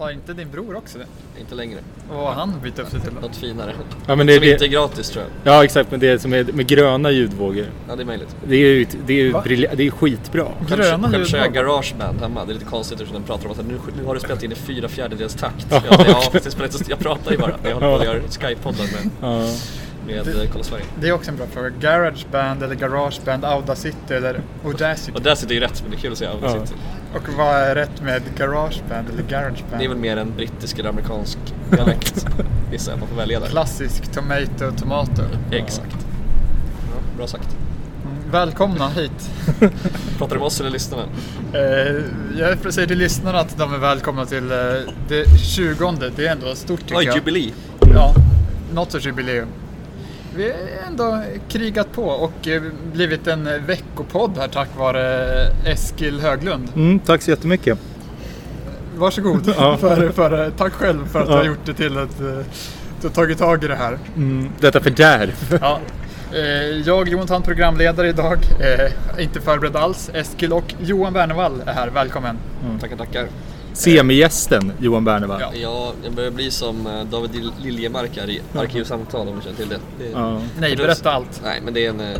[0.00, 1.06] Har inte din bror också det?
[1.40, 1.78] Inte längre.
[2.10, 3.20] Och vad har han bytt upp sig till då?
[3.20, 3.72] Något finare.
[4.06, 4.68] Ja, men det är Som inte är det.
[4.68, 5.54] gratis tror jag.
[5.54, 5.90] Ja, exakt.
[5.90, 7.66] Men det som är med gröna ljudvågor.
[7.88, 8.36] Ja, det är möjligt.
[8.48, 10.46] Det är ju det är ju brilja- det är skitbra.
[10.68, 12.44] Själv, Gröna själv kör jag garageband hemma.
[12.44, 14.52] Det är lite konstigt eftersom den pratar om att nu, nu har du spelat in
[14.52, 15.66] i fyra fjärdedels takt.
[15.70, 17.54] Ja, Ja, jag, spelar inte, jag pratar ju bara.
[17.62, 19.38] Jag håller på och gör Skype-poddar med, Ja.
[20.06, 20.84] med Det- eh, Kolla Sverige.
[21.00, 21.68] Det är också en bra fråga.
[21.80, 25.20] Garageband eller Garageband, Audacity eller Audacity?
[25.22, 26.64] Där sitter ju rätt, men det är kul att säga Ja.
[27.14, 29.78] Och vad är rätt med Garageband eller Garageband?
[29.78, 31.38] Det är väl mer en brittisk eller amerikansk
[31.70, 32.26] dialekt.
[32.72, 33.46] Gissar jag, man får välja där.
[33.46, 35.22] Klassisk tomato, tomato.
[35.52, 35.96] Exakt.
[36.90, 37.56] Ja, bra sagt.
[38.04, 39.30] Mm, Välkomna hit.
[40.18, 41.02] Pratar du med oss eller lyssnarna?
[41.52, 41.60] Eh,
[42.38, 44.56] jag säger till lyssnarna att de är välkomna till eh,
[45.08, 47.14] det 20 Det är ändå stort tycker jag.
[47.16, 47.52] jubilee!
[47.94, 48.14] Ja,
[48.74, 49.48] något sorts jubileum.
[50.40, 56.20] Vi har ändå krigat på och eh, blivit en veckopodd här tack vare eh, Eskil
[56.20, 56.68] Höglund.
[56.76, 57.78] Mm, tack så jättemycket.
[58.96, 59.48] Varsågod.
[59.58, 59.76] Ja.
[59.76, 61.38] för, för, eh, tack själv för att du Ja.
[61.38, 62.44] har gjort det till att du
[63.02, 63.98] har tagit tag i det här.
[64.16, 65.58] Mm, detta fördärv.
[65.60, 65.78] Ja.
[66.84, 68.38] Jag, Jonathan, programledare idag.
[69.18, 70.10] Inte förberedd alls.
[70.14, 71.88] Eskil och Johan Wernevall är här.
[71.90, 72.38] Välkommen.
[72.80, 73.26] Tackar, tackar.
[73.72, 75.40] Semigästen Johan Bernevall.
[75.40, 75.52] Ja.
[75.54, 79.56] Ja, jag börjar bli som eh, David Lil- Liljemark här i Arkivsamtal om du känner
[79.56, 79.78] till det.
[79.98, 80.40] det är- Ja.
[80.60, 81.40] Nej, berätta allt.
[81.44, 82.18] Nej, men det är en, eh,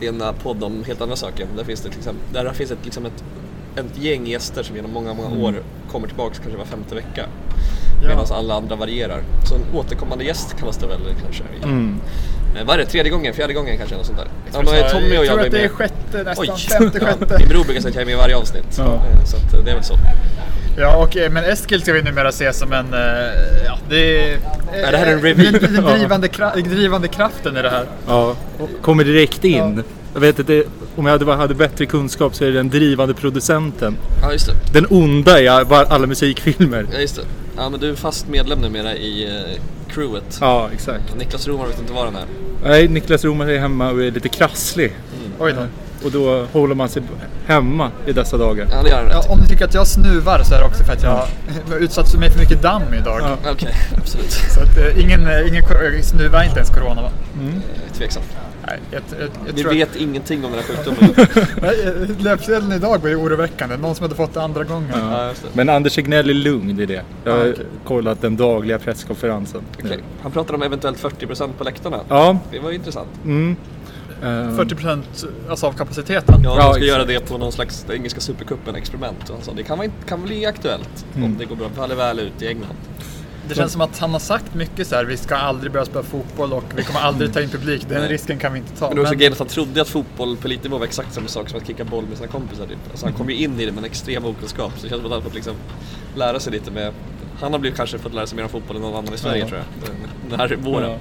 [0.00, 1.46] det är en eh, podd om helt andra saker.
[1.56, 3.24] Där finns det exempel, där finns ett, liksom ett,
[3.76, 5.54] ett gäng gäster som genom många, många år
[5.92, 7.24] kommer tillbaka kanske var femte vecka.
[8.02, 8.08] Ja.
[8.08, 9.22] Medan alla andra varierar.
[9.48, 11.42] Så en återkommande gäst kallas det väl kanske.
[11.62, 12.00] Mm.
[12.56, 12.86] Eh, Vad är det?
[12.86, 13.34] Tredje gången?
[13.34, 13.96] Fjärde gången kanske?
[13.96, 14.26] Något sånt där.
[14.52, 16.60] Ja, Jag men Tommy och jag tror var att det är sjätte, nästan Oj.
[16.78, 17.36] femte, Ja, sjätte.
[17.38, 18.74] min bror brukar säga att jag är med i varje avsnitt.
[18.78, 18.84] Ja.
[18.94, 19.94] Eh, Så att, eh, det är väl så.
[20.78, 22.86] Ja, och, men Eskil ska vi numera se som en...
[23.66, 24.38] Ja, det är...
[24.72, 25.58] Är det här en review?
[25.66, 27.84] Den, drivande, kra- drivande kraften i det här.
[28.08, 28.34] Ja,
[28.82, 29.82] kommer direkt in.
[30.14, 30.62] Jag vet inte,
[30.96, 33.96] om jag hade, hade bättre kunskap så är det den drivande producenten.
[34.22, 34.52] Ja, just det.
[34.72, 36.86] Den onda i all- alla musikfilmer.
[36.92, 37.22] Ja, just det.
[37.56, 39.62] Ja, men du är fast medlem numera i eh,
[39.94, 40.38] crewet.
[40.40, 41.16] Ja, exakt.
[41.18, 42.24] Niklas Romar vet inte var han är.
[42.64, 44.96] Nej, Niklas Roman är hemma och är lite krasslig.
[45.38, 45.66] Oj då.
[46.04, 47.02] Och då håller man sig
[47.46, 48.66] hemma i dessa dagar.
[48.70, 50.84] Ja, det gör rätt Ja, om ni tycker att jag snuvar så är det också
[50.84, 53.20] för att jag har utsatt mig för mycket damm idag.
[53.44, 53.50] Ja.
[53.52, 54.30] Okej, absolut.
[54.30, 55.64] Så att eh, ingen, eh, ingen
[56.02, 57.10] snuva är inte ens corona va?
[57.42, 58.26] Eh, Tveksamt.
[58.70, 61.10] Nej, jag, jag, jag Vi tror vet ingenting om den här sjukdomen.
[61.10, 63.76] Att, nej, eh, löpsedeln idag var ju oroväckande.
[63.76, 64.88] Någon som hade fått det andra gången.
[64.94, 65.48] ja, det.
[65.52, 67.02] Men Anders Tegnell är lugn, det är det.
[67.24, 67.66] Jag har Ja, okej.
[67.84, 69.60] kollat den dagliga presskonferensen.
[69.84, 69.98] Okej.
[70.22, 72.00] Han pratar om eventuellt 40% på läktarna.
[72.08, 72.38] Ja.
[72.50, 73.08] Det var ju intressant.
[73.24, 73.56] Mm.
[74.24, 76.40] Ehm, 40 procent alltså av kapaciteten.
[76.44, 79.28] Ja, de ska göra det på någon slags engelska supercupen experiment.
[79.28, 81.36] Och han sa, det kan, vara, kan bli aktuellt om Mm.
[81.38, 82.74] det går bra, faller väl ut i England.
[83.54, 85.04] Det känns som att han har sagt mycket så här.
[85.04, 87.86] vi ska aldrig börja spela fotboll och vi kommer aldrig ta in publik.
[87.88, 88.86] Den risken kan vi inte ta.
[88.86, 91.14] Men det var också Men- grejen att han trodde att fotboll på elitnivå var exakt
[91.14, 92.66] samma sak som att kicka boll med sina kompisar.
[92.66, 92.78] Typ.
[92.90, 94.72] Alltså, han kom ju in i det med en extrem okunskap.
[94.76, 95.54] Så det känns som att han har fått liksom
[96.16, 96.92] lära sig lite med...
[97.40, 99.42] Han har blivit kanske fått lära sig mer om fotboll än någon annan i Sverige
[99.42, 99.48] Ja.
[99.48, 99.90] tror jag.
[100.30, 100.90] Den- här våren.
[100.90, 100.96] Ja.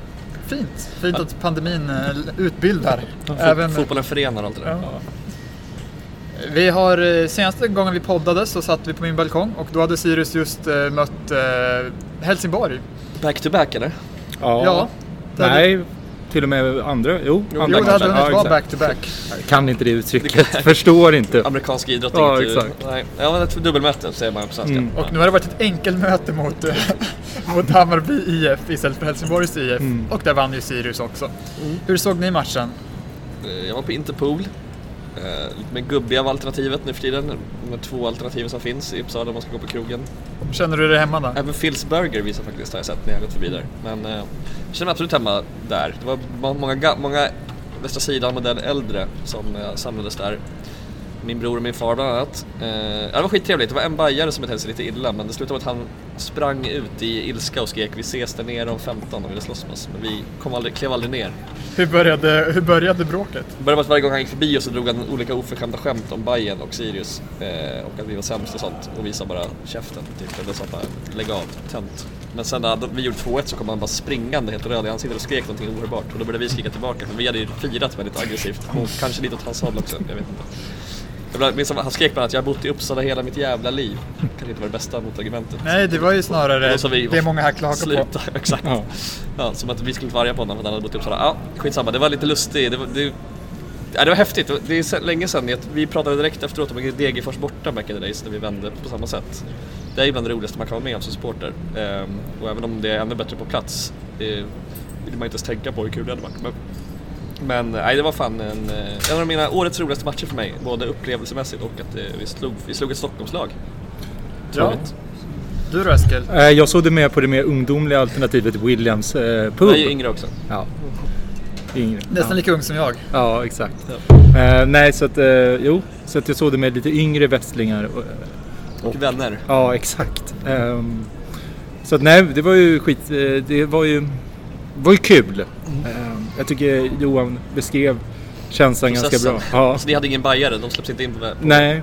[0.48, 0.90] Fint.
[1.02, 3.04] Fint att pandemin eh, utbildar.
[3.40, 4.70] Även, Fotbollen förenar och allt det där.
[4.82, 5.00] Ja.
[6.54, 9.82] Vi har, eh, senaste gången vi poddade så satt vi på min balkong och då
[9.82, 11.92] hade Sirius just eh, mött eh,
[12.22, 12.80] Helsingborg.
[13.22, 13.92] Back to back eller?
[14.42, 14.66] Ja.
[14.66, 14.88] Ja.
[15.36, 15.80] Nej,
[16.32, 17.20] till och med andra.
[17.26, 19.10] Jo, Jo, andra Jo, det hade hunnit Ja, vara back to back.
[19.48, 20.48] Kan inte det uttrycket.
[20.48, 21.44] Förstår inte.
[21.46, 22.86] Amerikansk idrott Ja, inget- exakt.
[22.86, 24.78] Nej, ja, men ett dubbelmöte säger man på svenska.
[24.78, 24.98] Mm.
[24.98, 26.66] Och nu har det varit ett enkelmöte mot,
[27.56, 29.80] mot Hammarby IF istället för Helsingborgs IF.
[29.80, 30.06] Mm.
[30.10, 31.32] Och där vann ju Sirius också.
[31.88, 32.70] Hur såg ni matchen?
[33.68, 34.44] Jag var på Interpol.
[35.26, 37.32] Eh, lite mer gubbiga av alternativet nu för tiden.
[37.72, 40.00] De två alternativen som finns i Uppsala om man ska gå på krogen.
[40.52, 41.28] Känner du dig hemma då?
[41.28, 43.66] Även Phil's Burger visar faktiskt, har jag sett när jag gått förbi där.
[43.84, 44.26] Men eh, jag
[44.72, 45.96] känner mig absolut hemma där.
[46.00, 47.28] Det var må- många, ga- många
[47.84, 50.40] Västra Sidan modell äldre som eh, samlades där.
[51.26, 52.46] Min bror och min far bland annat.
[52.62, 52.68] Eh,
[53.14, 53.70] det var skittrevligt.
[53.70, 55.86] Det var en bajare som betedde sig lite illa men det slutade med att han
[56.18, 59.64] sprang ut i ilska och skrek vi ses där nere om 15 och ville slåss
[59.64, 59.90] med oss.
[59.94, 61.32] Men vi kom aldrig, klev aldrig ner.
[61.76, 63.46] Hur började, hur började bråket?
[63.58, 65.78] Det började med att varje gång han gick förbi oss så drog han olika oförskämda
[65.78, 69.14] skämt om Bayern och Sirius eh, och att vi var sämst och sånt och vi
[69.14, 70.82] sa bara käften typ eller sa bara
[71.16, 72.08] lägg av, tönt.
[72.36, 75.16] Men sen när vi gjorde 2-1 så kom han bara springande helt röd i ansiktet
[75.16, 78.00] och skrek någonting oerhört och då började vi skrika tillbaka för vi hade ju firat
[78.00, 80.44] väldigt aggressivt och kanske lite åt hans håll också, jag vet inte.
[81.40, 83.70] Jag minns att han skrek bland annat jag har bott i Uppsala hela mitt jävla
[83.70, 83.98] liv.
[84.20, 85.60] Kanske inte var det bästa motargumentet.
[85.66, 88.20] Nej, det var ju snarare sa vi, det många här klagar på.
[88.36, 88.64] Exakt.
[88.66, 88.84] Ja.
[89.38, 90.98] Ja, som att vi skulle vara arga på honom för att han hade bott i
[90.98, 91.16] Uppsala.
[91.16, 91.92] Ja, skitsamma.
[91.92, 92.72] Det var lite lustigt.
[92.72, 93.14] Det var, det,
[93.94, 94.48] ja, det var häftigt.
[94.48, 95.50] Det Det är länge sedan.
[95.74, 98.90] Vi pratade direkt efteråt om Degerfors borta back in the days när vi vände på
[98.90, 99.46] samma sätt.
[99.96, 101.54] Det är ju bland det roligaste man kan vara med om som supporter.
[101.78, 104.26] Ehm, och även om det är ännu bättre på plats eh,
[105.06, 106.56] vill man inte ens tänka på hur kul det hade varit.
[107.48, 110.54] Men, nej, det var fan en, eh, en av mina årets roligaste matcher för mig.
[110.64, 113.50] Både upplevelsemässigt och att eh, vi, slog, vi slog ett Stockholmslag.
[114.56, 114.64] Ja.
[114.68, 114.94] Otroligt.
[115.72, 116.24] Du då Eskil?
[116.34, 119.70] Eh, Jag såg det med på det mer ungdomliga alternativet Williams eh, pub.
[119.70, 120.28] Jag är ju yngre också.
[120.50, 120.66] Ja.
[121.76, 122.00] Yngre.
[122.12, 122.36] Nästan ja.
[122.36, 122.96] lika ung som jag.
[123.14, 123.76] Ja, exakt.
[124.38, 127.84] Eh, nej, så att, eh, jo, så att jag såg det med lite yngre västlingar.
[127.96, 128.04] Och,
[128.88, 129.38] Och vänner.
[129.48, 130.36] ja, exakt.
[130.48, 131.06] Ehm,
[131.84, 134.08] så att nej, det var ju skit, eh, det var ju,
[134.78, 135.46] var ju kul.
[135.68, 138.00] Ehm, jag tycker Johan beskrev
[138.50, 139.34] känslan ganska Processen.
[139.34, 139.42] bra.
[139.52, 139.72] Ja.
[139.72, 141.82] Alltså ni hade ingen bajare, de släpps inte in på, på Nej,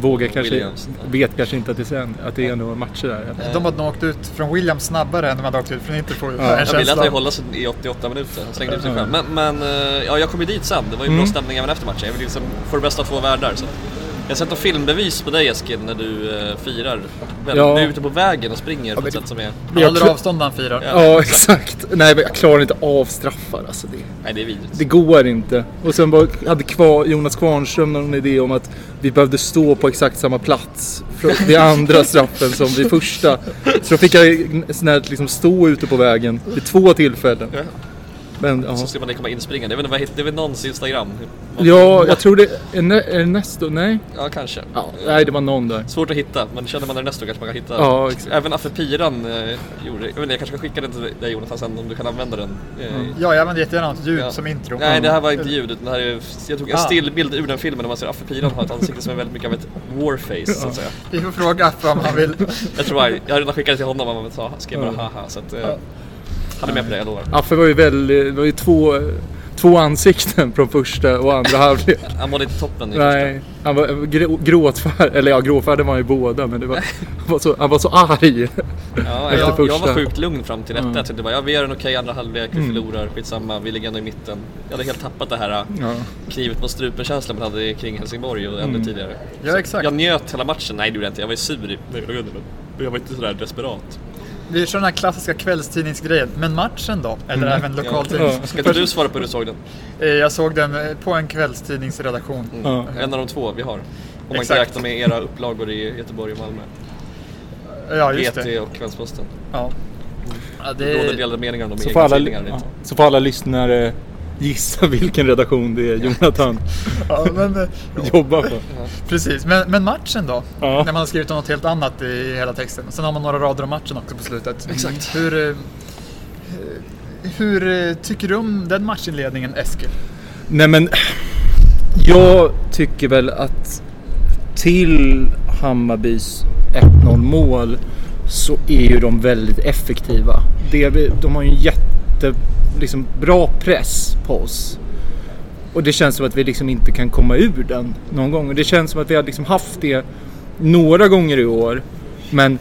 [0.00, 0.88] vågar kanske, Williams.
[1.10, 3.34] vet kanske inte att det, sen, att det är några matcher där.
[3.52, 6.32] De hade nog åkt ut från Williams snabbare än de hade åkt ut från Interpol.
[6.38, 6.58] Ja.
[6.72, 9.08] Jag ville att det hålla sig i 88 minuter, han slängde ut sig själv.
[9.10, 11.26] Men, men eh, ja, jag kom ju dit sen, det var ju bra Mm.
[11.26, 12.02] stämning även efter matchen.
[12.06, 13.52] Jag vill liksom få det bästa av två världar.
[13.54, 13.64] Så.
[14.28, 17.00] Jag något filmbevis på dig Eskil när du eh, firar.
[17.46, 17.74] Väl, Ja.
[17.76, 19.50] Du är ute på vägen och springer på ett sätt som är...
[19.74, 20.82] Han håller avstånd när han firar.
[20.92, 21.04] Ja.
[21.04, 21.86] Ja, exakt.
[21.90, 23.62] Nej, men jag klarar inte av straffar.
[23.68, 24.68] Alltså det, Nej det är vidrigt.
[24.78, 25.64] det går inte.
[25.84, 28.70] Och sen bara, hade kvar, Jonas Kvarnström någon idé om att
[29.00, 33.38] vi behövde stå på exakt samma plats för- vid andra straffen som vid första.
[33.82, 37.48] Så då fick jag snällt liksom stå ute på vägen vid två tillfällen.
[38.40, 38.76] Men, ja.
[38.76, 39.72] Så ser man komma inspringande.
[39.72, 41.08] Jag vet inte vad heter, det är väl någons Instagram?
[41.58, 42.42] ja, jag tror det
[42.72, 43.68] är, Ernesto.
[43.70, 43.98] Nej?
[44.16, 44.60] Ja kanske.
[44.74, 45.84] Ja, nej, det var någon där.
[45.88, 47.74] Svårt att hitta, men känner man Ernesto kanske man kan hitta.
[47.74, 48.32] Ja, exakt.
[48.32, 49.32] Även Affe Piran eh,
[49.86, 51.94] gjorde Jag vet inte, jag kanske ska skicka den till dig Jonathan sen om du
[51.94, 52.48] kan använda den.
[52.80, 52.86] Eh,
[53.20, 54.30] Ja, jag använder jättegärna något ljud Ja.
[54.30, 54.78] som intro.
[54.78, 56.18] Nej, det här var inte ljud utan det här är,
[56.48, 56.78] jag tog en Ah.
[56.78, 59.32] stillbild ur den filmen och man ser Affe Piran ha ett ansikte som är väldigt
[59.34, 59.68] mycket av ett
[59.98, 60.88] warface så att säga.
[61.10, 62.34] Vi får fråga Affe om han vill.
[62.76, 64.90] Jag tror jag, jag har redan skickat det till honom och han sa, skrev bara
[64.90, 65.60] haha så att eh,
[66.60, 67.22] han är med på det, jag lovar.
[67.32, 68.94] Affe var ju väldigt, det var ju två,
[69.56, 71.98] två ansikten från första och andra halvlek.
[72.18, 76.04] Han mådde inte toppen i Nej, han var grå- eller ja gråtfärdig var han ju
[76.04, 76.84] båda men det var, han,
[77.28, 78.46] var så, han var så arg.
[78.46, 78.62] första.
[79.06, 79.86] Ja, jag, jag första.
[79.86, 80.86] var sjukt lugn fram till detta.
[80.86, 80.96] Mm.
[80.96, 83.86] Jag tänkte bara, ja, vi gör en okej andra halvlek, vi förlorar, skitsamma, vi ligger
[83.88, 84.38] ändå i mitten.
[84.68, 85.94] Jag hade helt tappat det här eh, Ja.
[86.30, 89.12] knivet mot strupen-känslan man hade kring Helsingborg och ännu tidigare.
[89.42, 89.84] Ja, exakt.
[89.84, 91.78] Jag njöt hela matchen, nej det gjorde jag inte, jag var ju sur i
[92.78, 93.98] jag var inte sådär desperat.
[94.52, 96.28] Vi kör den här klassiska kvällstidningsgrejen.
[96.38, 97.18] Men matchen då?
[97.28, 98.28] Eller även lokaltidning.
[98.40, 98.46] Ja.
[98.46, 99.54] Ska inte du svara på hur du såg den?
[100.00, 102.50] Eh, Jag såg den eh, på en kvällstidningsredaktion.
[102.64, 102.86] Ja.
[103.00, 103.72] En av de två vi har.
[103.72, 103.80] Om
[104.28, 104.60] man Exakt.
[104.60, 106.60] räknar med era upplagor i Göteborg och Malmö.
[107.90, 108.60] Ja, just GT det.
[108.60, 109.24] och Kvällsposten.
[109.52, 109.70] Ja.
[110.64, 112.54] Ja, Det råder det delade meningar om de Så, egna får alla, tidningar eller ja,
[112.56, 112.88] inte.
[112.88, 113.92] så får alla lyssnare
[114.38, 116.58] gissa vilken redaktion det är Jonathan
[117.08, 117.68] ja, men, eh,
[118.12, 118.56] jobbar på.
[119.08, 119.46] precis.
[119.46, 120.42] Men, men matchen då?
[120.60, 120.66] Ja.
[120.66, 122.84] När man har skrivit om något helt annat i hela texten.
[122.88, 124.68] Sen har man några rader om matchen också på slutet.
[124.70, 125.16] Exakt.
[125.16, 125.56] Hur, eh,
[127.36, 129.88] hur eh, tycker du om den matchinledningen, Eskil?
[130.48, 130.88] Nej men,
[132.06, 133.82] jag tycker väl att
[134.54, 135.26] till
[135.60, 136.44] Hammarbys
[137.04, 137.78] 1-0 mål
[138.28, 140.40] så är ju de väldigt effektiva.
[140.70, 140.90] Det,
[141.22, 142.34] de har ju en jätte,
[142.80, 144.78] liksom, bra press på oss.
[145.72, 148.48] Och det känns som att vi liksom inte kan komma ur den någon gång.
[148.48, 150.04] Och det känns som att vi har liksom haft det
[150.58, 151.82] några gånger i år.
[152.30, 152.58] Men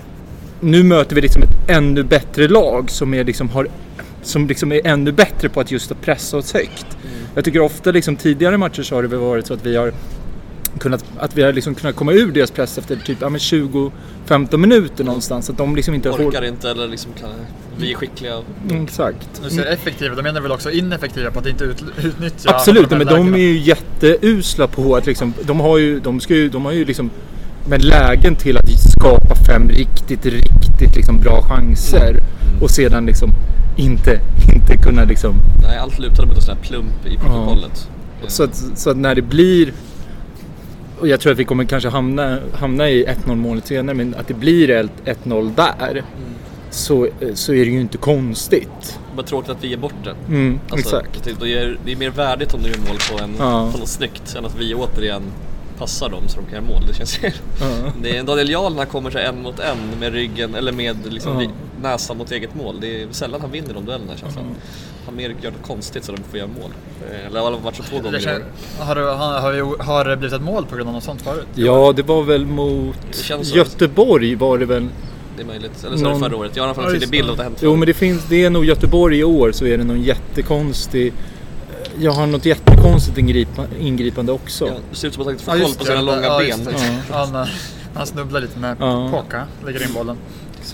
[0.60, 3.68] nu möter vi liksom ett ännu bättre lag som är liksom har
[4.22, 6.98] som liksom är ännu bättre på att just pressa oss högt.
[7.36, 9.94] Jag tycker ofta liksom tidigare matcher så har det varit så att vi har
[10.78, 14.58] kunnat, att vi har liksom kunnat komma ur deras press efter typ ja, men 20-15
[14.58, 15.50] minuter någonstans.
[15.50, 17.30] Att de liksom inte Orkar inte eller liksom kan,
[17.78, 18.34] vi är skickliga.
[18.70, 19.42] Mm, Exakt.
[19.44, 22.98] Du säger effektiva, de menar väl också ineffektiva på att inte ut, utnyttja Absolut, de
[22.98, 23.38] men de lägena.
[23.38, 26.86] är ju jätteusla på att liksom, de har ju, de ska ju, de har ju
[26.86, 27.10] liksom
[27.70, 32.20] med lägen till att skapa fem riktigt, riktigt liksom bra chanser
[32.62, 33.32] och sedan liksom
[33.78, 34.20] inte,
[34.54, 37.90] inte kunna liksom Nej, allt lutade mot en sån här plump i protokollet.
[38.28, 39.74] Så att, så att när det blir
[41.00, 44.28] och jag tror att vi kommer kanske hamna, hamna i 1-0 målet senare men att
[44.28, 44.92] det blir ett
[45.24, 46.04] 1-0 där
[46.70, 49.00] så, så är det ju inte konstigt.
[49.16, 50.16] Bara tråkigt att vi är bort det.
[50.28, 51.24] Mm, Alltså, exakt.
[51.42, 53.70] Det, är, det är mer värdigt om du gör mål på, en, Ja.
[53.74, 55.22] på något snyggt än att vi återigen
[55.78, 56.84] passar dem så de kan göra mål.
[56.88, 57.30] Det känns Ja.
[58.02, 60.98] det är Daniel Jarl när han kommer sig en mot en med ryggen eller med
[61.14, 61.50] liksom Ja.
[61.82, 62.78] Näsan mot eget mål.
[62.82, 64.42] Det är sällan han vinner de duellerna känns det
[65.06, 66.72] Han mer gör något konstigt så de får göra mål.
[67.12, 68.86] Eh, Eller har varit så två gånger i kän- år.
[68.86, 71.22] har, det- har, har, vi- har det blivit ett mål på grund av något sånt
[71.22, 71.48] förut?
[71.56, 73.56] Ja, det var väl mot känns.
[73.56, 74.88] Göteborg var det väl.
[75.38, 75.84] Det är möjligt.
[75.86, 76.52] Eller så var det Någon- förra året.
[76.56, 77.32] Jag har i alla fall en tydlig bild det.
[77.32, 79.78] av det hänt Jo men det finns, det är nog Göteborg i år så är
[79.78, 81.14] det någon jättekonstig
[82.00, 84.66] jag har något jättekonstigt ingripa, ingripande också.
[84.68, 86.68] Ja, det ser ut som att han inte får koll på sina långa ja, ben.
[87.12, 87.26] Ja.
[87.32, 87.50] När
[87.96, 89.10] han snubblar lite med Ja.
[89.12, 90.18] Påka, lägger in bollen.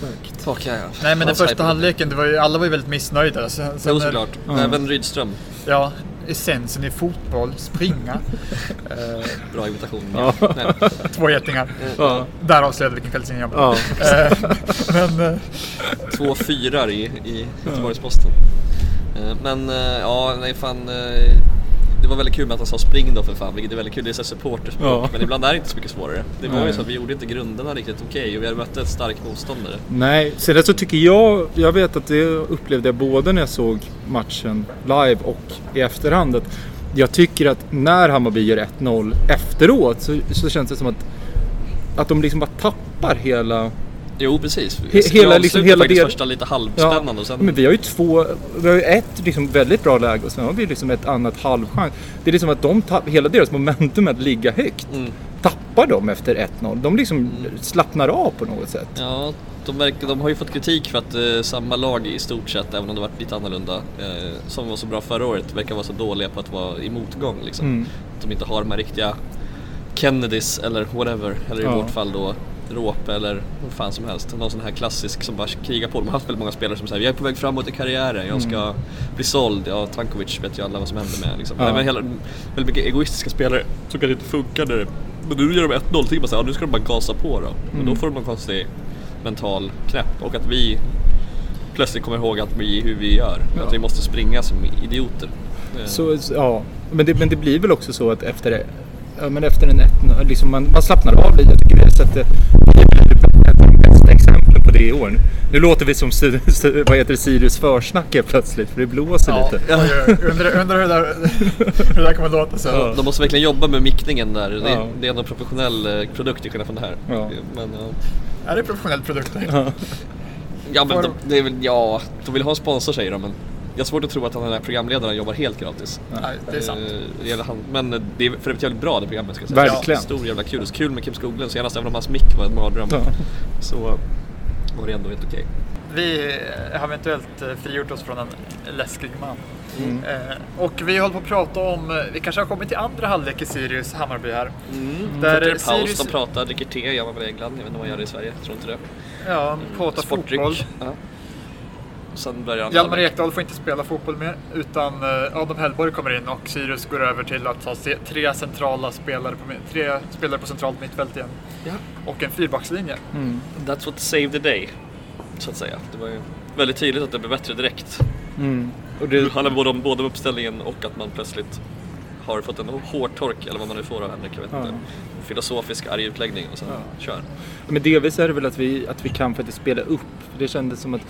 [0.02, 0.42] Exakt.
[0.42, 0.72] Fuck, ja.
[1.02, 3.48] Nej men den första halvleken, det var ju, alla var ju väldigt missnöjda.
[3.48, 4.38] Sen, sen Jo såklart.
[4.46, 4.58] Ja.
[4.60, 5.30] Även Rydström.
[5.66, 5.92] Ja,
[6.28, 8.18] essensen i fotboll, springa.
[8.90, 10.02] Eh, Bra imitation.
[10.16, 10.32] Ja.
[11.12, 11.68] Två getingar.
[11.98, 12.26] Ja.
[12.40, 13.76] Där avslöjade vilken kvällstidning jag var.
[14.00, 14.06] Ja.
[14.06, 14.38] Eh,
[14.92, 15.38] Men eh,
[16.16, 18.30] Två fyrar i, i Göteborgs-Posten.
[19.42, 19.68] Men
[20.00, 20.90] ja, nej fan.
[22.04, 23.94] Det var väldigt kul med att han sa spring då för fan, vilket är väldigt
[23.94, 24.04] kul.
[24.04, 25.04] Det är supporterspråk.
[25.04, 25.08] Ja.
[25.12, 26.24] Men ibland är det inte så mycket svårare.
[26.40, 26.72] Det var ju Nej.
[26.72, 29.74] så att vi gjorde inte grunderna riktigt okej och vi hade mött ett starkt motståndare.
[29.88, 33.78] Nej, sen så tycker jag, jag vet att det upplevde jag både när jag såg
[34.08, 36.36] matchen live och i efterhand.
[36.36, 36.58] Att
[36.94, 41.06] jag tycker att när Hammarby gör 1-0 efteråt så, så känns det som att,
[41.96, 43.70] att de liksom bara tappar hela...
[44.18, 44.80] Jo precis.
[44.92, 47.40] He- hela- liksom hela del- första lite halvspännande och sen...
[47.40, 48.26] men vi har ju två,
[48.58, 51.40] vi har ju ett liksom väldigt bra läge och sen har vi liksom ett annat
[51.40, 51.92] halvchans.
[52.24, 55.12] Det är liksom att de tapp, hela deras momentum att ligga högt Mm.
[55.42, 56.80] tappar de efter 1-0.
[56.82, 57.30] De liksom
[57.60, 58.88] slappnar av på något sätt.
[58.98, 59.32] Ja,
[59.66, 62.74] de, verkar, de har ju fått kritik för att eh, samma lag i stort sett,
[62.74, 65.84] även om det varit lite annorlunda, eh, som var så bra förra året, verkar vara
[65.84, 67.66] så dåliga på att vara i motgång liksom.
[67.66, 67.86] Mm.
[68.16, 69.14] Att de inte har de här riktiga
[69.94, 71.74] Kennedys eller whatever, eller i Ja.
[71.76, 72.34] vårt fall då
[72.70, 74.36] Råpe eller vad fan som helst.
[74.38, 75.98] Någon sån här klassisk som bara krigar på.
[76.00, 78.26] De har haft väldigt många spelare som säger jag är på väg framåt i karriären,
[78.26, 78.74] jag ska
[79.14, 79.62] bli såld.
[79.68, 81.38] Ja, Tankovic vet ju alla vad som händer med.
[81.38, 81.56] Liksom.
[81.58, 81.64] Ja.
[81.64, 82.00] Nej, men hela,
[82.54, 84.86] väldigt mycket egoistiska spelare som kanske inte funkar när det
[85.28, 87.40] men nu gör de 1-0, tänker man såhär, ja, nu ska de bara gasa på
[87.40, 87.46] då.
[87.70, 87.94] Men Mm.
[87.94, 88.66] då får de en konstig
[89.24, 90.78] mental knäpp och att vi
[91.74, 93.38] plötsligt kommer ihåg att vi, hur vi gör.
[93.56, 93.62] Ja.
[93.62, 95.28] Att vi måste springa som idioter.
[95.80, 98.62] Eh, Så, så- ja, men det, men det blir väl också så att efter,
[99.20, 99.88] ja, men efter en 1
[100.28, 101.50] liksom man, man slappnar av lite.
[101.50, 105.18] Jag tycker vi har sett det, ett av de bästa exemplen på det i år.
[105.52, 106.10] Nu låter vi som
[106.86, 109.74] vad heter det, Sirius försnack plötsligt för det blåser Ja, lite.
[109.74, 111.14] oj, undrar, undrar hur, det där,
[111.88, 112.74] hur det där kommer låta sen.
[112.74, 112.92] Ja.
[112.96, 114.50] De måste verkligen jobba med mickningen där.
[114.50, 114.86] Det, Ja.
[115.00, 116.96] det är ändå en professionell eh, produkt till skillnad från det här.
[117.08, 117.30] Ja.
[117.56, 118.52] Men, ja.
[118.52, 119.32] Är det professionell produkt?
[119.52, 119.72] Ja.
[120.72, 123.20] Ja men de, de- det är väl, ja, de vill ha en sponsor säger de
[123.20, 123.30] men
[123.74, 126.00] jag har svårt att tro att den här programledaren jobbar helt gratis.
[126.22, 126.80] Nej, det är sant.
[126.90, 129.48] Eh, det han, men eh, det är för övrigt jävligt bra det programmet ska jag
[129.48, 129.72] säga.
[129.72, 130.00] Verkligen.
[130.00, 130.66] Stor jävla kul.
[130.66, 132.88] Kul med Kim Skoglund senast, även om hans mick var en mardröm.
[132.90, 133.00] Ja.
[133.60, 133.76] Så
[134.78, 135.44] var det ändå helt okej.
[135.94, 136.34] Vi
[136.72, 138.28] har eventuellt eh, frigjort oss från en
[138.76, 139.36] läskig man.
[139.78, 140.02] Mm.
[140.58, 143.46] Och vi håller på att prata om, vi kanske har kommit till andra halvlek i
[143.46, 144.50] Sirius Hammarby här.
[145.20, 147.56] Där Där är paus, Sirius, de pratar, dricker te, gör man väl i England, jag
[147.56, 148.78] vet inte vad man gör i Sverige, jag tror inte det.
[149.28, 150.40] ja, pratar Sportdryck.
[150.40, 150.56] fotboll.
[150.80, 150.92] Ja.
[152.14, 156.16] Sen börjar han Hjalmar Ekdal får inte spela fotboll mer utan eh, Adam Hellborg kommer
[156.16, 157.74] in och Sirius går över till att ha
[158.06, 161.28] tre centrala spelare på, tre spelare på centralt mittfält igen.
[161.64, 161.72] Ja.
[162.06, 162.96] Och en fyrbackslinje.
[163.14, 163.40] Mm.
[163.66, 164.68] That's what saved the day,
[165.38, 165.78] så att säga.
[165.92, 166.20] Det var ju
[166.56, 168.00] väldigt tydligt att det blev bättre direkt.
[168.38, 168.70] Mm.
[169.00, 171.60] Och Det det, handlar både om både uppställningen och att man plötsligt
[172.26, 174.58] har fått en hårtork, eller vad man nu får av Henrik, jag vet Ja.
[174.58, 174.68] inte.
[174.70, 176.68] En filosofisk arg utläggning och sen
[176.98, 177.18] kör.
[177.68, 180.00] men delvis är det väl att vi, att vi kan faktiskt spela upp.
[180.38, 181.00] Det kändes som att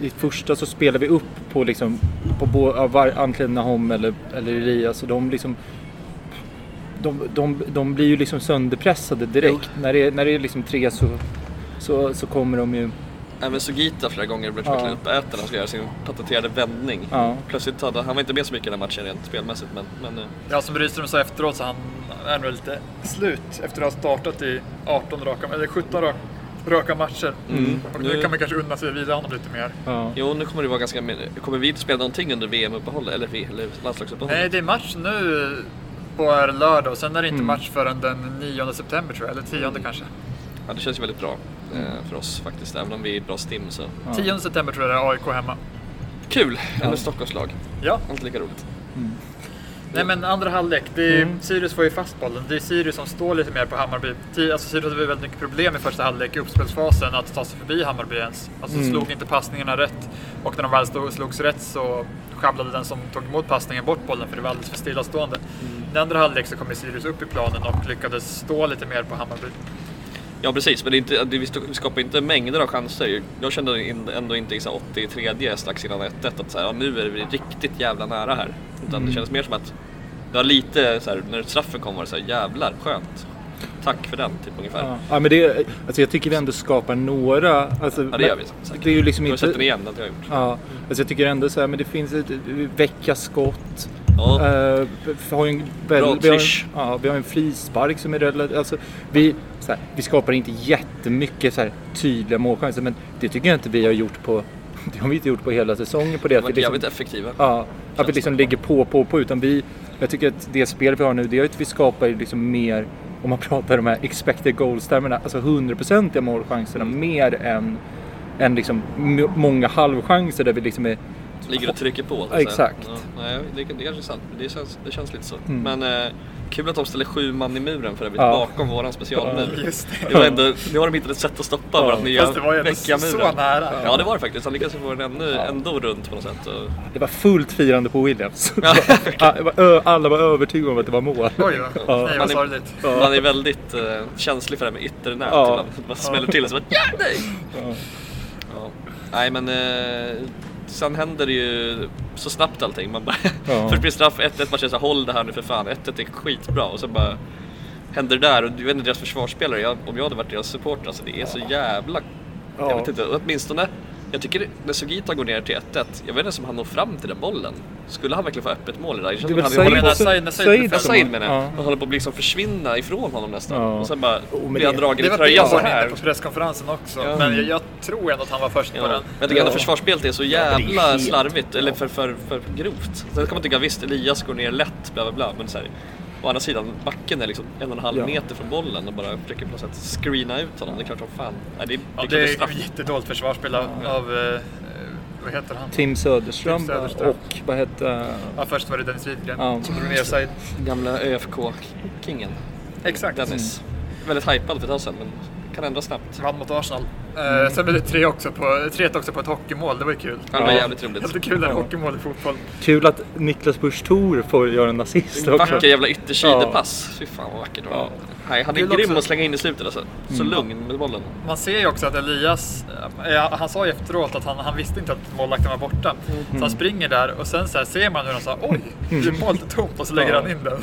[0.00, 1.98] i första så spelar vi upp på liksom,
[2.38, 5.56] på var, antingen Nahom eller, eller Elias och de liksom
[7.02, 9.70] de, de, de blir ju liksom sönderpressade direkt.
[9.82, 11.06] När det, är- när det är liksom tre så,
[11.78, 12.90] så, så kommer de ju...
[13.42, 14.72] Även Sugita flera gånger blev Ja.
[14.72, 17.00] verkligen uppäten när han skulle göra sin patenterade vändning.
[17.10, 17.36] Ja.
[17.48, 20.18] Plötsligt hade han var inte med så mycket i den matchen rent spelmässigt men, men
[20.18, 21.74] eh, Ja, som Rydström sa efteråt så han
[22.26, 26.16] är nog lite slut efter att ha startat i 18 raka, eller 17 raka,
[26.66, 27.34] raka matcher.
[27.50, 27.80] Mm.
[27.94, 29.70] Och nu kan man kanske unna sig att vila honom lite mer.
[29.86, 30.12] Ja.
[30.16, 31.02] jo nu kommer det vara ganska...
[31.44, 34.38] Kommer vi inte spela någonting under VM-uppehållet eller, eller landslagsuppehållet?
[34.38, 35.56] Nej, det är match nu
[36.16, 36.22] på
[36.60, 37.46] lördag och sen är det inte Mm.
[37.46, 40.04] match förrän den 9 september tror jag, eller 10 kanske.
[40.68, 41.36] Ja, det känns ju väldigt bra
[41.74, 43.82] eh, för oss faktiskt, även om vi är bra stim så.
[44.06, 44.14] Ja.
[44.14, 45.56] 10 september tror jag det är AIK hemma.
[46.28, 46.58] Kul!
[46.80, 46.86] Ja.
[46.86, 47.54] Eller Stockholmslag.
[47.82, 48.64] Ja, Alltid lika roligt.
[49.94, 50.84] Nej men andra halvlek.
[50.94, 51.40] Det är, Mm.
[51.40, 52.42] Sirius får ju fast bollen.
[52.48, 54.08] Det är Sirius som står lite mer på Hammarby.
[54.52, 57.84] Alltså Sirius hade väldigt mycket problem i första halvlek i uppspelsfasen att ta sig förbi
[57.84, 58.50] Hammarby ens.
[58.62, 58.90] Alltså Mm.
[58.90, 60.08] slog inte passningarna rätt.
[60.44, 62.04] Och när de väl stod, slogs rätt så
[62.36, 65.36] sjabblade den som tog emot passningen bort bollen för det var alldeles för stillastående.
[65.94, 69.14] I andra halvlek så kom Sirius upp i planen och lyckades stå lite mer på
[69.14, 69.46] Hammarby.
[70.42, 73.22] Ja precis, men det inte, det, vi skapar inte mängder av chanser.
[73.40, 76.72] Jag kände ändå inte i så här 83 strax innan 1-1 att så här, ja,
[76.72, 78.54] nu är vi riktigt jävla nära här.
[78.88, 79.06] Utan Mm.
[79.06, 79.74] det kändes mer som att
[80.30, 83.26] det var lite så här, när straffen kom var det så här, jävlar skönt.
[83.84, 84.84] Tack för den, typ ungefär.
[84.84, 84.96] Ja.
[85.10, 87.62] ja men det, alltså jag tycker vi ändå skapar några.
[87.82, 88.84] Alltså, Ja, det gör vi säkert.
[88.84, 89.46] Det är ju liksom Du har inte...
[89.46, 90.16] sett den igen, jag har gjort.
[90.30, 92.30] Ja, alltså jag tycker ändå så här, men det finns ett
[92.76, 93.88] väcka skott.
[94.18, 94.46] Ja.
[94.46, 94.86] Eh,
[95.30, 96.64] vi har en, väl, Bra vi har en, trish.
[96.74, 98.58] ja, vi har en frispark som är relativt...
[98.58, 98.76] Alltså,
[99.12, 99.34] vi,
[99.68, 103.84] här, vi skapar inte jättemycket så här, tydliga målchanser men det tycker jag inte vi
[103.84, 104.42] har gjort på...
[104.92, 106.34] Det har vi inte gjort på hela säsongen på det.
[106.34, 107.30] De har varit liksom, jävligt effektiva.
[107.38, 109.20] ja, att vi liksom ligger på, på, på.
[109.20, 109.62] Utan vi,
[109.98, 112.86] jag tycker att det spel vi har nu, det är att vi skapar liksom mer,
[113.22, 117.78] om man pratar de här expected goals-termerna, alltså 100% målchanserna mer än,
[118.38, 118.82] än liksom
[119.34, 120.98] många halvchanser där vi liksom är
[121.48, 122.28] Ligger och trycker på.
[122.32, 122.76] Ja, exakt.
[122.86, 124.22] Ja, nej, det, det kanske är sant.
[124.38, 125.36] Det känns, det känns lite så.
[125.48, 125.78] Mm.
[125.78, 126.12] Men eh,
[126.50, 128.30] kul att de ställer sju man i muren för övrigt Ja.
[128.30, 129.62] bakom våran specialmur.
[129.64, 130.08] Just det.
[130.08, 131.82] Det var ändå, nu har de hittat ett sätt att stoppa Ja.
[131.84, 133.68] vårat nya Fast det var ju ändå så nära.
[133.84, 134.44] Ja det var det faktiskt.
[134.44, 135.42] Han lyckades få den ännu, Ja.
[135.44, 136.46] ändå runt på något sätt.
[136.46, 138.52] Och, Det var fullt firande på Williams.
[138.62, 138.74] Ja.
[139.56, 141.16] Ja, Alla var övertygade om att det var mål.
[141.38, 141.96] Oj då.
[141.96, 142.60] Nej Man är-.
[142.82, 142.96] Ja.
[143.00, 143.80] Man är väldigt eh,
[144.16, 145.44] känslig för det här med ytternät Ja.
[145.50, 145.68] ibland.
[145.88, 147.16] Man smäller till och så bara ja, nej!
[147.62, 147.74] Ja.
[148.54, 148.70] Ja.
[149.12, 150.16] Nej men eh,
[150.74, 152.92] sen händer det ju så snabbt allting.
[152.92, 153.16] Man bara,
[153.48, 153.68] Ja.
[153.70, 155.68] Först blir straff 1-1, man känner så här, håll det här nu för fan.
[155.68, 157.18] 1-1 är skitbra och sen bara
[157.94, 160.46] händer det där och du vet inte deras försvarsspelare, jag, om jag hade varit deras
[160.46, 162.00] supporter, alltså det är så jävla...
[162.58, 162.76] Jag Ja.
[162.78, 163.68] vet inte, åtminstone
[164.12, 166.96] jag tycker när Sugita går ner till 1-1, jag vet inte om han når fram
[166.96, 167.54] till den bollen.
[167.88, 169.12] Skulle han verkligen få öppet mål idag?
[169.12, 171.34] Det känns Det är som väl att han håller Said, på Said- Said- menar jag.
[171.34, 171.50] ja.
[171.56, 173.62] Han håller på att liksom försvinna ifrån honom nästan.
[173.62, 173.80] Ja.
[173.80, 175.86] Och sen bara Oh, blir han det- dragen Det i var tröjan så här.
[175.86, 177.00] inne på presskonferensen också.
[177.04, 177.16] Ja.
[177.18, 178.82] Men jag, jag tror ändå att han var först Ja.
[178.82, 179.00] på den.
[179.02, 179.50] Men jag tycker Ja.
[179.50, 183.04] försvarsspelet är så det är jävla helt- slarvigt, eller för, för, för grovt.
[183.14, 185.70] Sen kan man tycka visst, Elias går ner lätt, bla bla bla, men så här,
[186.22, 188.06] å andra sidan, backen är liksom en och en halv Ja.
[188.06, 190.74] meter från bollen och bara försöker på något sätt screena ut honom.
[190.76, 191.32] Det är klart som fan.
[191.58, 194.40] Nej, det, är- det, Ja, är det är är jättedåligt försvarsspel av, av eh,
[195.24, 195.70] vad heter han?
[195.70, 197.08] Tim Söderström, Tim Söderström.
[197.10, 198.06] och vad hette...
[198.36, 199.62] Ja, först var det Dennis Widgren Ja.
[199.62, 200.28] som drog ner sig.
[200.66, 202.30] Gamla ÖFK-kingen,
[202.84, 203.16] Exakt.
[203.16, 203.62] Dennis.
[204.06, 205.08] Väldigt hypad för ett tag sedan, men
[205.60, 206.20] kan ändra snabbt.
[206.22, 206.82] Vann mot Arsenal.
[207.16, 209.98] Eh, sen blev det 3 också på, 3-1 också på ett hockeymål, det var ju
[209.98, 210.18] kul.
[210.32, 210.58] Ja, det var Ja.
[210.58, 211.02] jävligt roligt.
[211.12, 212.34] Helt kul där hockeymål i fotboll.
[212.62, 215.36] Kul att Niklas Busch Thor får göra en assist också.
[215.36, 216.90] Vacker jävla yttersidepass.
[216.98, 217.76] Fy fan vad vackert det var.
[217.76, 217.88] Ja.
[218.30, 218.98] Nej, han är Kul grym också.
[218.98, 219.84] att slänga in i slutet alltså.
[220.08, 220.28] Så Mm.
[220.30, 221.00] lugn med bollen.
[221.26, 222.64] Man ser ju också att Elias,
[223.08, 225.94] eh, han sa ju efteråt att han, han visste inte att målvakten var borta.
[226.32, 228.60] Så han springer där och sen så här ser man hur han sa oj,
[228.90, 230.20] det är målet tomt och så lägger Ja.
[230.22, 230.62] han in den.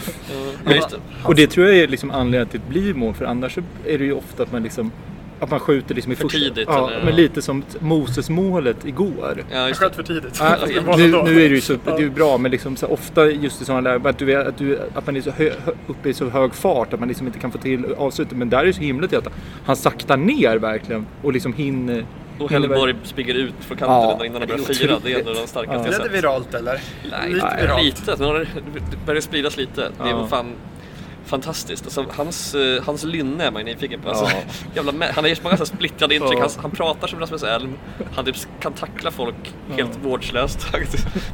[0.66, 0.98] Ja, just det.
[1.24, 3.98] Och det tror jag är liksom anledningen till att det blir mål, för annars är
[3.98, 4.92] det ju ofta att man liksom
[5.40, 6.38] att man skjuter liksom i För första...
[6.40, 7.06] tidigt, Ja, eller?
[7.06, 9.44] men lite som Moses-målet igår.
[9.52, 9.74] Ja, det.
[9.74, 10.38] sköt för tidigt.
[10.40, 10.56] Ja,
[10.98, 13.66] nu, nu är det ju så, det är bra men liksom så ofta just i
[13.66, 15.50] sådana lägen att, du vet, att, du, att man är så hö,
[15.88, 18.38] uppe i så hög fart att man liksom inte kan få till avslutet.
[18.38, 19.28] Men där är det så himla till att
[19.66, 22.06] han saktar ner verkligen och liksom hinner...
[22.40, 24.98] Och Hellborg springer ut från kanten Ja, innan han börjar fira.
[25.04, 25.74] Det är ändå den starkaste Ja.
[25.74, 26.14] jag Blev det sett.
[26.24, 26.80] viralt eller?
[27.12, 27.84] Nej, lite nej, viralt.
[27.84, 28.16] lite.
[28.92, 29.82] Det börjar spridas lite.
[29.98, 30.28] Det är Ja.
[30.28, 30.46] fan
[31.28, 31.86] fantastiskt.
[31.86, 34.10] Alltså, hans, eh, hans lynne är man ju nyfiken på.
[34.10, 34.32] Alltså, Ja.
[34.76, 36.34] jävla han har så många splittrade intryck.
[36.40, 36.42] Ja.
[36.42, 37.74] Han, han pratar som Rasmus Elm.
[38.16, 39.36] Han typ kan tackla folk
[39.78, 40.68] helt vårdslöst.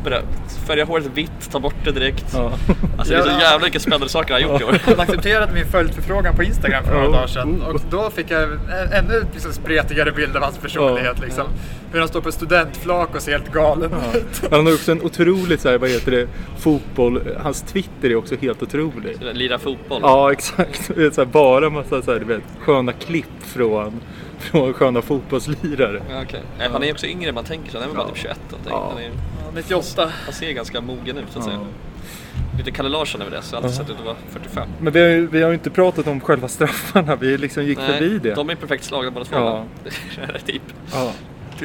[0.03, 0.21] Börjar
[0.67, 2.25] färga håret vitt, ta bort det direkt.
[2.34, 2.51] Ja.
[2.97, 3.41] Alltså det är så Ja.
[3.41, 4.79] jävla mycket spännande saker han har gjort i år.
[4.86, 7.12] Han accepterade min följdförfrågan på Instagram för några Ja.
[7.12, 8.60] dagar sedan och då fick jag en
[8.93, 11.15] ännu liksom spretigare bild av hans personlighet.
[11.19, 11.23] Ja.
[11.25, 11.45] Liksom.
[11.93, 14.17] Hur han står på studentflak och ser helt galen Ja.
[14.19, 14.51] ut.
[14.51, 16.27] Han har också en otroligt så här, vad heter det,
[16.60, 19.17] fotboll, hans Twitter är också helt otrolig.
[19.34, 19.99] Lira fotboll.
[20.03, 24.01] Ja exakt, det är så här, bara massa så här, du vet, sköna klipp från,
[24.39, 26.01] från sköna fotbollslirare.
[26.10, 26.23] Ja.
[26.58, 27.79] Nej, Han är också yngre än man tänker sig.
[27.82, 28.73] Han är väl bara typ 21 någonting.
[28.73, 28.91] Ja.
[28.93, 30.12] Han, är, 98.
[30.25, 31.51] han ser ganska mogen ut så att Ja.
[31.51, 31.60] säga.
[32.58, 33.86] Lite Kalle Larsson över det, så jag har alltid Ja.
[33.86, 34.69] sett ut att vara 45.
[34.82, 37.79] Men vi har, ju, vi har ju inte pratat om själva straffarna, vi liksom gick
[37.79, 38.34] förbi det.
[38.34, 39.36] de är perfekt slagna båda två.
[39.36, 39.65] Ja.
[40.45, 40.62] typ.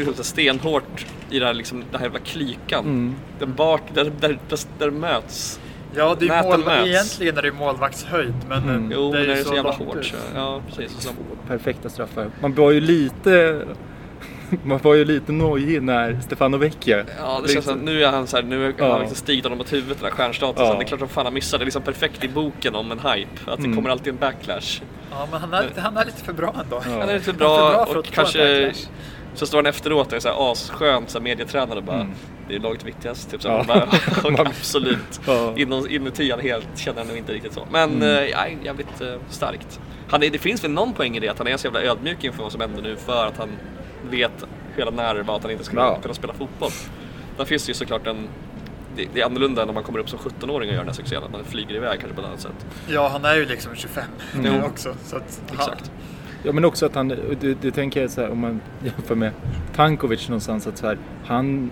[0.00, 2.84] Är så stenhårt i det här, liksom, den här jävla klykan.
[2.84, 3.14] Mm.
[3.38, 5.60] Den bak, där, där, där, där möts.
[5.94, 6.86] Ja, det är mål, möts.
[6.86, 8.92] egentligen är det målvaktshöjd men Mm.
[8.94, 10.04] Jo, det men är det ju är så jävla långt hårt.
[10.04, 10.96] Så, ja, precis.
[10.96, 11.10] Och så,
[11.48, 12.30] Perfekta straffar.
[12.40, 13.62] Man var ju lite...
[14.64, 17.04] Man var ju lite nojig när Stefano Vecchia...
[17.18, 18.90] ja, det känns som att nu är han så här, nu har Ja.
[18.90, 20.66] han liksom stigit honom mot huvudet, den här stjärnstatusen.
[20.66, 20.74] Ja.
[20.74, 21.60] Det är klart som fan han missade.
[21.60, 23.30] Det är liksom perfekt i boken om en hype.
[23.46, 23.76] Att det Mm.
[23.76, 24.80] kommer alltid en backlash.
[25.10, 26.82] Ja, men han är, lite- han är lite för bra ändå.
[26.84, 26.90] Ja.
[27.00, 28.72] Han är lite för bra, bra för att och få kanske.
[29.38, 32.12] Så står han efteråt och är asskönt så här medietränare och bara Mm.
[32.48, 33.30] Det är laget viktigast.
[33.30, 33.48] Typ så.
[33.48, 33.64] Ja.
[33.68, 33.82] Bara,
[34.32, 35.20] och absolut.
[35.26, 35.52] Ja.
[35.56, 37.66] Inom, inuti han helt känner han nog inte riktigt så.
[37.70, 38.28] Men Mm.
[38.30, 39.80] ja, jävligt eh, starkt.
[40.08, 42.24] Han är, det finns väl någon poäng i det att han är så jävla ödmjuk
[42.24, 43.48] inför vad som händer nu för att han
[44.10, 44.44] vet
[44.76, 45.98] hela nerv var att han inte skulle Ja.
[46.02, 46.70] kunna spela fotboll.
[47.36, 48.28] Där finns det ju såklart en
[48.96, 50.94] det, det är annorlunda än om man kommer upp som 17-åring och gör den här
[50.94, 52.66] succén, att man flyger iväg kanske på ett annat sätt.
[52.88, 54.52] Ja, han är ju liksom 25 Mm.
[54.52, 54.94] nu också.
[55.04, 55.90] Så att han, Exakt.
[56.42, 57.08] Ja men också att han,
[57.40, 59.32] det, det tänker jag så här, om man jämför med
[59.76, 61.70] Tankovic någonstans att så här, han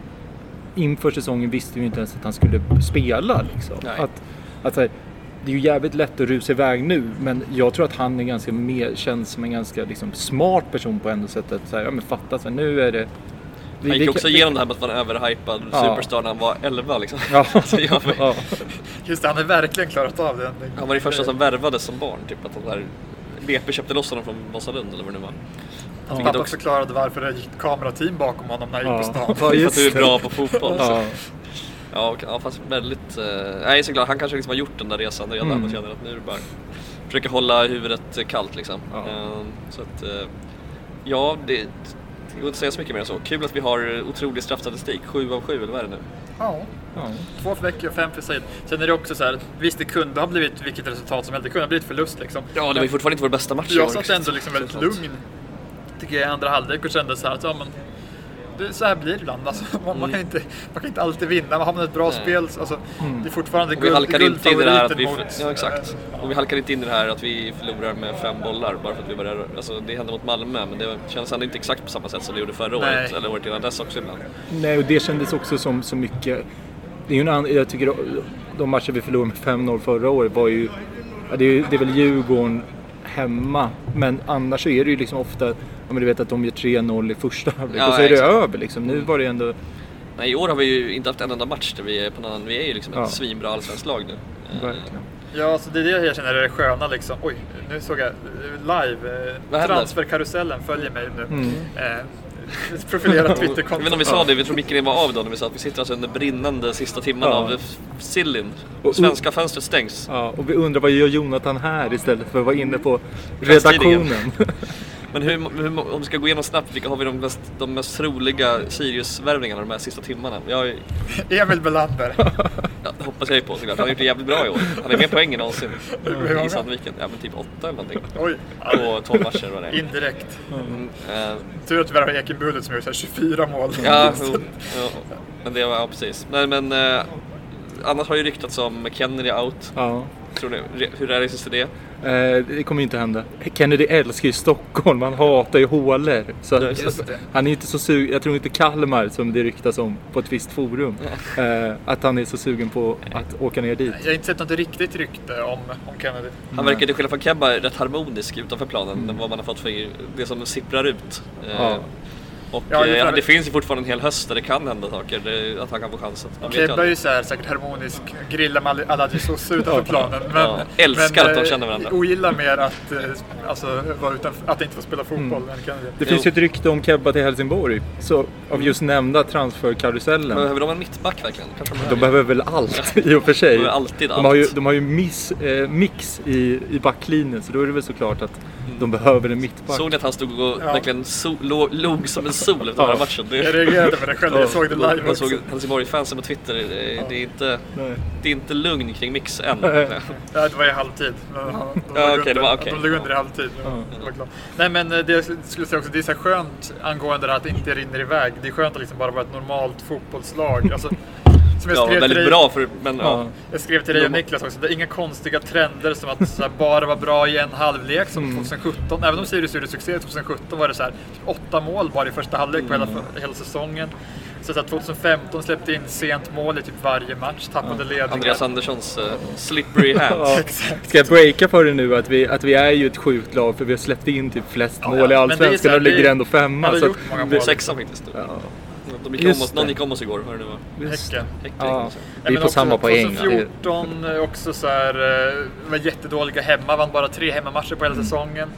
[0.74, 3.76] inför säsongen visste ju inte ens att han skulle spela liksom.
[3.84, 3.92] Nej.
[3.98, 4.22] Att,
[4.62, 4.90] att så här,
[5.44, 8.24] det är ju jävligt lätt att rusa iväg nu men jag tror att han är
[8.24, 11.84] ganska mer, känns som en ganska liksom, smart person på ändå sätt att så här,
[11.84, 13.08] ja men fatta så här, nu är det
[13.82, 15.82] vi- Han gick också igenom det här med att vara en överhypad Ja.
[15.82, 17.18] superstar när han var 11 liksom.
[17.32, 17.44] Ja.
[17.64, 18.34] Så jag var- ja.
[19.04, 20.50] Just det, han har verkligen klarat av det.
[20.76, 22.84] Han var den första som värvades som barn, typ att de där
[23.46, 25.32] BP köpte loss honom från Vasalund eller vad det nu var.
[26.08, 29.24] Vilket pappa också- förklarade varför det gick kamerateam bakom honom när han gick på Ja.
[29.24, 29.24] stan.
[29.28, 30.74] Ja, För att du är bra på fotboll.
[30.78, 31.02] Ja.
[31.92, 33.18] Ja, och, ja, fast väldigt...
[33.18, 33.24] Eh,
[33.66, 34.08] nej, såklart.
[34.08, 35.64] Han kanske liksom har gjort den där resan redan Mm.
[35.64, 36.36] och känner att nu är det bara
[37.06, 38.80] försöka hålla huvudet kallt liksom.
[38.92, 38.98] Ja.
[38.98, 40.28] Eh, så att, eh,
[41.04, 41.62] ja, det, det
[42.34, 43.18] går inte att säga så mycket mer än så.
[43.24, 45.00] Kul att vi har otrolig straffstatistik.
[45.06, 45.98] 7 av 7 eller vad är det nu?
[46.38, 46.60] Ja.
[46.96, 47.10] Ja.
[47.42, 48.42] Två för Vecchio och fem för Said.
[48.66, 51.44] Sen är det också så här, visst det kunde ha blivit vilket resultat som helst.
[51.44, 52.42] Det kunde ha blivit förlust liksom.
[52.54, 55.10] Ja, det var ju fortfarande inte vår bästa match Jag satt ändå liksom väldigt lugn,
[56.00, 57.66] tycker jag, i andra halvlek och kände så här att ja, men,
[58.58, 59.48] det, så här blir det ibland.
[59.48, 60.40] Alltså, man, man, kan inte,
[60.72, 61.56] man kan inte alltid vinna.
[61.56, 62.20] Har man ett bra Nej.
[62.22, 62.78] spel, alltså,
[63.22, 64.94] det är fortfarande Och vi guld, halkar inte in i det här att vi...
[64.94, 65.40] guldfavoriten mot...
[65.40, 65.96] Ja, exakt.
[66.22, 68.94] Och vi halkar inte in i det här att vi förlorar med fem bollar bara
[68.94, 69.46] för att vi börjar...
[69.56, 72.34] Alltså det hände mot Malmö, men det känns ändå inte exakt på samma sätt som
[72.34, 72.98] det gjorde förra Nej.
[72.98, 74.18] året, eller året innan dess också ibland.
[74.50, 76.44] Nej, och det kändes också som så mycket...
[77.08, 77.92] Det är ju en annan, jag tycker
[78.58, 80.68] de matcher vi förlorade med 5-0 förra året var ju...
[81.38, 82.62] Det, är, det är väl Djurgården
[83.04, 85.54] hemma, men annars så är det ju liksom ofta...
[85.88, 88.08] Ja, men du vet att de gör 3-0 i första halvlek Ja, och så är
[88.08, 88.32] det exakt.
[88.32, 88.82] över liksom.
[88.82, 89.52] Nu var det ändå...
[90.18, 92.20] Nej, i år har vi ju inte haft en enda match där vi är på
[92.20, 92.46] någon annan...
[92.46, 93.06] Vi är ju liksom ett Ja.
[93.06, 94.14] svinbra allsvenskt lag nu.
[94.66, 95.00] Verkligen.
[95.34, 97.16] Ja, alltså det är det jag känner är det sköna liksom.
[97.22, 97.34] Oj,
[97.70, 98.12] nu såg jag
[98.62, 99.36] live.
[99.52, 101.22] Eh, transferkarusellen följer mig nu.
[101.22, 101.48] Mm.
[101.76, 102.04] Eh,
[102.90, 103.80] profilerat Jag vet Twitterkonto.
[103.84, 105.54] inte om vi sa det, vi tror micken var av då när vi sa att
[105.54, 107.38] vi sitter alltså under brinnande sista timmarna Ja.
[107.54, 107.60] av
[107.98, 108.46] sillin.
[108.94, 110.06] Svenska fönstret stängs.
[110.10, 113.00] Ja, och vi undrar vad gör Jonathan här istället för att vara inne på
[113.40, 114.32] redaktionen?
[115.16, 117.74] Men hur, hur, om vi ska gå igenom snabbt, vilka har vi de mest, de
[117.74, 120.40] mest troliga Sirius-värvningarna de här sista timmarna?
[120.48, 120.68] Jag,
[121.30, 122.14] Emil Belander.
[122.84, 123.78] ja, det hoppas jag ju på såklart.
[123.78, 124.58] Han har gjort det jävligt bra i år.
[124.82, 125.70] Han är mer poäng än någonsin
[126.46, 126.94] i Sandviken.
[127.00, 127.98] Ja men typ åtta eller någonting.
[128.18, 129.78] Oj, På två matcher var det.
[129.78, 130.38] indirekt.
[130.52, 131.34] Mm, eh,
[131.66, 133.74] Tur att vi har Ekenbullet som så här 24 mål.
[133.84, 134.40] ja, jo,
[134.76, 136.26] ja, men det var, ja precis.
[136.32, 137.02] Nej men eh,
[137.84, 139.72] annars har ju ryktats om Kennedy out.
[139.76, 140.04] Ja.
[140.34, 140.60] Tror ni,
[140.98, 141.68] hur realistiskt är det?
[142.04, 143.24] Eh, det kommer ju inte hända.
[143.54, 146.24] Kennedy älskar ju Stockholm, han hatar ju hålor.
[146.42, 149.96] Så Ja, han är inte så sugen, jag tror inte Kalmar som det ryktas om
[150.12, 150.94] på ett visst forum,
[151.38, 153.94] eh, att han är så sugen på att åka ner dit.
[154.00, 156.28] Jag har inte sett något riktigt rykte om, om Kennedy.
[156.56, 159.60] Han verkar till skillnad från Kebba rätt harmonisk utanför planen, än vad man har fått
[159.60, 161.22] för det som sipprar ut.
[161.44, 161.78] Eh, Ja.
[162.50, 164.90] Och Ja, det eh, det, finns ju fortfarande en hel höst där det kan hända
[164.90, 166.30] saker, det, att han kan få chansen.
[166.40, 169.82] Man vet ju Kebbe är ju så här, säkert harmonisk, grilla med alla sosse utanför
[169.82, 170.22] planen.
[170.32, 171.90] Men, Ja, älskar men, att de eh, känner varandra.
[171.92, 172.98] Ogillar mer att, eh,
[173.48, 175.86] alltså, vara utan, att inte få spela fotboll än Kennedy.
[175.98, 176.06] Det Jo.
[176.06, 180.36] finns ju ett rykte om Kebba till Helsingborg, så av just nämnda transferkarusellen.
[180.36, 181.50] Behöver de en mittback verkligen?
[181.56, 183.50] Kanske de, De behöver väl allt i och för sig.
[183.50, 184.54] De behöver alltid de har ju, allt.
[184.54, 188.22] de har ju miss, eh, mix i, i backlinjen så då är det väl såklart
[188.22, 188.40] att
[188.80, 189.76] de behöver en mittback.
[189.76, 190.72] Såg ni att han stod och Ja.
[190.72, 192.96] verkligen so, lo, log som en sol efter Ja.
[192.98, 193.26] matchen?
[193.30, 195.28] Jag Det, reagerade på det själv, jag såg det live jag också.
[195.28, 196.64] såg Helsingborg-fansen på Twitter, det,
[197.08, 197.58] det, är inte,
[198.22, 199.58] det är inte lugn kring mix än.
[199.60, 199.88] Nej.
[200.32, 201.14] Ja, det var i halvtid.
[201.34, 202.72] Han- de Ja, okej, det var okej.
[202.82, 203.50] De låg under i halvtid.
[203.64, 203.82] Ja.
[204.18, 204.28] Jag.
[204.56, 207.36] Nej men eh, det jag skulle säga också, det är så skönt angående det här
[207.36, 208.32] att det inte rinner iväg.
[208.42, 210.72] Det är skönt att liksom bara vara ett normalt fotbollslag.
[210.72, 210.90] Alltså,
[211.62, 213.04] som jag Ja, skrev till väldigt dig, bra för, men ja.
[213.04, 213.26] Ja.
[213.52, 216.42] Jag skrev till dig och Niklas också, det är inga konstiga trender som att så
[216.42, 218.36] här, bara vara bra i en halvlek som Mm.
[218.44, 219.04] 2017.
[219.04, 222.10] Även om Sirius gjorde succé 2017 var det så här, typ åtta mål bara i
[222.10, 223.02] första halvlek på hela, Mm.
[223.20, 223.88] hela säsongen.
[224.42, 228.12] Så att 2015 släppte in sent mål i typ varje match, tappade ledningen.
[228.12, 229.04] Andreas Anderssons uh,
[229.36, 230.64] slippery hands.
[230.70, 230.76] Ja.
[230.88, 233.56] Ska jag breaka för det nu att vi, att vi är ju ett sjukt lag
[233.58, 236.10] för vi har släppt in typ flest Ja, mål ja, i så Allsvenskan och ligger
[236.10, 236.70] ändå femma.
[236.70, 237.40] Så gjort att, många mål.
[237.42, 238.04] sexa faktiskt.
[238.14, 238.26] ja,
[239.06, 240.90] De gick Just om oss, någon gick om oss igår, vad det nu var.
[240.90, 241.10] Häcken.
[241.10, 241.42] det.
[241.42, 241.66] Häcken.
[241.66, 241.98] Ja, alltså.
[242.24, 243.16] vi är på samma poäng.
[243.16, 247.94] 2014 eh, också så här, eh, var jättedåliga hemma, vann bara tre hemmamatcher på hela
[247.96, 248.48] säsongen.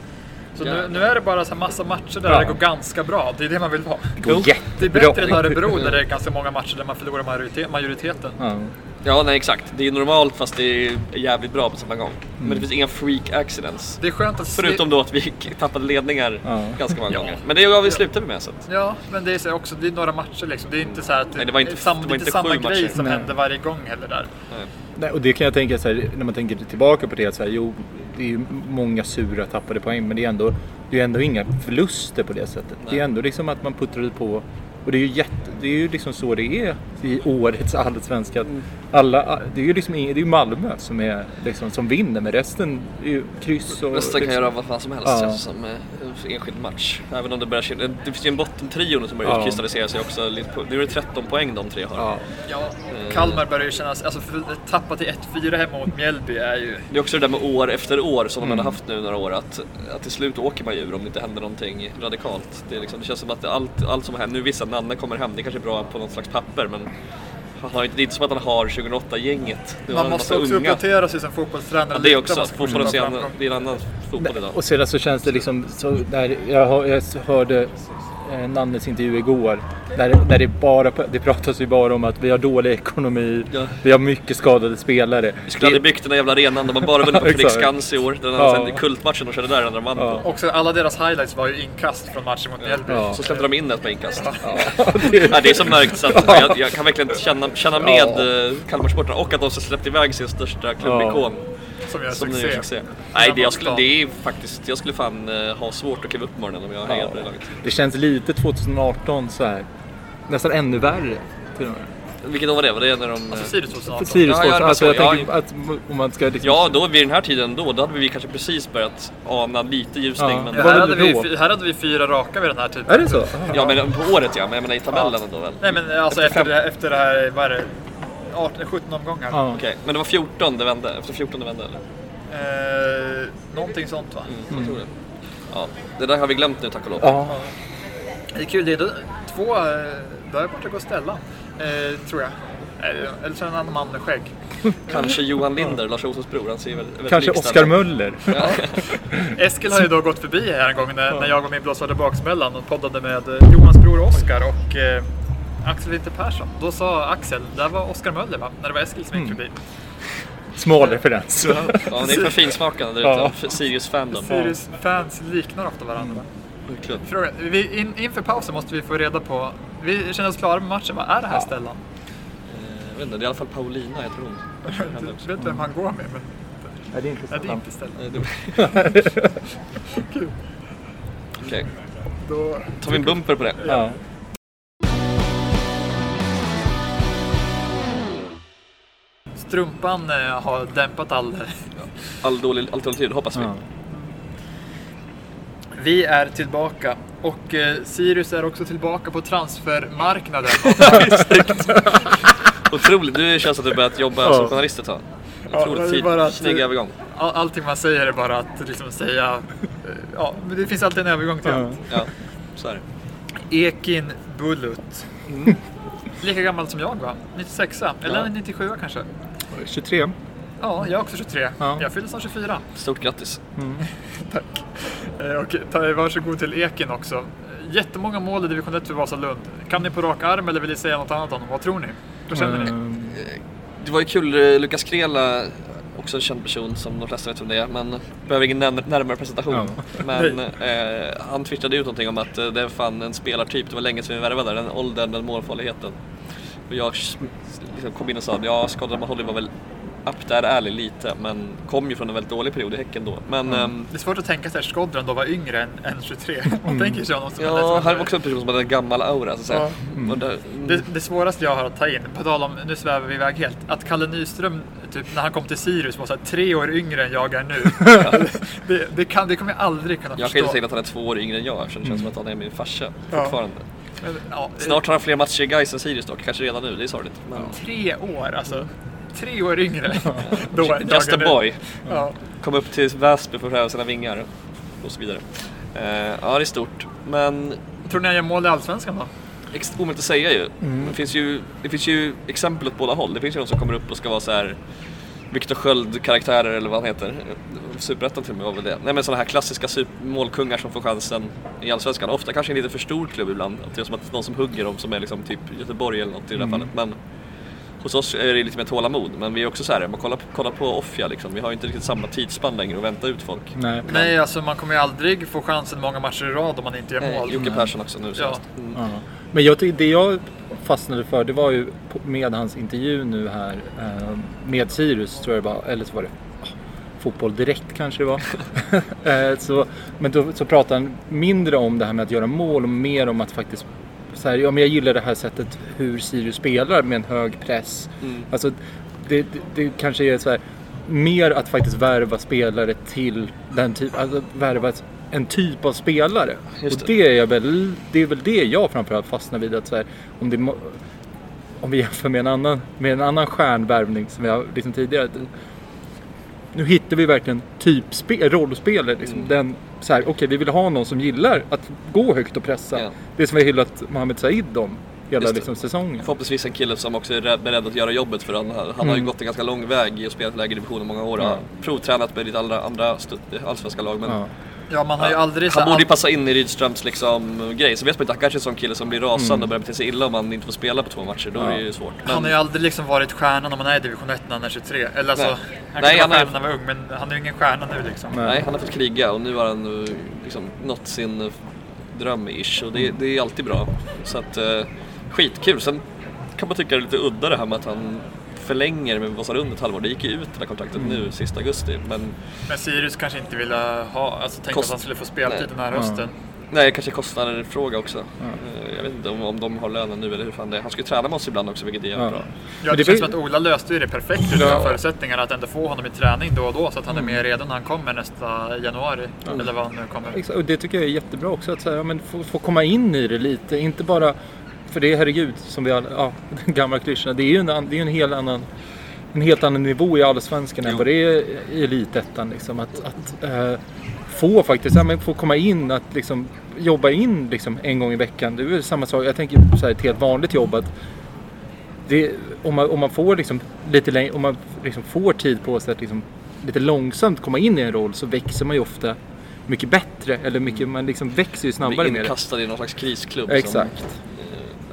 [0.55, 2.39] Så nu, nu är det bara så här massa matcher där Ja.
[2.39, 3.33] det går ganska bra.
[3.37, 3.97] Det är det man vill ha.
[4.15, 5.01] Det går Det är jättebra.
[5.01, 8.31] bättre än Örebro där det är ganska många matcher där man förlorar majoritet, majoriteten.
[8.39, 8.55] Ja.
[9.03, 9.73] Ja, nej exakt.
[9.77, 12.09] Det är normalt fast det är jävligt bra på samma gång.
[12.41, 13.99] Men det finns inga freak accidents.
[14.01, 16.63] Det är skönt att se- Förutom då att vi tappade ledningar Ja.
[16.79, 17.19] ganska många Ja.
[17.19, 17.37] gånger.
[17.47, 18.69] Men det har vi slutat med så att...
[18.71, 20.71] Ja, men det är så också, det är några matcher liksom.
[20.71, 22.31] Det är inte så här att Nej, det var inte- samma, det det var inte
[22.31, 22.87] samma grej matcher.
[22.95, 23.13] som Nej.
[23.17, 24.25] händer varje gång heller där.
[24.57, 24.67] Nej.
[24.95, 27.43] Nej, och det kan jag tänka så här, när man tänker tillbaka på det, så
[27.43, 27.73] här, jo,
[28.17, 30.53] det är ju många sura tappade poäng, men det är ändå,
[30.91, 32.77] det är ändå inga förluster på det sättet.
[32.85, 32.99] Det Nej.
[32.99, 34.43] är ändå liksom att man puttrade på.
[34.85, 38.45] Och det är ju, jätte, det är ju liksom så det är i årets allsvenska.
[38.91, 42.79] Alla, det är ju liksom det är Malmö som, är, liksom, som vinner, men resten
[43.03, 43.93] är ju kryss och...
[43.95, 45.19] Resten kan liksom- göra vad fan som helst Ja.
[45.19, 47.01] känns som eh, enskild match.
[47.13, 49.37] Även om det börjar Det finns ju en bottentrio som börjar Ja.
[49.39, 50.21] utkristallisera sig också.
[50.69, 51.97] Nu är det 13 poäng de tre har.
[51.97, 52.17] Ja.
[52.49, 52.59] Ja,
[53.13, 54.19] Kalmar börjar ju kännas, alltså
[54.69, 56.75] tappa till 1-4 hemma mot Mjällby är ju...
[56.91, 58.57] Det är också det där med år efter år som Mm.
[58.57, 59.31] de har haft nu några år.
[59.33, 59.59] Att,
[59.95, 62.63] att till slut åker man ju ur om det inte händer någonting radikalt.
[62.69, 64.95] Det, är liksom, det känns som att allt, allt som händer, nu visst att Nanne
[64.95, 66.88] kommer hem, det kanske är bra på något slags papper men
[67.61, 69.77] han har inte, det är inte som att han har 2008-gänget.
[69.87, 70.71] Nu har Man måste också unga.
[70.71, 71.89] uppdatera sig som fotbollstränare.
[71.93, 72.45] Ja, det om också.
[72.57, 73.01] Fotbollen ser
[73.39, 73.77] det är en annan
[74.11, 74.49] fotboll idag.
[74.53, 77.67] Och sedan så känns det liksom, så där, jag, jag hörde
[78.47, 79.59] Nannes intervju igår.
[79.97, 83.61] Där, där det, bara, det pratas ju bara om att vi har dålig ekonomi, Ja.
[83.83, 85.31] vi har mycket skadade spelare.
[85.45, 87.41] Vi skulle aldrig byggt den där jävla arenan, de har bara vunnit på Exakt.
[87.53, 88.17] Fredriksskans i år.
[88.21, 88.67] Den Ja.
[88.69, 88.75] ja.
[88.77, 90.19] kultmatchen de körde där, den de vann Ja.
[90.23, 90.29] på.
[90.29, 92.93] Också alla deras highlights var ju inkast från matchen mot Mjällby.
[92.93, 93.13] Ja.
[93.13, 94.23] Så släppte de in ett på inkast.
[95.11, 98.13] det, Ja, det är så mörkt så att jag, jag kan verkligen känna, känna med
[98.17, 98.51] ja.
[98.69, 101.33] Kalmarsportarna och att de har släppt iväg sin största klubbikon
[101.91, 102.51] Som gör som succé.
[102.55, 102.81] succé.
[103.13, 106.25] Nej, det, jag skulle, det är faktiskt, jag skulle fan eh, ha svårt att kliva
[106.25, 107.41] upp på morgonen om jag hejade på det laget.
[107.63, 109.63] det känns lite 2018 så här.
[110.29, 111.17] Nästan ännu värre
[111.57, 111.81] till och med.
[112.25, 112.71] Vilket år var det?
[112.71, 113.31] Var det när de...
[113.31, 114.05] Alltså Sirius 2018.
[114.05, 114.85] Sirius Ja, ja, alltså, så.
[114.85, 115.53] jag Ja, tänker att
[115.89, 116.47] om man ska liksom...
[116.47, 119.99] Ja, då vid den här tiden då, då hade vi kanske precis börjat ana lite
[119.99, 120.29] ljusning.
[120.29, 120.41] Ja.
[120.43, 122.85] Men, Ja, här, hade vi, här hade vi fyra raka vid den här tiden.
[122.89, 123.23] Är det så?
[123.53, 125.53] ja, men på året ja, men jag menar i tabellen ändå väl?
[125.61, 127.61] Nej men alltså Efter efter, fem- det, efter det här, vad är det?
[128.35, 129.29] 18, 17 omgångar.
[129.31, 129.53] Ja.
[129.55, 131.79] Okej, men det var 14 det vände, efter 14 det vände eller?
[132.31, 134.21] Eh, någonting sånt va?
[134.57, 134.85] Jag tror det.
[135.53, 135.67] Ja,
[135.99, 136.99] det där har vi glömt nu tack och lov.
[137.03, 137.27] Ja.
[138.33, 138.89] Det är kul, det är då
[139.35, 139.63] två, eh,
[140.31, 141.17] där är borta går Stellan.
[141.59, 142.31] Eh, tror jag.
[142.89, 144.21] Eh, Eller så är det en annan man med skägg.
[144.91, 146.49] Kanske Johan Linder, Lars Olssons bror.
[146.49, 147.65] Han ser väl, väldigt Kanske likställd Oskar.
[147.65, 148.13] Möller.
[149.37, 151.95] Eskil har ju då gått förbi här en gång när, när jag och min blåsade
[151.95, 155.03] baksmällan och poddade med eh, Johans bror Oskar och eh,
[155.65, 156.47] Axel Winter Persson.
[156.61, 158.49] Då sa Axel, där var Oskar Möller va?
[158.61, 159.49] När det var Eskil som gick förbi.
[160.55, 161.45] Smal referens.
[161.49, 161.55] Ja,
[161.91, 163.21] men det är för finsmakande där ute.
[163.21, 163.29] Ja.
[163.29, 164.23] För Sirius fandom.
[164.23, 166.21] Sirius fans liknar ofta varandra.
[166.69, 167.01] Verkligen.
[167.05, 169.51] Fråga, vi, in, inför pausen måste vi få reda på,
[169.83, 171.65] vi känner oss klara med matchen, vad är det här Stellan?
[171.65, 171.71] Eh,
[172.91, 174.37] Jag vet inte, det är i alla fall Paulina heter hon.
[175.27, 175.93] Du vet vem han går med?
[176.13, 176.21] Men,
[176.93, 178.93] Nej, det är inte nej, det är inte Stellan.
[178.93, 179.31] Det-
[181.45, 181.65] Okej,
[182.29, 183.53] Då, tar vi en bumper på det?
[183.67, 183.89] Ja.
[189.49, 191.35] Strumpan eh, har dämpat all...
[192.21, 193.41] All dålig, tid, hoppas vi.
[193.43, 193.53] Ja.
[195.83, 200.49] Vi är tillbaka och eh, Sirius är också tillbaka på transfermarknaden.
[202.71, 204.33] Otroligt, du känns att du börjat jobba Ja.
[204.33, 204.99] som journalist ett tag.
[205.51, 206.87] Ja, Otroligt det är fin, bara att- snygg övergång.
[207.17, 209.33] All, allting man säger är bara att liksom säga...
[209.85, 211.57] eh, Ja, men det finns alltid en övergång till Ja.
[211.65, 211.77] allt.
[211.91, 212.01] Ja,
[212.55, 212.73] så är
[213.49, 213.57] det.
[213.57, 215.05] Ekin Bulut.
[216.21, 217.13] Lika gammal som jag va?
[217.37, 218.25] 96 Eller Ja.
[218.33, 218.99] 97 kanske?
[219.65, 220.09] 23.
[220.61, 221.49] Ja, jag är också 23.
[221.59, 221.77] Ja.
[221.81, 222.57] Jag fyller snart 24.
[222.75, 223.41] Stort grattis.
[224.31, 224.63] Tack.
[225.19, 227.15] Eh, Och ta, varsågod till Ekin också.
[227.15, 229.39] Eh, Jättemånga mål i division 1 för Vasalund.
[229.69, 231.47] Kan ni på rak arm eller vill ni säga något annat om dem?
[231.51, 231.87] Vad tror ni?
[232.29, 232.69] Vad känner ni?
[232.69, 233.09] Ehm,
[233.85, 235.43] Det var ju kul, eh, Lukas Krela,
[235.97, 237.95] också en känd person som de flesta vet vem det är, men
[238.27, 239.53] behöver ingen när- närmare presentation.
[239.53, 240.03] Ja.
[240.05, 243.75] Men eh, han twittrade ut någonting om att eh, det är fan en spelartyp, det
[243.75, 245.91] var länge sedan vi värvade den åldern, den målfarligheten.
[246.69, 246.93] Och jag
[247.75, 249.49] liksom kom in och sa ja, Skådra Maholi var väl
[250.05, 253.19] up där ärlig lite, men kom ju från en väldigt dålig period i Häcken då.
[253.29, 256.01] Men ehm, Det är svårt att tänka sig att Skodran då var yngre än, än
[256.01, 256.35] 23.
[256.65, 259.01] Man tänker sig honom som ja, han var också en person som hade en gammal
[259.01, 259.53] aura så.
[259.53, 259.69] Ja.
[260.15, 263.15] Där, Det, det svåraste jag har att ta in, på tal om, nu svävar vi
[263.15, 266.55] iväg helt, att Kalle Nyström, typ, när han kom till Sirius, var så här, tre
[266.55, 267.63] år yngre än jag är nu.
[268.67, 270.39] det, det, kan, det kommer jag aldrig kunna jag kan förstå.
[270.39, 272.15] inte säga att han är två år yngre än jag eftersom det känns som att
[272.17, 273.27] han är min farsa Ja.
[274.03, 276.75] Men, ja, Snart har han fler matcher i Gais än Sirius dock, kanske redan nu,
[276.75, 277.21] det är sorgligt.
[277.29, 277.41] Men...
[277.65, 278.67] Tre år, alltså.
[279.15, 279.95] Tre år yngre.
[280.55, 281.53] Då Just a boy.
[281.89, 282.11] Ja.
[282.43, 284.23] Kom upp till Väsby för att pröva sina vingar
[284.85, 285.17] och så vidare.
[285.75, 286.87] Eh, ja, det är stort.
[287.07, 287.53] Men
[287.89, 289.05] Tror ni han gör mål i Allsvenskan då?
[289.77, 290.49] omöjligt att säga ju.
[290.87, 291.41] Det, finns ju.
[291.63, 293.13] det finns ju exempel åt båda håll.
[293.13, 294.55] Det finns ju de som kommer upp och ska vara så här
[295.31, 297.13] Viktor Sköld-karaktärer eller vad han heter.
[297.77, 298.77] Superettan till och med var väl det.
[298.83, 299.67] Nej men sådana här klassiska
[300.03, 301.23] målkungar som får chansen
[301.61, 302.09] i Allsvenskan.
[302.09, 303.57] Ofta kanske en lite för stor klubb ibland.
[303.67, 306.11] Att det är som att någon som hugger dem som är liksom typ Göteborg eller
[306.11, 306.67] något i det här fallet.
[306.75, 306.95] Men
[307.83, 309.11] hos oss är det lite mer tålamod.
[309.19, 311.33] Men vi är också så här, man kollar, på- kollar på Offia liksom.
[311.33, 313.41] Vi har ju inte riktigt samma tidsspann längre att vänta ut folk.
[313.55, 313.81] nej.
[313.93, 316.93] Nej, alltså man kommer ju aldrig få chansen många matcher i rad om man inte
[316.93, 317.33] gör Nej, mål.
[317.33, 318.41] Jocke Persson också nu senast.
[318.57, 318.73] Mm.
[318.77, 318.87] Ja.
[319.31, 320.19] Men jag tycker, det jag
[320.63, 321.67] fastnade för det var ju
[322.05, 326.01] med hans intervju nu här eh, med Sirius tror jag det var, eller så var
[326.01, 326.09] det
[326.43, 326.47] ah,
[326.99, 328.21] Fotboll Direkt kanske det var.
[329.03, 329.65] Eh, så,
[329.99, 333.09] men då så pratade han mindre om det här med att göra mål och mer
[333.09, 333.65] om att faktiskt
[334.13, 337.39] så här, ja, men jag gillar det här sättet hur Sirius spelar med en hög
[337.39, 337.89] press.
[338.01, 338.23] Mm.
[338.31, 338.51] Alltså,
[339.07, 340.39] det, det, det kanske är så här,
[340.87, 344.71] mer att faktiskt värva spelare till den typ, alltså värva
[345.11, 346.35] en typ av spelare.
[346.63, 347.03] Just och det.
[347.03, 349.55] det är, väl, det är väl det jag framförallt fastnar vid.
[349.55, 349.85] Att så här,
[350.19, 350.37] om, det,
[351.61, 355.09] om vi jämför med en annan, med en annan stjärnvärvning som vi har liksom tidigare.
[356.53, 358.95] Nu hittar vi verkligen typspe, rollspelare.
[358.99, 359.17] Liksom.
[359.17, 359.27] Mm.
[359.29, 362.79] Den, så här, okej, vi vill ha någon som gillar att gå högt och pressa.
[362.81, 362.89] Ja.
[363.17, 364.77] Det som vi har hyllat Mohamed Said om
[365.09, 365.33] hela det.
[365.33, 365.99] liksom, säsongen.
[365.99, 368.91] Förhoppningsvis en kille som också är beredd att göra jobbet för han, han har ju
[368.93, 369.05] Mm.
[369.05, 371.21] gått en ganska lång väg i att spela lägre division i många år.
[371.21, 371.37] Ja.
[371.61, 372.97] Provtränat med lite andra, andra
[373.45, 374.25] allsvenska lag men Ja.
[374.71, 377.77] Ja, man har ju aldrig Han borde ju passa in i Rydströms liksom, grej.
[377.77, 379.41] Så vet man inte, han kanske är en sån kille som blir rasande Mm.
[379.43, 381.29] och börjar bete sig illa om han inte får spela på två matcher.
[381.33, 381.93] Då är det ju svårt.
[382.05, 384.33] Men, Han har ju aldrig liksom varit stjärnan om man är i division 1 när
[384.35, 384.87] han är 23.
[384.95, 385.35] Eller alltså, Nej.
[385.73, 387.21] han Nej, kanske han var är- stjärnan när han var ung, men han är ju
[387.21, 388.09] ingen stjärna nu liksom.
[388.15, 388.25] Nej.
[388.25, 389.89] Nej, han har fått kriga och nu har han eh,
[390.23, 391.27] liksom nått sin eh,
[391.99, 393.67] dröm-ish och det, det är alltid bra.
[394.03, 394.61] Så att, eh,
[395.11, 395.61] skitkul.
[395.61, 395.81] Sen
[396.37, 398.01] kan man tycka det är lite udda det här med att han
[398.53, 399.81] förlänger med Vasalund ett halvår.
[399.81, 401.79] Det gick ju ut det där kontraktet nu sista augusti.
[401.89, 402.01] Men
[402.49, 403.55] Men Sirius kanske inte ville
[403.93, 406.09] ha, alltså tänkte Kost- att han skulle få speltid den här hösten.
[406.51, 407.97] nej, kanske kostnader en fråga också.
[407.99, 410.61] Eh, Jag vet inte om, om de har lönen nu eller hur fan det är.
[410.61, 412.09] Han ska ju träna med oss ibland också vilket är jävligt Ja.
[412.11, 412.21] bra.
[412.63, 414.61] Ja, det, det känns som att Ola löste ju det perfekt utifrån Ja.
[414.63, 417.09] förutsättningarna att ändå få honom i träning då och då så att han Mm.
[417.09, 419.07] är mer redo när han kommer nästa januari.
[419.39, 420.07] Eller vad han nu kommer.
[420.15, 422.39] Exakt, och det tycker jag är jättebra också att så här, ja, men få, få
[422.39, 423.57] komma in i det lite.
[423.57, 424.13] Inte bara,
[424.69, 426.11] för det är herregud, som vi alla, ja,
[426.45, 427.13] den gamla klyschorna.
[427.13, 428.41] Det är ju en, det är en helt annan
[429.13, 432.29] en helt annan nivå i Allsvenskan än vad det är i Elitettan.
[432.29, 433.59] Liksom, att att eh,
[434.09, 436.27] få faktiskt, ja, men få komma in, att liksom,
[436.59, 438.35] jobba in liksom, en gång i veckan.
[438.35, 440.55] Det är väl samma sak, jag tänker så här, ett helt vanligt jobb.
[440.55, 440.65] Att
[441.87, 442.11] det,
[442.43, 443.39] om, man, om man får liksom,
[443.71, 446.01] lite längre, om man liksom får tid på sig att liksom,
[446.45, 448.95] lite långsamt komma in i en roll så växer man ju ofta
[449.47, 450.17] mycket bättre.
[450.23, 452.05] Eller mycket, man liksom växer ju snabbare Blir med det.
[452.05, 453.27] inkastad i någon slags krisklubb.
[453.29, 453.81] som- Exakt.
[453.81, 453.87] Eh,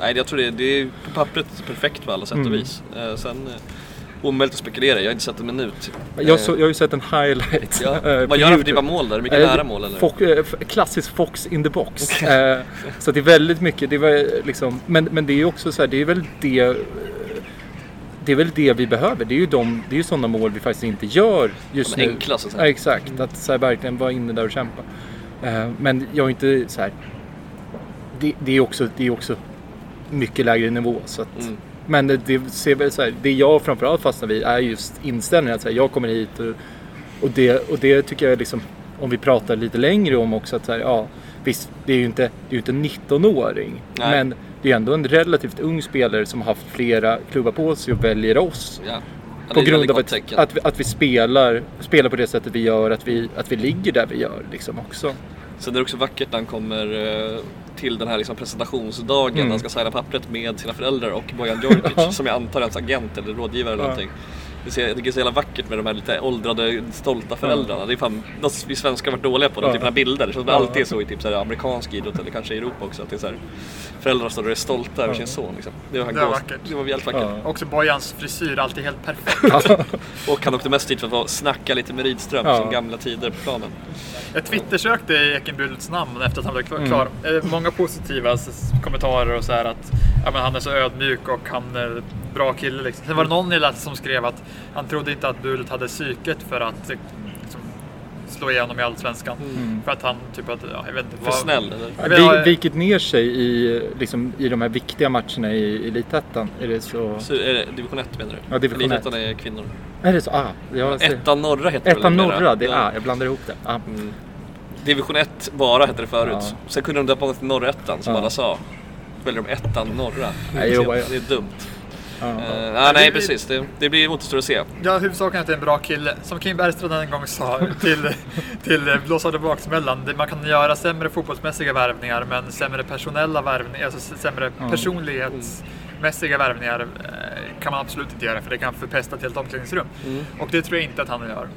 [0.00, 2.46] Nej, jag tror det, det är på pappret perfekt på alla sätt Mm.
[2.52, 2.82] och vis.
[2.96, 3.52] Eh, Sen eh,
[4.26, 5.90] omöjligt att spekulera, jag har inte sett en minut.
[6.18, 7.80] Jag, så, jag har ju sett en highlight.
[7.85, 9.20] Ja, eh, vad gör han för typ av mål där?
[9.20, 9.98] Mycket Eh, nära mål eller?
[9.98, 12.22] Fox, eh, klassisk Fox in the box.
[12.22, 12.61] Eh,
[12.98, 15.82] så det är väldigt mycket, det var liksom, men, men det är ju också så
[15.82, 16.74] här, det är väl det eh,
[18.24, 19.24] det är väl det vi behöver.
[19.24, 22.02] Det är ju, de, det är ju sådana mål vi faktiskt inte gör just De
[22.06, 22.11] nu.
[22.12, 22.64] enkla, så att säga.
[22.64, 24.82] Ja, exakt, att så här, verkligen vara inne där och kämpa.
[25.42, 26.90] Eh, men jag är inte så här.
[28.20, 29.37] Det, det, är också, det är också
[30.11, 30.97] mycket lägre nivå.
[31.05, 31.57] Så att, Mm.
[31.88, 35.55] Men det, det, ser väl så här, det jag framförallt fastnar vid är just inställningen.
[35.55, 36.47] Att så här, jag kommer hit och,
[37.21, 38.62] och, det, och det tycker jag liksom,
[39.01, 41.07] om vi pratar lite längre om också, att så här, ja,
[41.45, 43.83] visst, det är ju inte, det är inte en 19-åring.
[43.99, 44.11] Nej.
[44.11, 47.95] Men det är ändå en relativt ung spelare som har haft flera klubbar på sig
[47.95, 48.81] och väljer oss.
[48.87, 48.99] Ja.
[49.49, 52.62] Ja, På grund av att, att, vi, att vi spelar, spelar på det sättet vi
[52.62, 55.14] gör, att vi, att vi ligger där vi gör liksom också.
[55.59, 57.38] Sen är det också vackert när han kommer eh,
[57.76, 59.50] till den här liksom presentationsdagen Mm.
[59.50, 62.76] han ska signa pappret med sina föräldrar och Bojan Djordjic som jag antar är hans
[62.76, 64.10] agent eller rådgivare eller någonting.
[64.74, 67.87] Det jag tycker det är så jävla vackert med de här lite åldrade, stolta föräldrarna.
[67.87, 69.72] Det är fan något vi svenskar har varit dåliga på, de Ja.
[69.72, 70.26] typerna av bilder.
[70.26, 72.59] Det känns det alltid är så i typ så här amerikansk idrott eller kanske i
[72.59, 73.02] Europa också.
[73.02, 73.37] Att det är så här,
[74.00, 75.52] föräldrar står och är stolta över sin son.
[75.55, 75.72] Liksom.
[75.92, 76.61] Det var, Det var vackert.
[76.68, 77.22] Det var jävligt vackert.
[77.44, 77.50] Ja.
[77.50, 79.94] Också Bojans frisyr, alltid helt perfekt.
[80.29, 82.57] Och han åkte mest dit för att snacka lite med Rydström Ja.
[82.57, 83.68] som gamla tider på planen.
[84.35, 86.76] Jag twittersökte Ekenbulets namn efter att han blev klar.
[86.79, 86.88] Mm.
[86.88, 87.09] klar.
[87.24, 88.37] Eh, Många positiva
[88.85, 89.92] kommentarer och så här att
[90.24, 91.62] ja, men han är så ödmjuk och han
[92.37, 92.83] bra kille.
[92.83, 93.07] Liksom.
[93.07, 94.42] Sen var det någon i läste som skrev att
[94.75, 97.61] han trodde inte att Bulet hade psyket för att liksom,
[98.29, 99.37] slå igenom i Allsvenskan.
[99.85, 101.16] För att han typ att, ja, jag vet inte.
[101.16, 101.33] Mm.
[101.33, 102.44] För snäll eller?
[102.44, 106.51] Vi, vikit ner sig i, liksom, i de här viktiga matcherna i Elitettan.
[106.61, 107.16] Är det så?
[107.18, 108.38] Så är det division 1 menar du?
[108.51, 109.64] Ja, division Elitettan är kvinnor.
[110.03, 110.31] Är det så?
[110.31, 111.14] Ah, jag ser.
[111.14, 112.40] Ettan norra heter det Ettan väl numera?
[112.40, 112.77] norra, det, Ja.
[112.77, 113.55] ah, jag blandar ihop det.
[113.64, 113.75] Ah.
[113.87, 114.12] Mm.
[114.85, 116.37] Division 1 bara hette det förut.
[116.40, 116.57] Ja.
[116.68, 118.18] Sen kunde de döpa om det till norrettan som Ja.
[118.20, 118.59] alla sa.
[119.25, 120.29] Väljer de ettan norra.
[120.55, 120.83] Nej, ja.
[120.83, 121.44] det är dumt.
[122.20, 122.26] Ja.
[122.26, 124.62] Uh, ah, nej precis, det, det blir återstår att se.
[124.83, 126.14] Ja, huvudsaken är att det är en bra kille.
[126.22, 128.09] Som Kim Bergström en gång sa till,
[128.62, 130.14] till eh, blåsade baksmällan.
[130.16, 134.68] Man kan göra sämre fotbollsmässiga värvningar men sämre personella värvningar, alltså sämre Ja.
[134.70, 139.87] personlighetsmässiga värvningar eh, kan man absolut inte göra för det kan förpesta ett helt omklädningsrum.
[140.07, 140.24] Mm.
[140.40, 141.48] Och det tror jag inte att han gör.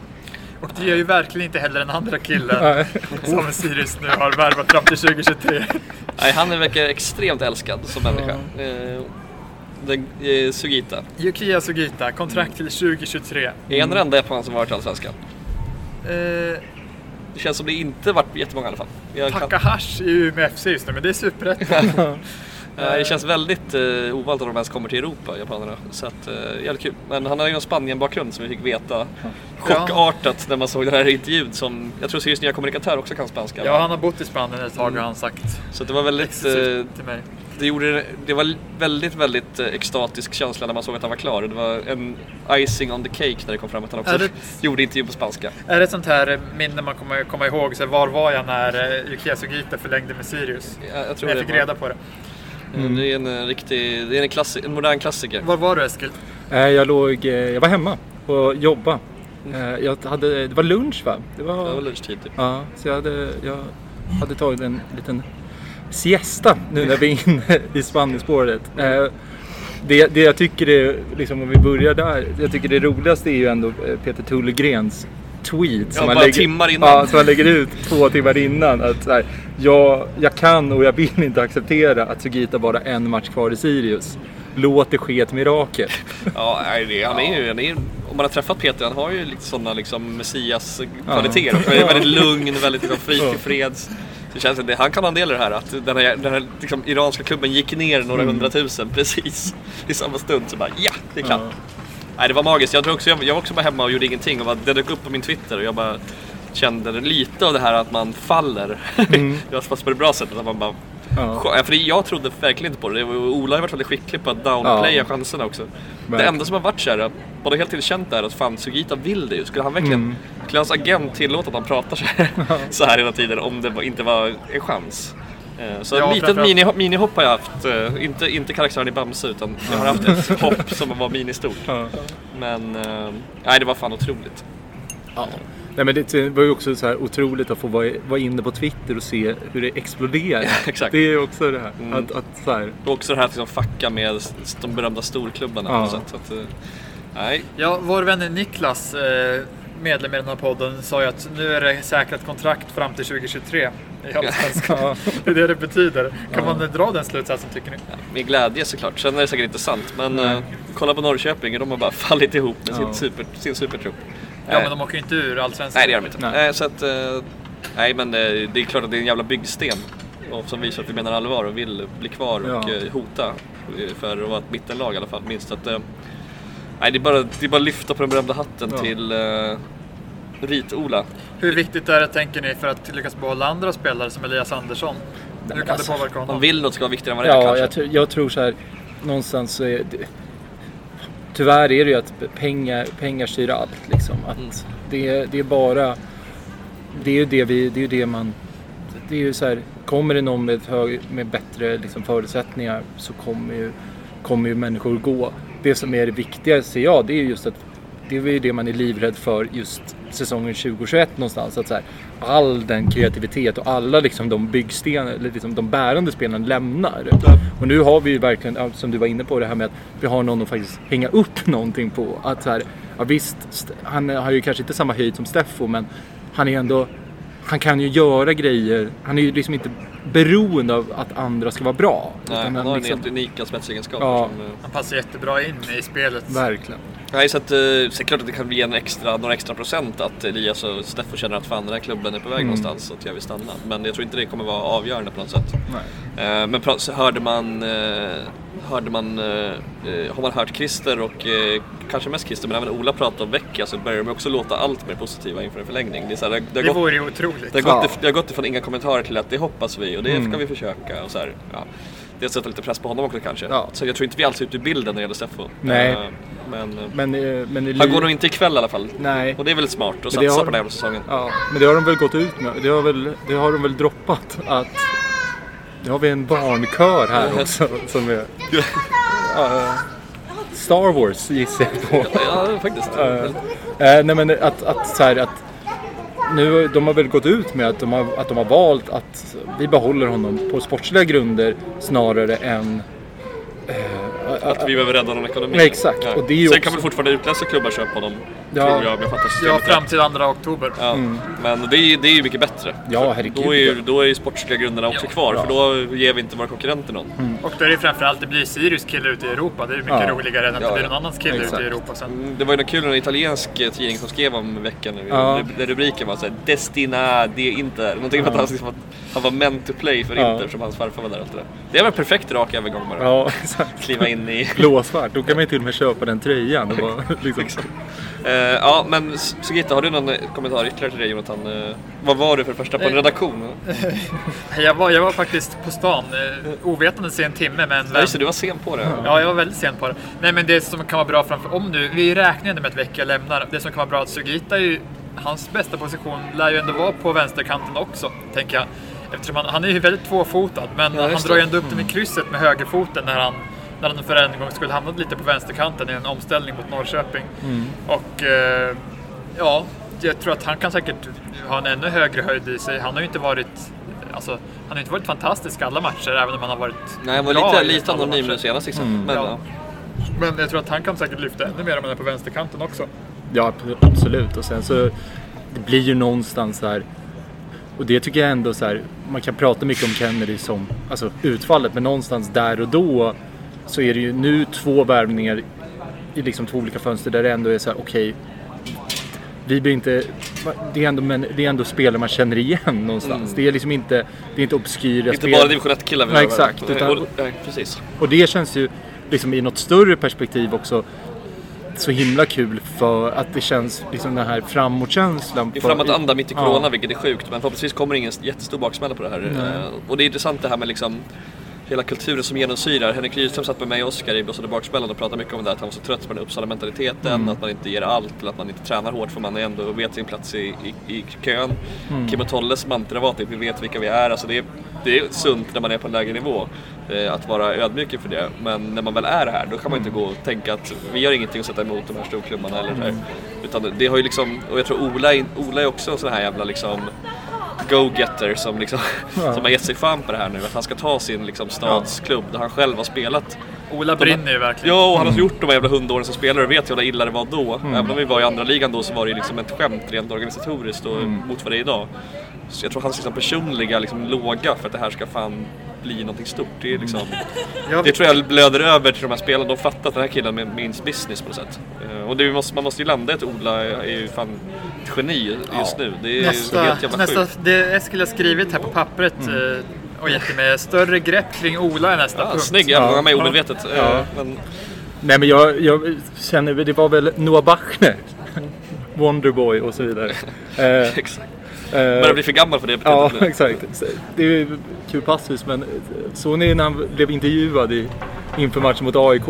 [0.61, 2.85] Och det gör ju verkligen inte heller den andra killen
[3.23, 5.65] som Sirius nu har värvat fram till 2023.
[6.21, 8.33] Nej, han verkar extremt älskad som människa.
[8.33, 9.01] Uh,
[9.85, 11.03] den, eh, Sugita.
[11.19, 13.51] Yukiya Sugita, kontrakt till 2023.
[13.69, 15.13] Är han den enda japan som varit i Allsvenskan?
[16.05, 16.59] Eh,
[17.33, 18.87] Det känns som det inte varit jättemånga i alla fall.
[19.15, 22.17] Jag kan- Takahashi är ju med FC just nu men det är superettan.
[22.77, 25.71] Eh, Det känns väldigt uh, ovanligt att de ens kommer till Europa, japanerna.
[25.91, 26.93] Så att, uh, jävligt kul.
[27.09, 29.07] Men han har ju en Spanien-bakgrund som vi fick veta
[29.59, 33.27] chockartat när man såg den här intervjun som, jag tror Sirius nya kommunikatör också kan
[33.27, 33.65] spanska.
[33.65, 35.43] Ja, han har bott i Spanien ett tag har han sagt.
[35.71, 36.51] Så det var väldigt, eh,
[36.95, 37.19] till mig.
[37.59, 41.17] Det, gjorde, det var väldigt, väldigt eh, extatisk känsla när man såg att han var
[41.17, 41.41] klar.
[41.41, 42.15] Det var en
[42.51, 44.29] icing on the cake när det kom fram att han också det-
[44.61, 45.51] gjorde intervju på spanska.
[45.67, 47.75] Är det ett sånt här minne man kommer komma ihåg?
[47.75, 48.73] Så var var jag när
[49.05, 50.79] eh, Yukiya Sugita förlängde med Sirius?
[50.93, 51.95] Jag, jag tror Jag det fick var, reda på det.
[52.77, 55.41] eh, Det är en eh, riktig, det är en, klassi, en modern klassiker.
[55.41, 56.09] Var var du Eskil?
[56.51, 58.99] Jag, låg, jag var hemma och jobbade.
[59.53, 61.17] Eh, Jag hade, det var lunch va?
[61.37, 62.31] Det var, Det var lunchtid typ.
[62.35, 63.57] Ja, så jag hade, jag
[64.19, 65.23] hade tagit en liten
[65.89, 68.61] siesta nu när vi är inne i Spanienspåret.
[68.77, 69.05] Eh,
[69.87, 73.35] Det, det jag tycker är, liksom om vi börjar där, jag tycker det roligaste är
[73.35, 75.07] ju ändå eh, Peter Tullegrens
[75.43, 76.77] tweet som, Ja, han lägger.
[76.81, 78.81] Ja, som han lägger ut två timmar innan.
[78.81, 79.23] Att så här,
[79.57, 83.55] jag, jag kan och jag vill inte acceptera att Sugita bara en match kvar i
[83.55, 84.17] Sirius.
[84.55, 85.89] Låt det ske ett mirakel.
[86.35, 86.59] Ja,
[86.89, 87.73] det, han är ju, han är,
[88.09, 91.73] om man har träffat Peter, han har ju lite sådana liksom Messias-kvaliteter.
[91.73, 93.89] Är väldigt lugn, väldigt liksom, fri till freds.
[94.33, 96.15] Det känns att det, han kan ha en del i det här, att den här,
[96.15, 99.55] den här liksom, iranska klubben gick ner några hundratusen precis
[99.87, 100.43] i samma stund.
[100.47, 101.41] Så bara ja, det är klart.
[101.43, 101.51] Ja.
[102.17, 102.73] Nej, det var magiskt.
[102.73, 104.73] Jag, tror också, jag, jag var också bara hemma och gjorde ingenting och bara, det
[104.73, 105.95] dök upp på min Twitter och jag bara
[106.53, 108.77] kände lite av det här att man faller.
[109.49, 110.37] det var på det bra sättet.
[110.37, 110.75] Att man bara,
[111.17, 111.41] Ja.
[111.57, 113.03] Ja, för jag trodde verkligen inte på det.
[113.03, 115.05] Ola har varit väldigt skicklig på att downplaya Ja.
[115.05, 115.63] chanserna också.
[115.63, 116.33] Det Verkligen.
[116.33, 117.11] enda som har varit så här,
[117.43, 119.45] både helt till känt är att fan Sugita vill det ju.
[119.45, 120.15] Skulle han verkligen, Mm.
[120.45, 122.29] skulle hans agent tillåta att han pratar så här,
[122.69, 125.15] så här hela tiden om det inte var en chans?
[125.59, 128.91] Eh, Så Ja, ett litet mini, minihopp har jag haft, eh, inte, inte karaktären i
[128.91, 131.57] Bamse utan jag har haft ett hopp som var ministort.
[131.65, 131.85] Ja.
[132.39, 133.09] Men eh,
[133.45, 134.43] nej, det var fan otroligt.
[135.79, 138.51] Nej, men det var ju också så här otroligt att få vara, vara inne på
[138.51, 140.45] Twitter och se hur det exploderar.
[140.67, 140.91] exakt.
[140.91, 141.71] Det är ju också det här.
[141.81, 141.93] Mm.
[141.93, 144.21] Att, att så här, Och också det här att liksom fucka med
[144.61, 145.69] de berömda storklubbarna.
[145.69, 145.75] Ja.
[145.75, 146.03] på något sätt.
[146.09, 146.45] Så att, eh,
[147.15, 149.41] nej, Ja, vår vän Niklas, eh,
[149.81, 153.05] medlem i den här podden, sa ju att nu är det säkrat kontrakt fram till
[153.05, 153.69] 2023
[154.13, 154.77] i Allsvenskan.
[154.81, 154.95] Ja.
[155.23, 156.03] Det är det det betyder.
[156.33, 156.55] Kan Ja.
[156.55, 157.77] man dra den slutsatsen tycker ni?
[158.13, 158.99] Med glädje såklart.
[158.99, 159.93] Sen är det säkert inte sant.
[159.97, 160.39] Men eh,
[160.73, 162.93] kolla på Norrköping, de har bara fallit ihop med sin, Ja.
[162.93, 163.95] super, sin supertrupp.
[164.49, 165.79] Ja, Eh, men de åker ju inte ur Allsvenskan.
[165.79, 166.17] Nej, det gör de inte.
[166.21, 166.31] Nej.
[166.33, 166.53] Nej.
[166.53, 167.23] så att, eh,
[167.75, 168.19] nej, men eh,
[168.53, 169.77] det är klart att det är en jävla byggsten.
[170.31, 172.73] Och som visar att vi menar allvar och vill bli kvar och Ja.
[172.75, 175.21] eh, hota eh, för att vara ett mittenlag i alla fall.
[175.27, 175.77] Minst att, eh,
[176.81, 178.77] nej, det är bara det är bara att lyfta på den berömda hatten Ja.
[178.77, 179.57] till eh,
[180.41, 181.03] Rit-Ola.
[181.39, 184.95] Hur viktigt är det, tänker ni, för att lyckas behålla andra spelare som Elias Andersson?
[185.53, 186.41] Hur kan alltså, det påverka De honom?
[186.41, 187.81] vill något ska vara viktigare än vad det är Ja, kanske.
[187.81, 188.53] jag, tr- jag tror så här.
[189.03, 189.97] Någonstans så är det,
[191.39, 193.89] Tyvärr är det ju att pengar, pengar styr allt.
[193.91, 194.15] Liksom.
[194.27, 194.49] Att Mm.
[194.89, 195.95] det, det är bara...
[197.03, 198.33] Det är ju det, vi, det, är ju det man...
[199.09, 203.13] Det är ju så här, kommer det någon med, hög, med bättre liksom, förutsättningar så
[203.13, 203.71] kommer ju,
[204.23, 205.31] kommer ju människor gå.
[205.63, 207.65] Det som är det viktiga ser jag, det är just att
[208.09, 211.57] det är ju det man är livrädd för just säsongen 2021 någonstans.
[211.57, 211.83] Att så här,
[212.19, 217.07] all den kreativitet och alla liksom de byggstenar, eller liksom de bärande spelarna lämnar.
[217.61, 219.71] Och nu har vi ju verkligen, som du var inne på, det här med att
[220.01, 222.19] vi har någon att faktiskt hänga upp någonting på.
[222.23, 222.63] Att så här,
[222.97, 225.85] ja visst, St- han har ju kanske inte samma höjd som Steffo, men
[226.33, 226.87] han är ändå
[227.43, 228.89] han kan ju göra grejer.
[229.03, 229.69] Han är ju liksom inte
[230.13, 232.13] beroende av att andra ska vara bra.
[232.29, 234.05] Nej, utan han har en liksom, helt unika spetsegenskaper.
[234.05, 234.29] Ja.
[234.37, 236.23] Som, eh, Han passar jättebra in i spelet.
[236.27, 236.79] Verkligen.
[237.13, 239.55] Nej, så att, eh, så är klart att det kan bli en extra, några extra
[239.55, 242.47] procent att Elias och Steffo känner att fan den här klubben är på väg Mm.
[242.47, 243.53] någonstans och att jag vill stanna.
[243.67, 245.53] Men jag tror inte det kommer vara avgörande på något sätt.
[246.17, 246.41] Nej.
[246.41, 246.61] Eh, men
[246.95, 248.09] hörde man, eh,
[248.69, 249.17] hörde man,
[250.15, 251.25] har man hört Christer och
[251.91, 254.87] kanske mest Christer men även Ola prata om Vecchia så börjar de också låta allt
[254.87, 256.03] mer positiva inför en förlängning.
[256.07, 257.53] Det, är så här, det, det, Det gått, vore ju otroligt.
[257.53, 257.97] det, har gått, Ja.
[258.01, 260.29] det har gått ifrån inga kommentarer till att det hoppas vi och det Mm.
[260.31, 261.03] ska vi försöka.
[261.03, 261.65] Och så här, ja.
[262.19, 263.45] Det sätter lite press på honom också kanske.
[263.45, 263.69] Ja.
[263.73, 265.49] Så jag tror inte vi alls är ute ur bilden när det gäller Steffo.
[265.61, 265.91] Nej.
[265.91, 265.97] Eh,
[266.51, 268.87] men, eh, Men, eh, men han går nog inte ikväll i alla fall.
[268.99, 269.35] Nej.
[269.37, 271.01] Och det är väl smart att satsa har- på den här säsongen.
[271.09, 272.51] Ja, men det har de väl gått ut med.
[272.63, 274.67] Det har, väl, det har de väl droppat att...
[275.83, 278.23] Nu har vi en barnkör här också som är...
[279.35, 279.73] Ja,
[280.53, 282.09] Star Wars gissar jag på.
[282.25, 282.89] Ja, faktiskt.
[282.97, 283.23] Eh,
[283.97, 285.29] eh, nej men att, att så här att
[286.35, 289.35] nu, de har väl gått ut med att de har, att de har valt att
[289.59, 292.81] vi behåller honom på sportsliga grunder snarare än
[294.41, 295.57] Att vi behöver rädda någon ekonomi.
[295.57, 296.05] Nej, exakt.
[296.15, 298.13] Och det Sen också- kan väl fortfarande utländska klubbar köpa honom.
[298.53, 298.65] Ja.
[298.67, 299.89] Tror jag om jag fattar Ja, systemet fram rätt.
[299.89, 300.71] till 2 oktober.
[300.79, 300.95] Ja,
[301.43, 302.75] men det är, ju- det är ju mycket bättre.
[302.89, 303.73] Ja, herregud, Då är ju, ja.
[303.85, 305.09] då är ju sportsliga grunderna också Ja.
[305.11, 305.41] kvar, Ja.
[305.41, 305.49] för
[305.89, 307.37] då ger vi inte våra konkurrenter någon.
[307.43, 309.65] Och då är det framförallt, det blir Sirius kille ute i Europa.
[309.65, 310.09] Det är ju mycket Ja.
[310.09, 310.89] roligare än att Ja, det blir ja.
[310.89, 311.53] någon annans kille Exakt.
[311.53, 312.11] ute i Europa sen.
[312.11, 315.41] Mm, Det var ju något kul en italiensk eh, tidning som skrev om veckan, Ja.
[315.57, 317.95] där rubriken var såhär Destina de Inter.
[317.95, 318.75] Någonting att han, liksom, att
[319.13, 320.33] han var meant to play för Ja.
[320.33, 321.45] Inter, som hans farfar var där och allt det där.
[321.71, 323.03] Det var en perfekt rak övergång bara.
[323.03, 323.83] Ja, exakt.
[323.83, 324.49] Kliva in i...
[324.55, 325.11] Blåsvart.
[325.13, 326.69] Då kan man ju till och med köpa den tröjan.
[326.69, 327.63] Det var liksom,
[328.25, 331.47] Eh, ja, men Sugita, har du någon eh, kommentar ytterligare till det Jonathan?
[331.47, 333.49] Eh, vad var du för första på en redaktion?
[334.57, 337.99] Jag var, jag var faktiskt på stan, eh, ovetandes i en timme med en Ja,
[337.99, 338.87] just det, du var sen på det.
[339.05, 339.95] Ja, jag var väldigt sen på det.
[340.21, 341.53] Nej, men det som kan vara bra framför...
[341.55, 343.47] Om nu, vi räknar ändå med att Vecchia lämnar.
[343.51, 344.79] Det som kan vara bra att Sugita är ju...
[345.15, 348.65] Hans bästa position lär ju ändå vara på vänsterkanten också, tänker jag.
[349.13, 351.41] Eftersom han, han är ju väldigt tvåfotad, men Ja, han drar ju det.
[351.41, 353.33] ändå upp den i krysset med högerfoten när han,
[353.81, 357.23] när han för en gång skulle hamnat lite på vänsterkanten i en omställning mot Norrköping.
[357.87, 358.75] Och eh,
[359.37, 359.65] ja,
[360.01, 360.95] jag tror att han kan säkert
[361.47, 362.79] ha en ännu högre höjd i sig.
[362.79, 363.71] Han har ju inte varit...
[364.13, 364.31] Alltså,
[364.67, 367.33] han har inte varit fantastisk alla matcher, även om han har varit Nej, han var
[367.33, 369.03] bra lite, lite anonym nu senast liksom.
[369.05, 369.23] Men, Ja.
[369.25, 369.37] ja.
[370.19, 372.61] Men jag tror att han kan säkert lyfta ännu mer om han är på vänsterkanten
[372.61, 372.83] också.
[373.33, 374.37] ja, absolut.
[374.37, 374.73] Och sen så
[375.53, 376.83] det blir ju någonstans här.
[377.77, 378.81] Och det tycker jag ändå så här.
[379.09, 383.13] Man kan prata mycket om Kennedy som alltså utfallet, men någonstans där och då
[383.69, 385.41] så är det ju nu två värvningar
[386.15, 388.13] i liksom två olika fönster där det ändå är så här okej.
[389.45, 390.03] vi blir inte,
[390.73, 393.33] det är, ändå, men det är ändå spelare man känner igen någonstans.
[393.35, 393.95] Det är liksom inte,
[394.35, 395.41] det är inte obskyra Inte spelare.
[395.41, 397.81] bara division 1-killar vi Nej, exakt, utan- Och- nej, precis.
[397.99, 398.69] Och det känns ju
[399.09, 400.83] liksom i något större perspektiv också
[401.77, 405.51] så himla kul för att det känns liksom den här framåtkänslan.
[405.53, 406.69] Det är framåtanda mitt i corona Ja.
[406.69, 409.19] vilket är sjukt men förhoppningsvis kommer ingen jättestor baksmälla på det här.
[409.65, 410.95] Eh, Och det är intressant det här med liksom
[411.69, 412.93] hela kulturen som genomsyrar.
[412.93, 415.49] Henrik Rydström satt med mig och Oskar i Blåsade baksmällan och pratade mycket om det
[415.49, 417.29] här, att han var så trött på den Uppsala-mentaliteten, Mm.
[417.29, 419.71] att man inte ger allt eller att man inte tränar hårt för man är ändå
[419.71, 420.55] vet sin plats i,
[420.87, 421.51] i, i kön.
[421.89, 422.07] Mm.
[422.07, 424.09] Kim och Tolles mantra var att vi vet vilka vi är.
[424.09, 424.43] Alltså det, är
[424.83, 426.47] det är sunt när man är på en lägre nivå
[426.89, 428.29] eh, att vara ödmjuk inför det.
[428.43, 430.99] Men när man väl är här då kan man inte gå och tänka att vi
[430.99, 432.93] gör ingenting att sätta emot de här storklubbarna eller så här.
[433.43, 436.21] Utan det har ju liksom, och jag tror Ola, Ola är också en sån här
[436.21, 436.79] jävla liksom
[437.69, 438.79] go-getter som, liksom,
[439.23, 439.33] Ja.
[439.33, 440.39] som har gett sig fan på det här nu.
[440.39, 443.37] Att han ska ta sin liksom, stadsklubb där han själv har spelat.
[443.71, 444.75] Ola brinner ju verkligen.
[444.75, 447.05] Ja, och han har gjort de här jävla hundåren som spelare och vet hur illa
[447.05, 447.55] det var då.
[447.55, 447.73] Mm.
[447.73, 449.83] Även om vi var i andra ligan då så var det ju liksom ett skämt
[449.89, 451.11] rent organisatoriskt och Mm.
[451.27, 451.87] mot vad det är idag.
[452.49, 455.45] Så jag tror hans liksom, personliga liksom, låga för att det här ska fan
[455.83, 456.47] bli någonting stort.
[456.61, 456.99] Det, är liksom,
[457.71, 459.47] Jag, det tror jag blöder över till de här spelarna.
[459.49, 461.59] De fattar att den här killen med- means business på något sätt.
[461.91, 464.29] Eh, Och det måste, man måste ju landa i att Ola är ju fan
[464.83, 465.93] ett geni just nu.
[466.03, 467.39] Det är nästa, helt jävla nästa, sjukt.
[467.43, 469.63] det Eskil har skrivit här på pappret eh,
[470.01, 472.43] och gett mig större grepp kring Ola är nästa Ja, punkt.
[472.43, 472.95] snygg jävla, Ja.
[472.95, 473.65] han är omedvetet.
[473.65, 474.03] Eh, Ja.
[474.15, 474.39] Men,
[475.01, 477.95] Nej men jag, jag känner, det var väl Noah Bachner.
[478.95, 480.11] Wonderboy och så vidare.
[480.57, 481.27] Eh, exakt.
[481.71, 483.65] Eh, Börjar bli för gammal för det Ja, exakt.
[484.15, 484.47] Det är
[484.91, 485.63] kul passus men
[486.13, 487.87] såg ni när han blev intervjuad i,
[488.37, 489.27] inför matchen mot AIK?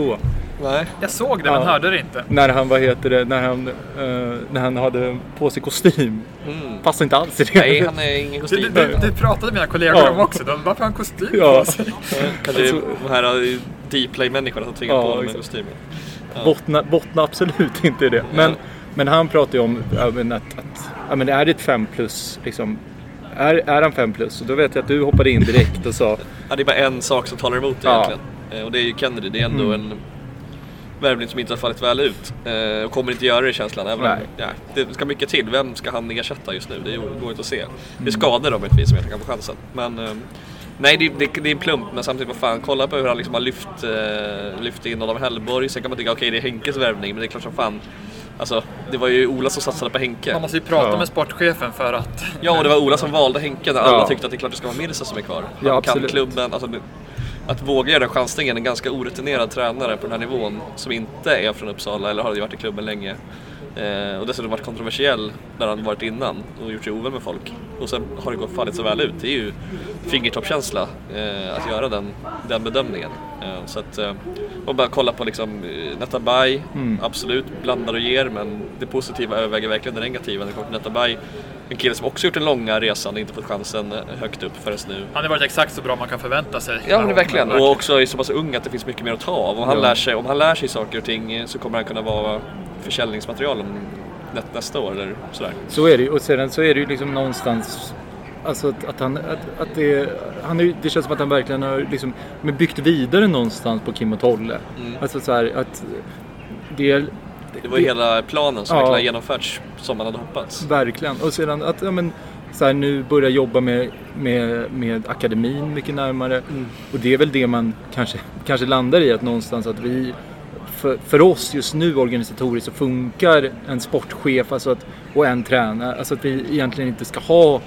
[0.64, 0.86] Nej.
[1.02, 1.68] Jag såg det men Ja.
[1.68, 2.24] hörde det inte.
[2.28, 6.22] När han, vad heter det, när han, eh, när han hade på sig kostym.
[6.48, 6.80] Mm.
[6.84, 7.60] Passar inte alls i det.
[7.60, 8.62] Nej, han är ingen kostym.
[8.74, 10.10] det, det, det pratade mina kollegor Ja.
[10.10, 10.44] om också.
[10.44, 11.60] De, varför har han kostym Ja.
[11.66, 11.86] på sig?
[12.44, 13.24] Kanske Alltså- de här
[13.54, 13.60] eh,
[13.90, 15.74] Dplay-människorna som tvingar Ja, på honom med kostymen.
[16.46, 18.24] Bottna, bottna absolut inte i det.
[18.34, 18.56] Men,
[19.00, 19.84] men han pratar ju om
[20.14, 22.78] men att, att ja, men är det ett 5 plus liksom.
[23.36, 24.42] Är, är han 5 plus?
[24.42, 26.18] Och då vet jag att du hoppade in direkt och sa
[26.50, 28.20] Ja, det är bara en sak som talar emot det egentligen.
[28.52, 29.30] Eh, Och det är ju Kennedy.
[29.30, 29.92] Det är ändå Mm.
[29.92, 29.98] en
[31.02, 32.34] värvning som inte har fallit väl ut.
[32.46, 33.88] Eh, och kommer inte göra det i känslan.
[33.88, 34.46] Även om, ja,
[34.76, 35.50] det ska mycket till.
[35.52, 36.76] Vem ska han ersätta just nu?
[36.86, 37.60] Det går inte att se.
[37.62, 37.74] Mm.
[37.98, 39.56] Det är skador om möjligtvis som jag kan få chansen.
[39.74, 40.10] Men eh,
[40.78, 41.86] nej, det, det, det är en plump.
[41.94, 45.18] Men samtidigt, vad fan, kolla på hur han liksom har lyft, eh, lyft in Adam
[45.18, 45.70] Hellborg.
[45.70, 47.14] Sen kan man tycka, okej det är Henkes värvning.
[47.16, 47.80] Men det är klart som fan.
[48.40, 50.34] Alltså, det var ju Ola som satsade på Henke.
[50.34, 50.98] Man måste ju prata Ja.
[50.98, 52.24] med sportchefen för att...
[52.42, 54.08] Ja, och det var Ola som valde Henke när alla Ja.
[54.08, 55.42] tyckte att det är klart det ska vara Mirza som är kvar.
[55.42, 56.54] Han Ja, kan klubben.
[56.54, 56.70] Alltså,
[57.48, 61.36] att våga göra den chansningen, en ganska orutinerad tränare på den här nivån som inte
[61.38, 63.16] är från Uppsala eller har varit i klubben länge.
[63.76, 67.54] Eh, och dessutom varit kontroversiell där han varit innan och gjort sig ovän med folk.
[67.80, 69.14] Och sen har det gått fallit så väl ut.
[69.22, 69.52] Det är ju
[70.08, 70.82] fingertoppskänsla
[71.16, 72.06] eh, att göra den,
[72.50, 73.10] den bedömningen.
[73.42, 74.14] Eh, så att, eh,
[74.66, 77.00] och bara kolla på liksom eh, Netabay, Mm.
[77.04, 80.78] absolut blandar och ger men det positiva överväger verkligen det negativa när det kommer till
[80.78, 81.18] Netabay.
[81.72, 84.52] En kille som också gjort den långa resan och inte fått chansen eh, högt upp
[84.64, 85.06] förrän nu.
[85.14, 86.80] Han har varit exakt så bra man kan förvänta sig.
[86.88, 87.52] Ja men verkligen.
[87.52, 89.58] Och också är så pass ung att det finns mycket mer att ta av.
[89.60, 89.82] Om han, Ja.
[89.84, 92.42] lär, sig, om han lär sig saker och ting eh, så kommer han kunna vara
[92.84, 93.64] försäljningsmaterial
[94.54, 95.54] nästa år eller sådär.
[95.68, 96.10] Så är det ju.
[96.10, 97.94] Och sedan så är det ju liksom någonstans
[98.46, 100.10] Alltså att, att han, att, att det,
[100.44, 103.92] han är, det känns som att han verkligen har liksom, men byggt vidare någonstans på
[103.92, 104.58] Kim och Tolle.
[104.80, 104.94] Mm.
[105.02, 105.84] Alltså så här, att
[106.78, 107.06] det är
[107.62, 108.82] Det var ju hela planen som Ja.
[108.82, 110.66] verkligen har genomförts som man hade hoppats.
[110.66, 111.16] Verkligen.
[111.22, 112.12] Och sedan att ja, men,
[112.54, 116.38] så här, nu börja jobba med, med, med akademin mycket närmare.
[116.50, 116.66] Mm.
[116.94, 120.14] Och det är väl det man kanske, kanske landar i att någonstans att vi
[120.78, 124.86] för, för oss just nu organisatoriskt så funkar en sportchef alltså att,
[125.16, 125.96] och en tränare.
[125.96, 127.62] Alltså att vi egentligen inte ska ha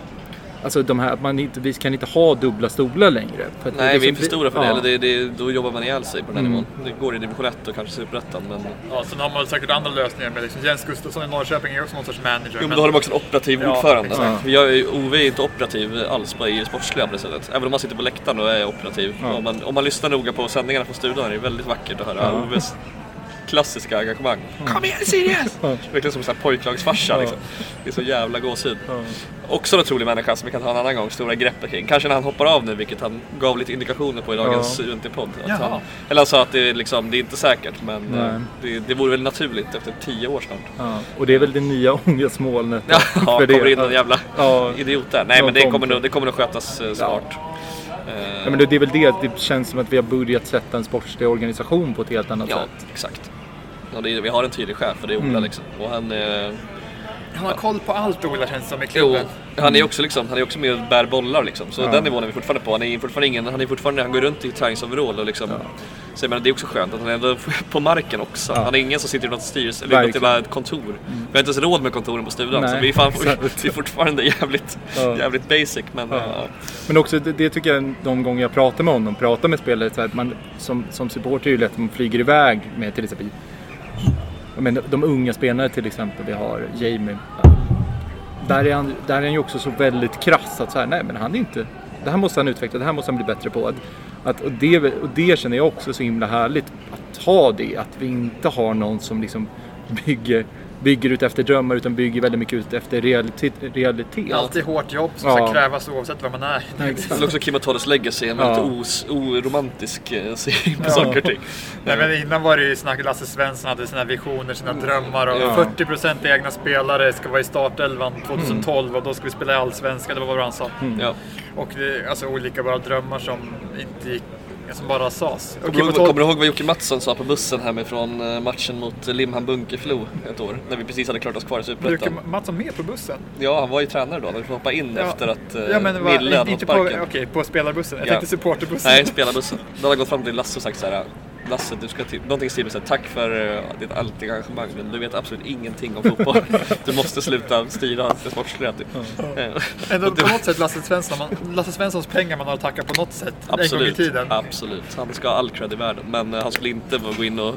[0.65, 3.47] Alltså de här, att man inte, vi kan inte ha dubbla stolar längre.
[3.63, 4.65] För att Nej, det vi är för stora för det.
[4.67, 4.71] ja.
[4.73, 5.29] Eller det, det.
[5.39, 6.53] Då jobbar man ihjäl sig på den här Mm.
[6.53, 6.67] nivån.
[6.85, 8.43] Det går i division 1 och kanske superettan.
[8.49, 8.61] Men...
[8.91, 11.97] Ja, sen har man säkert andra lösningar med liksom Jens Gustafsson i Norrköping är också
[11.97, 12.59] någon sorts manager.
[12.63, 14.09] Jo, men då har de också en operativ Ja, ordförande.
[14.09, 14.45] exakt.
[14.45, 17.51] Vi har ju, Ove är inte operativ alls på, i det sportsliga på det sättet.
[17.51, 19.15] Även om han sitter på läktaren och är operativ.
[19.23, 19.33] Ja.
[19.33, 22.07] Om, man, om man lyssnar noga på sändningarna från studion är det väldigt vackert att
[22.07, 22.33] höra Ja.
[22.33, 22.75] Oves
[23.53, 24.39] klassiska engagemang.
[24.67, 25.59] Kom igen Sirius!
[25.63, 25.69] Ja.
[25.93, 27.21] Verkligen som en pojklagsfarsa Ja.
[27.21, 27.39] liksom.
[27.85, 28.79] Det är så jävla gåshud.
[28.89, 28.95] Ja.
[29.49, 31.87] Också en otrolig människa som vi kan ta en annan gång, stora greppet kring.
[31.87, 34.93] Kanske när han hoppar av nu, vilket han gav lite indikationer på i dagens Ja.
[34.93, 35.29] UNT-podd.
[36.09, 38.21] Eller han sa att det är, liksom, det är inte säkert, men Nej.
[38.21, 40.59] eh, det, det vore väl naturligt efter tio år snart.
[40.79, 40.99] Ja.
[41.19, 42.83] Och det är väl det nya ångestmolnet.
[42.89, 43.73] Ja, för kommer det.
[43.73, 44.73] in någon jävla Ja.
[44.77, 45.25] idiot där.
[45.29, 47.23] Nej, Någon men det kommer, nog, det kommer nog skötas eh, smart.
[47.31, 50.77] Eh, Ja, men det, är väl det, det känns som att vi har börjat sätta
[50.77, 52.87] en sportslig organisation på ett helt annat ja, sätt.
[52.93, 53.21] exakt.
[53.25, 53.42] Ja, det
[53.97, 55.43] är, vi har en tydlig chef och det är Ola Mm.
[55.43, 55.65] liksom.
[55.81, 56.51] Och han, eh,
[57.35, 59.27] Han har koll på allt Ola känns som i Jo, klubben.
[59.59, 61.67] han är också liksom, han är också med och bär bollar liksom.
[61.71, 61.87] Så Ja.
[61.91, 62.73] den nivån är vi fortfarande på.
[62.73, 65.49] Han är fortfarande ingen, han är fortfarande, han går runt i träningsoverall och liksom.
[66.15, 67.37] Så jag menar, det är också skönt att han är ändå
[67.71, 68.53] på marken också.
[68.57, 68.63] Ja.
[68.65, 70.79] Han är ingen som sitter i något styrelse eller något jävla kontor.
[70.87, 70.93] Vi
[71.33, 73.13] har inte ens råd med kontoren på studion så vi är, fan,
[73.63, 75.17] vi är fortfarande jävligt, Ja.
[75.19, 75.85] jävligt basic.
[75.93, 76.17] Men Ja.
[76.17, 76.47] ja.
[76.87, 79.91] Men också det, det tycker jag de gånger jag pratar med honom, pratar med spelare,
[79.91, 82.61] så här, att man, som, som supporter är det ju lätt att man flyger iväg
[82.79, 83.27] med till exempel
[84.59, 87.17] men de unga spelare till exempel vi har, Jamie.
[88.49, 91.05] Där är, han, där är han ju också så väldigt krass att så här, nej
[91.05, 91.67] men han är inte,
[92.05, 93.69] det här måste han utveckla, det här måste han bli bättre på.
[93.69, 93.75] Att,
[94.25, 97.97] att, och, det, och det känner jag också så himla härligt, att ha det, att
[97.99, 99.49] vi inte har någon som liksom
[100.05, 100.47] bygger,
[100.83, 103.53] bygger ut efter drömmar utan bygger väldigt mycket ut efter realitet.
[103.61, 104.33] realitet.
[104.33, 105.37] Alltid hårt jobb som Ja.
[105.37, 106.65] ska krävas oavsett var man är.
[107.11, 108.49] Men också Kim Atoles legacy, en Ja.
[108.55, 110.91] väldigt os, oromantisk eh, syn på Ja.
[110.91, 111.41] saker och ting.
[111.85, 115.41] Nej, men innan var det ju snack Lasse Svensson hade sina visioner, sina drömmar och
[115.41, 115.67] Ja.
[115.77, 120.17] 40% egna spelare ska vara i startelvan 2012 och då ska vi spela i Allsvenskan,
[120.17, 120.71] eller vad var det han sa?
[121.01, 121.15] Ja.
[121.57, 123.39] Och det, alltså olika bara drömmar som
[123.81, 124.23] inte gick,
[124.73, 125.07] som bara.
[125.07, 125.13] Och
[125.63, 128.81] Kommer du, ihåg, kommer du ihåg vad Jocke Mattsson sa på bussen hemifrån eh, matchen
[128.81, 130.59] mot Limhamn Bunkeflo ett år?
[130.71, 132.13] När vi precis hade klart oss kvar i Superettan.
[132.15, 133.19] Jocke Mattsson med på bussen?
[133.39, 134.27] Ja, han var ju tränare då.
[134.27, 135.03] Han fick hoppa in Ja.
[135.03, 137.01] efter att eh, Ja men Mille hade fått inte på, sparken.
[137.01, 137.99] okej, på spelarbussen.
[137.99, 138.11] Jag Ja.
[138.11, 138.91] tänkte supporterbussen.
[138.91, 139.59] Nej, spelarbussen.
[139.59, 141.05] Då hade han gått fram till Lasse och sagt så här.
[141.51, 144.23] Lasse, du ska till, någonting i stil med så här, tack för uh, ditt allt
[144.23, 146.37] engagemang men du vet absolut ingenting om fotboll.
[146.85, 148.73] du måste sluta styra det sportsliga.
[148.73, 148.87] Typ.
[149.37, 152.83] Eh, Ändå på något sätt Lasse Svensson, man, Lasse Svenssons pengar man har att tacka
[152.85, 153.35] på något sätt.
[153.49, 154.27] En gång i Absolut, tiden.
[154.33, 154.95] absolut.
[154.97, 156.05] Han ska ha all cred i världen.
[156.09, 157.55] Men eh, han skulle inte gå in och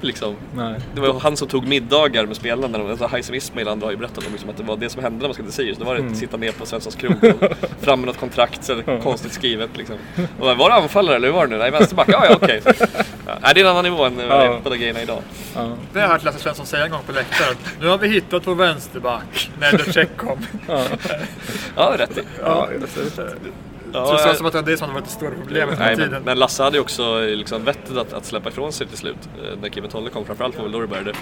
[0.00, 0.34] liksom...
[0.54, 0.80] Nej.
[0.94, 2.78] Det var han som tog middagar med spelarna.
[2.90, 5.18] Alltså Haizem Ismail andra har ju berättat om liksom att det var det som hände
[5.18, 5.78] när man skulle till Sirius.
[5.78, 6.12] Då var det Mm.
[6.12, 9.94] att sitta ner på Svenssons krog och fram med något kontrakt, så konstigt skrivet liksom.
[10.40, 11.58] Och var det anfallare eller hur var det nu?
[11.58, 12.08] Nej, vänsterback.
[12.12, 12.62] Ja, ja, okej.
[13.26, 14.60] Ja, nej, det är en annan nivå än det är Ja.
[14.62, 15.22] på de grejerna idag.
[15.54, 15.76] Ja.
[15.92, 17.56] Det har jag hört Lasse Svensson säga en gång på läktaren.
[17.80, 20.46] Nu har vi hittat vår vänsterback när Lecek kom.
[20.68, 20.84] Ja.
[21.76, 22.22] Ja, rätt i.
[22.42, 22.68] Ja,
[23.92, 25.88] Så det Ja, sa som att det det som hade varit det stora problemet Nej,
[25.88, 26.22] med men, tiden.
[26.24, 29.16] men Lasse hade ju också eh, liksom vettet att, att släppa ifrån sig till slut.
[29.44, 31.12] Eh, När Kim Tolle kom framförallt var väl då det började.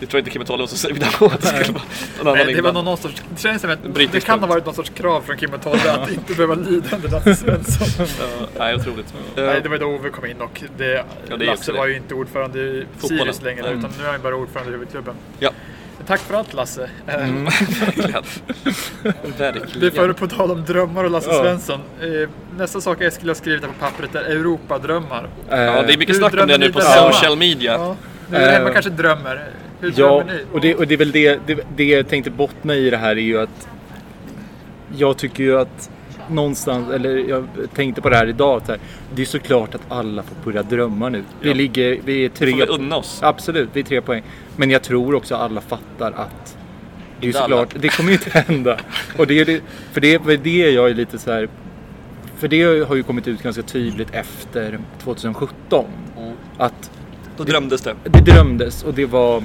[0.00, 1.26] Det tror jag inte Kim Tolle var så sugen på.
[1.26, 1.82] att det skulle vara
[2.18, 2.84] någon annan Nej, det var innan.
[2.84, 3.78] någon sorts, det känns som att
[4.12, 7.08] det kan ha varit någon sorts krav från Kim Tolle att inte behöva lida under
[7.08, 8.06] Lasse Svensson.
[8.20, 9.14] Ja, nej, otroligt.
[9.36, 11.86] Nej, det var ju då Ove kom in och det, Ja, det är Lasse var
[11.86, 13.18] ju inte ordförande i Fotbollen.
[13.34, 13.78] Sirius längre Mm.
[13.78, 15.14] utan nu är han bara ordförande i huvudklubben.
[15.38, 15.50] Ja,
[16.06, 16.90] Tack för allt Lasse.
[17.06, 18.22] Eh, verkligen.
[19.02, 19.92] Det är verkligen.
[19.92, 21.42] för på tal om drömmar och Lasse Ja.
[21.42, 21.80] Svensson.
[22.00, 25.28] Eh, nästa sak Eskil har skrivit här på pappret är Europadrömmar.
[25.48, 25.60] Ja, det
[25.92, 27.36] är mycket Hur snack om det nu på där social hemma?
[27.36, 27.72] media.
[27.72, 27.96] Ja,
[28.30, 29.44] nu är Eh, hemma kanske drömmer.
[29.80, 30.44] Hur Ja, drömmer ni?
[30.52, 33.10] och det, och det är väl det, det, det jag tänkte bottna i det här
[33.10, 33.68] är ju att
[34.96, 35.90] jag tycker ju att
[36.30, 38.80] någonstans, eller jag tänkte på det här idag, så här,
[39.14, 41.24] det är såklart att alla får börja drömma nu.
[41.40, 41.54] Vi Ja.
[41.54, 43.18] ligger, vi är Får tre, vi unna oss.
[43.22, 44.22] absolut, vi är tre poäng.
[44.56, 46.56] Men jag tror också alla fattar att
[47.20, 48.76] det är såklart, det kommer ju inte hända.
[49.18, 49.60] Och det är det,
[49.92, 51.48] för det är det jag är lite så här,
[52.36, 55.84] för det har ju kommit ut ganska tydligt efter 2017.
[56.18, 56.32] Mm.
[56.58, 56.90] Att
[57.36, 57.94] Då drömdes det.
[58.04, 59.42] det drömdes och det var...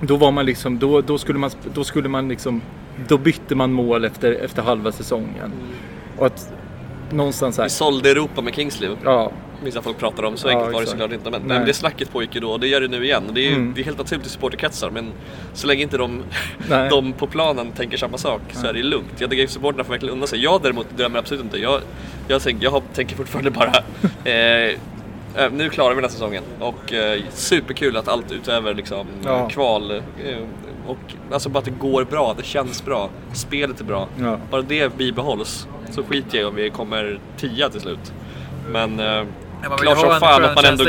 [0.00, 2.60] Då var man liksom, då, då skulle man, då skulle man liksom,
[3.08, 5.52] då bytte man mål efter, efter halva säsongen.
[6.18, 6.52] Och att
[7.10, 8.90] någonstans Vi här, sålde Europa med Kingsley.
[9.04, 9.32] ja,
[9.64, 11.30] Vissa folk pratar om, så Ja, enkelt var det såklart inte.
[11.30, 11.48] Men, nej.
[11.48, 11.58] Nej.
[11.58, 13.22] men det snacket pågick ju då och det gör det nu igen.
[13.34, 13.72] Det är, ju- Mm.
[13.74, 15.12] det är helt naturligt i supporterkretsar men
[15.54, 16.22] så länge inte de,
[16.70, 16.88] Nej.
[16.90, 19.14] de på planen tänker samma sak så är det lugnt.
[19.18, 20.42] Jag tycker supporterna får verkligen unna sig.
[20.42, 21.58] Jag däremot drömmer absolut inte.
[21.58, 21.80] Jag,
[22.28, 23.72] jag, tänker, jag tänker fortfarande bara
[24.24, 24.34] eh,
[25.44, 29.48] eh, nu klarar vi den här säsongen och eh, superkul att allt utöver liksom, Ja.
[29.48, 30.00] kval eh,
[30.86, 30.98] och
[31.32, 34.08] alltså bara att det går bra, det känns bra, spelet är bra.
[34.20, 34.38] Ja.
[34.50, 38.12] Bara det bibehålls så skiter jag i om vi kommer tia till slut.
[38.70, 39.22] Men eh,
[39.62, 40.84] Ja, klart som fan att man ändå...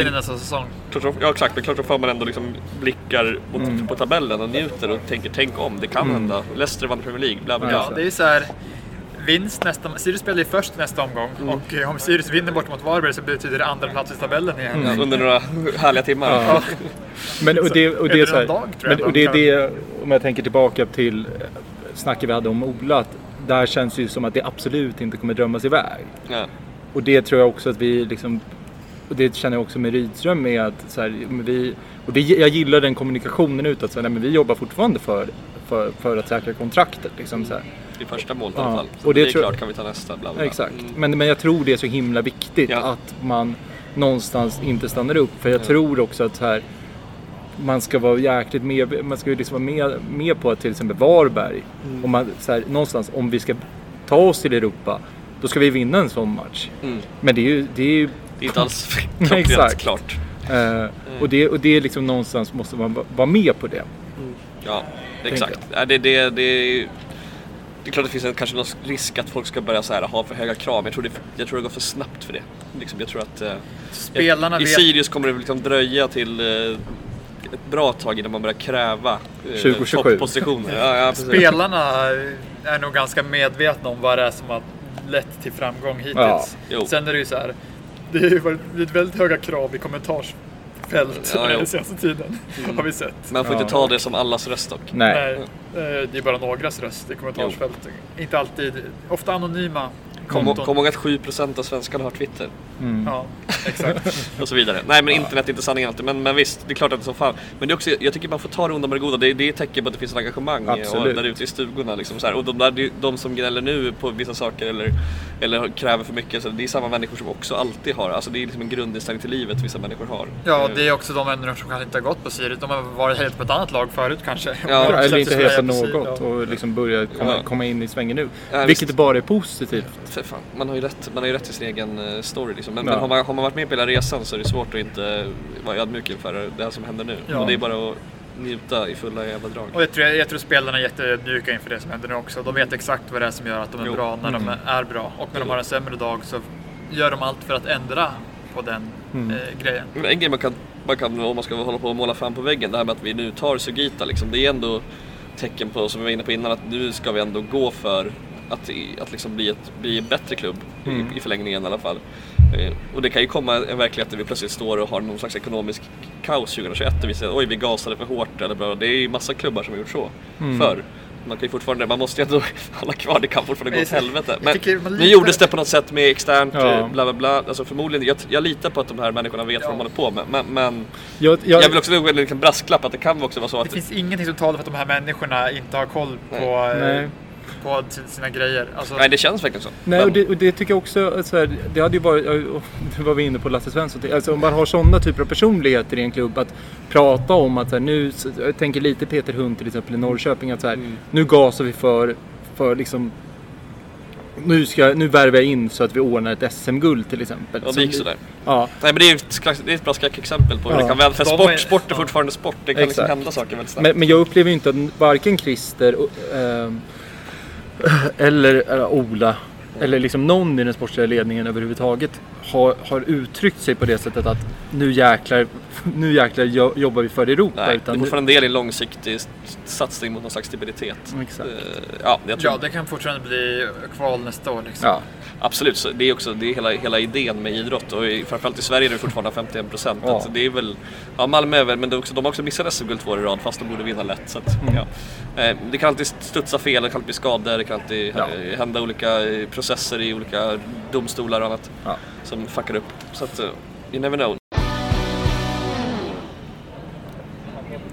[0.91, 3.87] Klart ja exakt, men klart som fan man ändå liksom blickar mot, Mm.
[3.87, 6.43] på tabellen och njuter och tänker tänk om, det kan hända.
[6.55, 7.77] Leicester vann Premier League, bla bla bla.
[7.89, 8.43] Ja, det är så här.
[9.27, 9.97] Vinst nästa...
[9.97, 11.49] Sirius spelar ju först nästa omgång Mm.
[11.49, 14.59] och eh, om Sirius vinner bort mot Varberg så betyder det andra plats i tabellen
[14.59, 14.83] igen.
[14.85, 15.39] Ja, Under några
[15.77, 16.31] härliga timmar.
[16.31, 16.63] Ja.
[17.43, 19.71] Men och det, och det är så här, dag, men, och det är det,
[20.03, 21.31] om jag tänker tillbaka till eh,
[21.93, 23.05] snacket vi hade om Ola,
[23.47, 26.05] där känns det ju som att det absolut inte kommer drömmas iväg.
[26.27, 26.45] Ja.
[26.93, 28.39] Och det tror jag också att vi liksom
[29.09, 31.73] och det känner jag också med Rydström med att så här, men vi,
[32.05, 35.27] och det, jag gillar den kommunikationen utåt, så här, nej, men vi jobbar fortfarande för,
[35.67, 37.11] för, för att säkra kontraktet.
[37.17, 37.63] Liksom, så här.
[38.01, 38.87] Är första målet i Ja, alla fall.
[39.01, 40.45] Så och det det är tror- klart kan vi ta nästa, bla bla.
[40.45, 40.73] Exakt.
[40.79, 40.91] Mm.
[40.97, 42.77] Men, men jag tror det är så himla viktigt Ja.
[42.77, 43.55] att man
[43.95, 45.29] någonstans inte stannar upp.
[45.39, 46.61] För jag tror också att här,
[47.65, 50.71] man ska vara jäkligt med, man ska ju liksom vara med, med på att till
[50.71, 52.05] exempel Varberg, Mm.
[52.05, 53.53] om, man, så här, någonstans, om vi ska
[54.07, 54.99] ta oss till Europa,
[55.41, 56.69] då ska vi vinna en sån match.
[56.83, 56.97] Mm.
[57.21, 58.09] Men det är ju, det är ju
[58.39, 58.87] Det är inte alls
[59.19, 60.15] klockrent klart.
[60.51, 60.85] eh,
[61.21, 63.83] och, det, och det är liksom någonstans måste man va- vara med på det.
[64.65, 64.83] Ja,
[65.23, 65.59] exakt.
[65.73, 66.29] Ja, det, det, det,
[67.83, 69.93] det är klart att det finns en, kanske någon risk att folk ska börja så
[69.93, 72.23] här, ha för höga krav, men jag tror det, jag tror det går för snabbt
[72.23, 72.41] för det.
[72.79, 73.51] Liksom, jag tror att eh,
[73.91, 76.77] Spelarna I vet- Sirius kommer det liksom dröja till eh,
[77.53, 80.11] ett bra tag innan man börjar kräva eh, 2027.
[80.11, 80.77] toppositioner.
[80.77, 81.13] Ja, ja.
[81.13, 81.79] Spelarna
[82.63, 84.61] är nog ganska medvetna om vad det är som har
[85.09, 86.57] lett till framgång hittills.
[86.69, 86.85] Ja.
[86.87, 87.53] Sen är det ju så här,
[88.11, 89.77] det är ju väldigt, väldigt höga krav i
[90.89, 92.39] kommentarsfält Ja, den senaste tiden.
[92.75, 93.31] Har vi sett.
[93.31, 93.61] Man får Ja.
[93.61, 94.79] inte ta det som allas röst dock.
[94.93, 95.13] Nej.
[95.75, 97.87] Nej, eh, det är bara någras röst i kommentarsfält.
[98.17, 98.73] Inte alltid,
[99.09, 99.89] ofta anonyma
[100.27, 102.47] Kom, kom ihåg att 7% av svenskarna har Twitter.
[102.81, 103.05] Mm.
[103.07, 103.25] Ja,
[103.65, 104.31] exakt.
[104.41, 104.81] och så vidare.
[104.87, 107.03] Nej men internet är inte sanning alltid, men, men visst, det är klart att det
[107.03, 107.35] är så fan.
[107.59, 109.33] Men det är också, jag tycker man får ta det onda med det goda, det,
[109.33, 111.15] det är ett tecken på att det finns ett engagemang och, Absolut.
[111.15, 111.95] där ute i stugorna.
[111.95, 112.33] Liksom, så här.
[112.33, 114.91] Och de, där, de som gnäller nu på vissa saker eller,
[115.41, 118.39] eller kräver för mycket, så det är samma människor som också alltid har, alltså det
[118.39, 120.27] är liksom en grundinställning till livet vissa människor har.
[120.45, 122.59] Ja, Eh, det är också de människor som kanske inte har gått på Sirius.
[122.59, 124.57] De har varit helt på ett annat lag förut kanske.
[124.69, 127.43] Ja, Och eller inte helt på något och liksom börja komma, Ja.
[127.43, 128.29] komma in i svängen nu.
[128.51, 128.95] Ja, Vilket visst.
[128.97, 129.85] bara är positivt.
[130.23, 132.53] För fan, man har ju rätt, man har ju rätt till sin egen eh, story
[132.53, 132.73] liksom.
[132.73, 132.91] Men, Ja.
[132.91, 134.79] men har, man, har man varit med på hela resan så är det svårt att
[134.79, 135.27] inte
[135.65, 137.17] vara ödmjuk inför det här som händer nu.
[137.27, 137.39] Ja.
[137.39, 137.95] Och det är bara att
[138.39, 139.65] njuta i fulla jävla drag.
[139.73, 142.43] Och jag tror, jag tror spelarna är jättemjuka inför det som händer nu också.
[142.43, 143.93] De vet exakt vad det är som gör att de är Jo.
[143.93, 144.55] bra när de Mm.
[144.65, 145.11] är bra.
[145.17, 146.39] Och när de har en sämre dag så
[146.91, 148.11] gör de allt för att ändra
[148.55, 148.81] på den
[149.13, 149.31] Mm.
[149.31, 149.83] eh, grejen.
[149.93, 150.53] Men En grej man kan,
[150.87, 152.91] man kan, om man ska hålla på och måla fan på väggen, det här med
[152.95, 154.81] att vi nu tar Sugita liksom, det är ändå
[155.37, 158.11] tecken på, som vi var inne på innan, att nu ska vi ändå gå för
[158.49, 158.69] att,
[159.01, 161.11] att liksom bli, ett, bli en bättre klubb Mm.
[161.13, 161.99] i, i förlängningen i alla fall.
[162.59, 165.19] Eh, och det kan ju komma en verklighet där vi plötsligt står och har någon
[165.19, 165.81] slags ekonomisk
[166.23, 168.75] kaos 2021 och vi säger oj vi gasade för hårt eller bla.
[168.75, 170.59] Det är ju massa klubbar som har gjort så Mm.
[170.59, 170.83] förr.
[171.27, 172.41] Man kan ju fortfarande, man måste ju ändå
[172.73, 174.37] hålla kvar, det kan fortfarande gå åt helvete.
[174.41, 174.57] Men
[174.99, 176.71] nu gjordes det på något sätt med externt, Ja.
[176.79, 177.37] eh, bla bla bla.
[177.47, 180.11] Alltså förmodligen, jag, jag litar på att de här människorna vet vad de håller på
[180.11, 180.23] med.
[180.29, 180.85] Men, men
[181.19, 183.57] Jag, jag, jag vill också lägga en liten brasklapp att det kan också vara så
[183.57, 186.35] Det att finns ingenting som talar för att de här människorna inte har koll på,
[186.35, 187.09] eh, Nej.
[187.63, 188.67] På sin- sina grejer.
[188.77, 189.69] Alltså, Nej det känns verkligen så.
[189.83, 192.61] Nej, och det, och det tycker jag också, så här, det hade ju varit, och
[192.97, 195.97] det var vi inne på Lasse Svensson, alltså om man har sådana typer av personligheter
[195.99, 196.53] i en klubb att
[196.89, 200.51] prata om att så här, nu, jag tänker lite Peter Hund till exempel i Norrköping,
[200.51, 200.97] att så här, Mm.
[201.11, 202.15] nu gasar vi för,
[202.55, 203.11] för liksom
[204.45, 207.61] nu, ska, nu värvar jag in så att vi ordnar ett SM-guld till exempel.
[207.65, 208.15] Ja, det gick sådär.
[208.45, 210.81] Ja, Nej men det är, ett, slags- det är ett bra skräckexempel på hur Ja.
[210.81, 211.13] det kan vända.
[211.15, 211.95] För sport, är- sport är ja.
[211.95, 212.55] fortfarande sport.
[212.65, 213.83] Det kan liksom hända saker väldigt snabbt.
[213.87, 215.95] men, men jag upplever ju inte att varken Christer
[216.35, 216.81] ehm,
[218.17, 219.35] eller eh, Ola.
[219.79, 222.21] Eller liksom någon i den sportsliga ledningen överhuvudtaget
[222.51, 224.37] har, har uttryckt sig på det sättet att
[224.71, 225.47] nu jäklar,
[225.95, 227.53] nu jäklar jo- jobbar vi för Europa.
[227.55, 229.19] Nej, det är utan fortfarande en del i en långsiktig
[229.65, 230.97] satsning mot någon slags stabilitet.
[231.21, 231.49] Exakt.
[231.49, 231.55] Eh,
[232.03, 233.67] Ja, jag tror ja, det kan fortfarande bli
[233.97, 234.63] kval nästa år.
[234.65, 234.87] Liksom.
[234.87, 235.01] ja,
[235.39, 238.59] Absolut, så det är också det är hela, hela idén med idrott och i, framförallt
[238.59, 239.99] i Sverige är det fortfarande 51 procent.
[240.05, 240.25] Ja.
[240.33, 240.75] Det är väl,
[241.17, 243.39] ja Malmö är väl, men också, de har också missat SM-guld två år i rad
[243.41, 244.21] fast de borde vinna lätt.
[244.25, 244.75] Så att, Mm.
[244.75, 245.43] ja.
[245.43, 248.27] eh, det kan alltid studsa fel, det kan alltid bli skador, det kan alltid Ja.
[248.57, 250.59] hända olika eh, processer i olika
[250.91, 251.97] domstolar och annat ja.
[252.37, 252.83] Som fuckar upp.
[253.11, 253.45] Så att, eh,
[253.91, 254.37] you never know.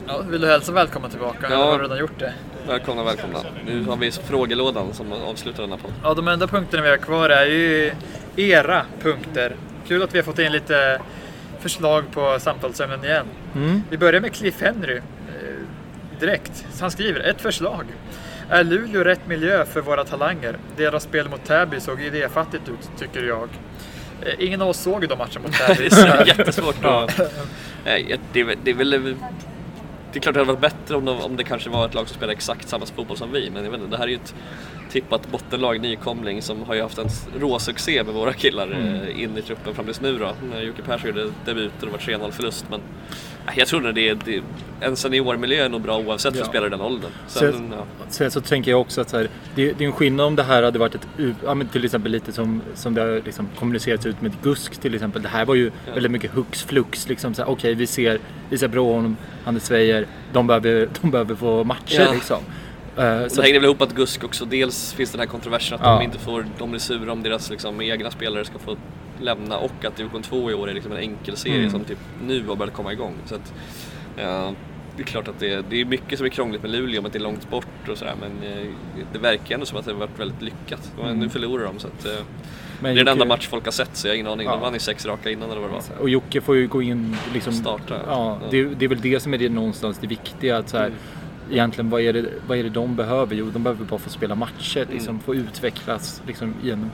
[0.06, 1.38] Ja, vill du hälsa välkommen tillbaka?
[1.40, 1.46] Ja.
[1.54, 2.32] Eller har du redan gjort det?
[2.68, 3.38] Välkomna, välkomna.
[3.66, 5.96] Nu har vi frågelådan som avslutar den här podden.
[6.02, 7.92] Ja, de enda punkterna vi har kvar är ju
[8.36, 9.56] era punkter.
[9.88, 11.00] Kul att vi har fått in lite
[11.60, 13.26] förslag på samtalsämnen igen.
[13.54, 13.82] Mm.
[13.90, 14.96] Vi börjar med Cliff Henry.
[14.96, 15.02] eh,
[16.20, 16.66] Direkt.
[16.80, 17.84] Han skriver ett förslag.
[18.48, 20.56] Är Luleå rätt miljö för våra talanger?
[20.76, 23.48] Deras spel mot Täby såg idéfattigt ut, tycker jag.
[24.22, 26.76] Eh, Ingen av oss såg ju de matchen mot Det så jättesvårt.
[27.84, 29.16] Nej, det, är väl- det är väl...
[30.12, 32.08] Det är klart det hade varit bättre om, de, om det kanske var ett lag
[32.08, 34.14] som spelar exakt samma fotboll som vi, men jag vet inte, det här är ju
[34.14, 34.34] ett
[34.90, 37.08] tippat bottenlag, nykomling, som har ju haft en
[37.40, 40.32] råsuccé med våra killar eh, in i truppen fram tills nu då.
[40.52, 42.64] När Jocke Persson gjorde debut och det var 3-0 förlust.
[42.70, 42.80] Men
[43.56, 44.42] jag tror nog det är, det,
[44.80, 46.46] en seniormiljö är nog bra oavsett för Ja.
[46.46, 47.10] spelare i den åldern.
[47.28, 47.84] Så- Sen, ja.
[48.08, 50.62] Sen så tänker jag också att här, det, det är en skillnad om det här
[50.62, 51.06] hade varit ett,
[51.44, 55.22] ja, till exempel lite som, som det har liksom kommunicerats ut med GUSK till exempel.
[55.22, 55.92] Det här var ju Ja.
[55.94, 57.08] väldigt mycket hux flux.
[57.08, 58.18] Liksom, Okej, vi ser
[58.50, 62.38] Isak Broholm, Anders Weijer, de behöver, de behöver få matcher liksom.
[62.96, 65.84] Och så det hänger väl ihop att GUSK också, dels finns den här kontroversen att
[65.84, 65.98] Ja.
[65.98, 68.76] de inte får, de blir sura om deras liksom, egna spelare ska få
[69.20, 71.70] lämna och att division 2 i år är liksom en enkel serie Mm.
[71.70, 73.14] som typ nu har börjat komma igång.
[73.26, 73.52] Så att,
[74.16, 74.52] ja,
[74.96, 77.18] det är klart att det det är mycket som är krångligt med Luleå, att det
[77.18, 78.66] är långt bort och sådär men eh,
[79.12, 80.92] det verkar ändå som att det har varit väldigt lyckat.
[81.02, 81.18] Mm.
[81.18, 82.12] Nu förlorar de så att, eh,
[82.80, 84.46] men det är den enda match folk har sett så jag har ingen aning.
[84.46, 84.52] Ja.
[84.52, 85.82] De vann ju sex raka innan eller vad det var.
[86.00, 87.94] Och Jocke får ju gå in liksom, Starta.
[88.06, 88.48] Ja, Ja.
[88.50, 90.56] det, det är väl det som är det någonstans det viktiga.
[90.58, 90.98] Att så här, Mm.
[91.50, 93.34] Egentligen vad är, det, vad är det de behöver?
[93.36, 95.22] Jo, de behöver bara få spela matcher, liksom, Mm.
[95.22, 96.90] få utvecklas liksom, i en...